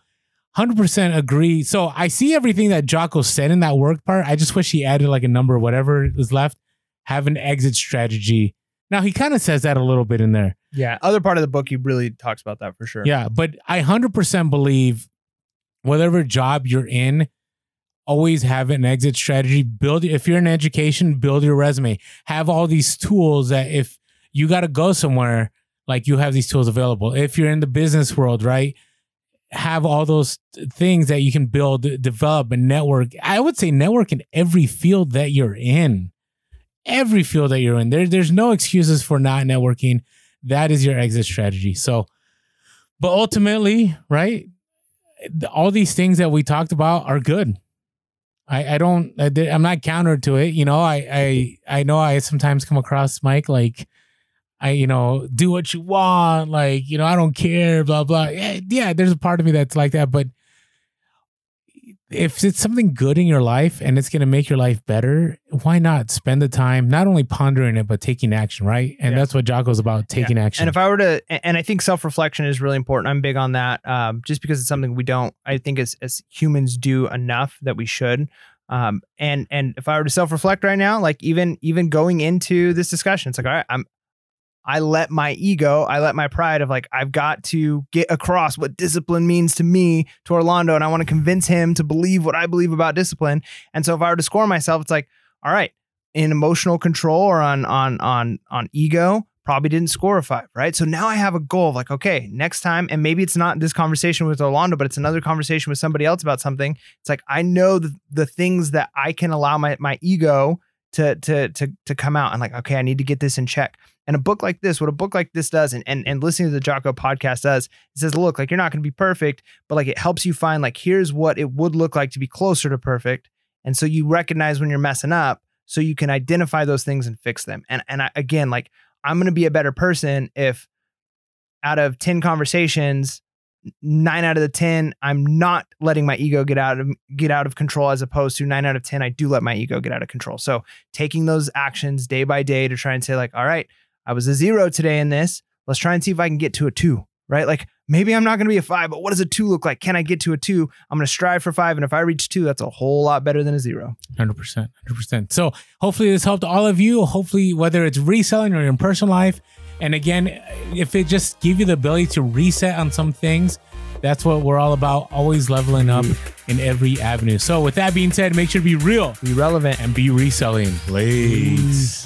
100% 0.58 1.16
agree. 1.16 1.64
So 1.64 1.92
I 1.96 2.08
see 2.08 2.34
everything 2.34 2.70
that 2.70 2.86
Jocko 2.86 3.22
said 3.22 3.52
in 3.52 3.60
that 3.60 3.78
work 3.78 4.04
part. 4.06 4.26
I 4.26 4.36
just 4.36 4.56
wish 4.56 4.72
he 4.72 4.86
added 4.86 5.10
like 5.10 5.24
a 5.24 5.28
number, 5.28 5.60
whatever 5.60 6.06
is 6.06 6.32
left, 6.32 6.58
have 7.04 7.28
an 7.28 7.38
exit 7.38 7.76
strategy. 7.76 8.56
Now 8.90 9.02
he 9.02 9.12
kind 9.12 9.34
of 9.34 9.42
says 9.42 9.64
that 9.64 9.78
a 9.78 9.84
little 9.84 10.06
bit 10.06 10.22
in 10.22 10.32
there. 10.32 10.56
Yeah. 10.72 10.98
Other 11.02 11.20
part 11.20 11.38
of 11.38 11.42
the 11.42 11.48
book, 11.48 11.70
he 11.70 11.76
really 11.76 12.12
talks 12.12 12.42
about 12.42 12.60
that 12.60 12.78
for 12.78 12.86
sure. 12.86 13.04
Yeah, 13.06 13.28
but 13.30 13.56
I 13.68 13.82
100% 13.82 14.50
believe 14.50 15.08
whatever 15.82 16.24
job 16.24 16.68
you're 16.68 16.88
in, 16.88 17.28
always 18.08 18.44
have 18.44 18.70
an 18.70 18.86
exit 18.86 19.16
strategy. 19.16 19.64
Build 19.64 20.06
if 20.06 20.28
you're 20.28 20.38
in 20.38 20.48
education, 20.48 21.16
build 21.16 21.44
your 21.44 21.56
resume. 21.56 21.98
Have 22.26 22.50
all 22.50 22.68
these 22.68 22.98
tools 22.98 23.50
that 23.50 23.72
if 23.72 23.98
you 24.32 24.48
got 24.48 24.62
to 24.62 24.68
go 24.68 24.94
somewhere, 24.94 25.52
like 25.88 26.08
you 26.08 26.18
have 26.18 26.34
these 26.34 26.48
tools 26.48 26.68
available. 26.68 27.14
If 27.14 27.38
you're 27.38 27.50
in 27.50 27.60
the 27.60 27.68
business 27.68 28.16
world, 28.16 28.44
right? 28.44 28.76
Have 29.56 29.86
all 29.86 30.06
those 30.06 30.38
things 30.74 31.08
that 31.08 31.22
you 31.22 31.32
can 31.32 31.48
build, 31.48 31.82
develop, 32.02 32.52
and 32.52 32.68
network. 32.68 33.10
I 33.24 33.40
would 33.40 33.58
say 33.58 33.72
network 33.72 34.12
in 34.12 34.22
every 34.34 34.68
field 34.68 35.14
that 35.14 35.32
you're 35.32 35.56
in. 35.56 36.12
Every 36.86 37.24
field 37.24 37.52
that 37.52 37.62
you're 37.62 37.80
in. 37.80 37.90
There, 37.90 38.08
there's 38.08 38.32
no 38.32 38.52
excuses 38.52 39.02
for 39.02 39.18
not 39.20 39.46
networking. 39.46 40.02
That 40.44 40.70
is 40.72 40.86
your 40.86 41.00
exit 41.00 41.26
strategy. 41.26 41.74
So, 41.74 42.06
but 43.00 43.10
ultimately, 43.10 43.98
right? 44.10 44.46
All 45.52 45.72
these 45.72 45.96
things 45.96 46.20
that 46.20 46.30
we 46.30 46.44
talked 46.44 46.72
about 46.72 47.06
are 47.08 47.20
good. 47.20 47.58
I, 48.48 48.76
I 48.76 48.78
don't 48.78 49.14
I, 49.20 49.32
I'm 49.50 49.62
not 49.62 49.82
counter 49.82 50.18
to 50.18 50.36
it. 50.36 50.54
You 50.54 50.66
know, 50.66 50.80
I, 50.80 51.08
I 51.12 51.58
I 51.80 51.84
know 51.84 51.98
I 51.98 52.20
sometimes 52.20 52.66
come 52.66 52.78
across 52.78 53.24
Mike 53.24 53.50
like 53.50 53.88
I 54.60 54.72
you 54.72 54.88
know 54.88 55.28
do 55.34 55.52
what 55.52 55.74
you 55.74 55.82
want, 55.82 56.50
like 56.50 56.90
you 56.90 56.98
know 56.98 57.06
I 57.06 57.16
don't 57.16 57.36
care, 57.36 57.84
blah 57.84 58.04
blah. 58.04 58.30
Yeah, 58.30 58.60
yeah, 58.68 58.94
there's 58.94 59.12
a 59.12 59.18
part 59.18 59.40
of 59.40 59.46
me 59.46 59.52
that's 59.52 59.76
like 59.76 59.92
that, 59.92 60.12
but 60.12 60.28
if 62.10 62.44
it's 62.44 62.60
something 62.60 62.94
good 62.94 63.18
in 63.18 63.26
your 63.26 63.42
life 63.42 63.82
and 63.82 63.98
it's 63.98 64.10
going 64.10 64.20
to 64.20 64.26
make 64.28 64.48
your 64.50 64.58
life 64.58 64.86
better, 64.86 65.38
why 65.64 65.80
not 65.80 66.12
spend 66.12 66.42
the 66.42 66.48
time 66.48 66.88
not 66.88 67.08
only 67.08 67.24
pondering 67.24 67.78
it 67.78 67.88
but 67.88 68.00
taking 68.00 68.32
action, 68.34 68.66
right? 68.66 68.96
And 69.00 69.14
Yeah. 69.14 69.20
that's 69.20 69.34
what 69.34 69.46
Jocko's 69.46 69.80
about, 69.80 70.08
taking 70.08 70.38
action. 70.38 70.64
And 70.64 70.70
if 70.70 70.78
I 70.78 70.88
were 70.88 70.98
to, 70.98 71.22
and 71.46 71.58
I 71.58 71.62
think 71.62 71.82
self 71.82 72.06
reflection 72.06 72.46
is 72.46 72.62
really 72.62 72.76
important. 72.76 73.10
I'm 73.10 73.22
big 73.22 73.36
on 73.36 73.54
that, 73.54 73.82
um, 73.88 74.22
just 74.26 74.42
because 74.42 74.60
it's 74.60 74.68
something 74.68 74.96
we 74.96 75.04
don't. 75.04 75.34
I 75.46 75.58
think 75.58 75.80
as 75.80 75.96
as 76.02 76.22
humans 76.30 76.78
do 76.78 77.08
enough 77.08 77.58
that 77.64 77.76
we 77.76 77.86
should. 77.86 78.30
Um, 78.70 79.02
and 79.20 79.48
and 79.52 79.74
if 79.78 79.88
I 79.88 79.98
were 79.98 80.04
to 80.04 80.10
self 80.10 80.32
reflect 80.32 80.64
right 80.64 80.78
now, 80.78 81.00
like 81.00 81.22
even 81.22 81.58
even 81.62 81.90
going 81.90 82.22
into 82.22 82.74
this 82.74 82.90
discussion, 82.90 83.30
it's 83.30 83.38
like 83.38 83.48
all 83.48 83.54
right, 83.54 83.66
I'm 83.70 83.86
I 84.66 84.80
let 84.80 85.12
my 85.12 85.34
ego, 85.34 85.84
I 85.84 86.00
let 86.00 86.16
my 86.16 86.28
pride 86.28 86.62
of 86.62 86.70
like, 86.70 86.88
I've 86.92 87.12
got 87.12 87.44
to 87.46 87.86
get 87.92 88.08
across 88.10 88.58
what 88.58 88.76
discipline 88.76 89.28
means 89.28 89.56
to 89.56 89.64
me, 89.64 90.08
to 90.26 90.34
Orlando, 90.34 90.76
and 90.76 90.84
I 90.84 90.88
want 90.88 91.02
to 91.02 91.06
convince 91.06 91.48
him 91.48 91.74
to 91.76 91.84
believe 91.84 92.26
what 92.26 92.36
I 92.36 92.48
believe 92.48 92.72
about 92.72 92.96
discipline. 92.96 93.42
And 93.74 93.86
so 93.86 93.96
if 93.96 94.02
I 94.02 94.10
were 94.10 94.16
to 94.16 94.24
score 94.24 94.48
myself, 94.48 94.82
it's 94.82 94.92
like, 94.92 95.08
all 95.44 95.54
right, 95.54 95.72
in 96.14 96.32
emotional 96.32 96.80
control 96.80 97.22
or 97.22 97.42
on 97.42 97.66
on 97.66 98.00
on 98.00 98.40
on 98.50 98.70
ego, 98.74 99.28
probably 99.44 99.70
didn't 99.70 99.90
score 99.90 100.18
a 100.18 100.24
five, 100.24 100.48
right? 100.56 100.76
So 100.76 100.86
now 100.86 101.08
I 101.08 101.16
have 101.16 101.36
a 101.36 101.40
goal 101.40 101.70
of 101.70 101.76
like, 101.76 101.92
okay, 101.92 102.28
next 102.32 102.62
time, 102.62 102.88
and 102.90 103.04
maybe 103.04 103.22
it's 103.22 103.38
not 103.38 103.60
this 103.60 103.74
conversation 103.74 104.26
with 104.26 104.42
Orlando, 104.42 104.76
but 104.76 104.86
it's 104.86 104.98
another 104.98 105.22
conversation 105.22 105.70
with 105.70 105.78
somebody 105.78 106.06
else 106.06 106.24
about 106.24 106.42
something. 106.42 106.76
It's 107.02 107.10
like 107.10 107.22
I 107.28 107.44
know 107.44 107.78
the, 107.78 107.96
the 108.10 108.26
things 108.26 108.72
that 108.72 108.90
I 108.96 109.14
can 109.14 109.32
allow 109.32 109.58
my 109.58 109.78
my 109.80 110.00
ego 110.02 110.60
to 110.94 111.16
to 111.16 111.50
to 111.50 111.72
to 111.86 111.96
come 111.96 112.16
out 112.16 112.32
and 112.32 112.42
like, 112.42 112.54
okay, 112.54 112.76
I 112.76 112.82
need 112.82 112.98
to 112.98 113.04
get 113.04 113.20
this 113.20 113.38
in 113.38 113.46
check. 113.46 113.78
And 114.08 114.16
a 114.16 114.20
book 114.20 114.44
like 114.44 114.62
this, 114.62 114.80
what 114.80 114.90
a 114.90 114.94
book 114.94 115.16
like 115.16 115.34
this 115.34 115.50
does, 115.50 115.74
and 115.74 115.84
and, 115.88 116.08
and 116.08 116.22
listening 116.22 116.50
to 116.50 116.54
the 116.54 116.60
Jocko 116.60 116.94
podcast 116.94 117.42
does, 117.42 117.66
it 117.66 118.00
says, 118.00 118.16
look, 118.16 118.38
like 118.38 118.52
you're 118.52 118.58
not 118.58 118.72
going 118.72 118.82
to 118.82 118.88
be 118.88 118.92
perfect, 118.92 119.42
but 119.68 119.76
like 119.76 119.88
it 119.88 119.98
helps 119.98 120.26
you 120.26 120.34
find 120.34 120.62
like 120.62 120.78
here's 120.78 121.12
what 121.12 121.40
it 121.40 121.52
would 121.52 121.76
look 121.76 121.96
like 121.96 122.12
to 122.12 122.20
be 122.20 122.28
closer 122.28 122.70
to 122.70 122.78
perfect. 122.78 123.30
And 123.64 123.76
so 123.76 123.86
you 123.86 124.08
recognize 124.08 124.60
when 124.60 124.70
you're 124.70 124.78
messing 124.80 125.12
up, 125.12 125.42
so 125.66 125.82
you 125.82 125.96
can 125.96 126.10
identify 126.10 126.66
those 126.66 126.84
things 126.84 127.08
and 127.08 127.20
fix 127.20 127.46
them. 127.46 127.64
And 127.68 127.84
and 127.88 128.02
I, 128.02 128.12
again, 128.16 128.50
like 128.50 128.70
I'm 129.04 129.18
going 129.18 129.26
to 129.26 129.32
be 129.32 129.46
a 129.46 129.52
better 129.52 129.72
person 129.72 130.30
if 130.36 130.68
out 131.64 131.80
of 131.80 131.98
10 131.98 132.22
conversations, 132.22 133.22
nine 133.82 134.24
out 134.24 134.38
of 134.38 134.42
the 134.42 134.50
10, 134.50 134.94
I'm 135.02 135.26
not 135.26 135.66
letting 135.82 136.06
my 136.06 136.16
ego 136.18 136.44
get 136.44 136.58
out 136.58 136.80
of 136.80 136.92
get 137.16 137.32
out 137.32 137.48
of 137.48 137.56
control 137.56 137.90
as 137.90 138.02
opposed 138.02 138.38
to 138.38 138.46
nine 138.46 138.66
out 138.66 138.76
of 138.76 138.84
10, 138.84 139.02
I 139.02 139.10
do 139.10 139.28
let 139.28 139.44
my 139.44 139.56
ego 139.56 139.80
get 139.80 139.92
out 139.92 140.04
of 140.04 140.08
control. 140.08 140.38
So 140.38 140.64
taking 140.94 141.26
those 141.26 141.50
actions 141.56 142.08
day 142.08 142.24
by 142.24 142.44
day 142.44 142.68
to 142.68 142.76
try 142.76 142.94
and 142.94 143.04
say 143.04 143.16
like, 143.16 143.34
all 143.34 143.46
right, 143.46 143.68
I 144.06 144.14
was 144.14 144.28
a 144.28 144.34
zero 144.34 144.70
today 144.70 145.00
in 145.00 145.10
this. 145.10 145.42
Let's 145.68 145.80
try 145.80 145.94
and 145.94 146.04
see 146.04 146.12
if 146.12 146.20
I 146.20 146.28
can 146.28 146.38
get 146.38 146.54
to 146.56 146.68
a 146.68 146.72
two, 146.72 147.06
right? 147.28 147.48
Like 147.48 147.68
maybe 147.88 148.14
I'm 148.14 148.24
not 148.24 148.38
going 148.38 148.46
to 148.46 148.50
be 148.50 148.58
a 148.58 148.62
five, 148.62 148.90
but 148.92 149.02
what 149.02 149.10
does 149.10 149.20
a 149.20 149.26
two 149.26 149.48
look 149.48 149.66
like? 149.66 149.80
Can 149.80 149.96
I 149.96 150.04
get 150.04 150.20
to 150.22 150.34
a 150.34 150.38
two? 150.38 150.70
I'm 150.92 150.98
going 150.98 151.06
to 151.06 151.12
strive 151.12 151.42
for 151.44 151.52
five. 151.52 151.78
And 151.78 151.84
if 151.84 151.92
I 151.94 152.02
reach 152.02 152.30
two, 152.30 152.44
that's 152.44 152.62
a 152.62 152.70
whole 152.70 153.04
lot 153.04 153.24
better 153.24 153.44
than 153.44 153.54
a 153.56 153.60
zero. 153.60 153.96
100%. 154.18 154.68
100%. 154.90 155.34
So 155.34 155.52
hopefully 155.82 156.12
this 156.12 156.24
helped 156.24 156.44
all 156.44 156.68
of 156.68 156.80
you. 156.80 157.06
Hopefully, 157.06 157.54
whether 157.54 157.84
it's 157.86 157.98
reselling 157.98 158.54
or 158.54 158.62
in 158.62 158.78
personal 158.78 159.12
life. 159.12 159.42
And 159.82 159.94
again, 159.94 160.28
if 160.74 160.96
it 160.96 161.08
just 161.08 161.40
give 161.42 161.60
you 161.60 161.66
the 161.66 161.74
ability 161.74 162.06
to 162.08 162.22
reset 162.22 162.78
on 162.80 162.92
some 162.92 163.12
things, 163.12 163.60
that's 164.02 164.24
what 164.24 164.42
we're 164.42 164.58
all 164.60 164.74
about. 164.74 165.12
Always 165.12 165.50
leveling 165.50 165.90
up 165.90 166.06
in 166.48 166.60
every 166.60 167.02
avenue. 167.02 167.40
So 167.40 167.62
with 167.62 167.76
that 167.76 167.94
being 167.94 168.12
said, 168.12 168.36
make 168.36 168.52
sure 168.52 168.62
to 168.62 168.64
be 168.66 168.76
real, 168.76 169.16
Be 169.24 169.34
relevant. 169.34 169.82
and 169.82 169.94
be 169.94 170.12
reselling. 170.12 170.74
Late. 170.88 172.06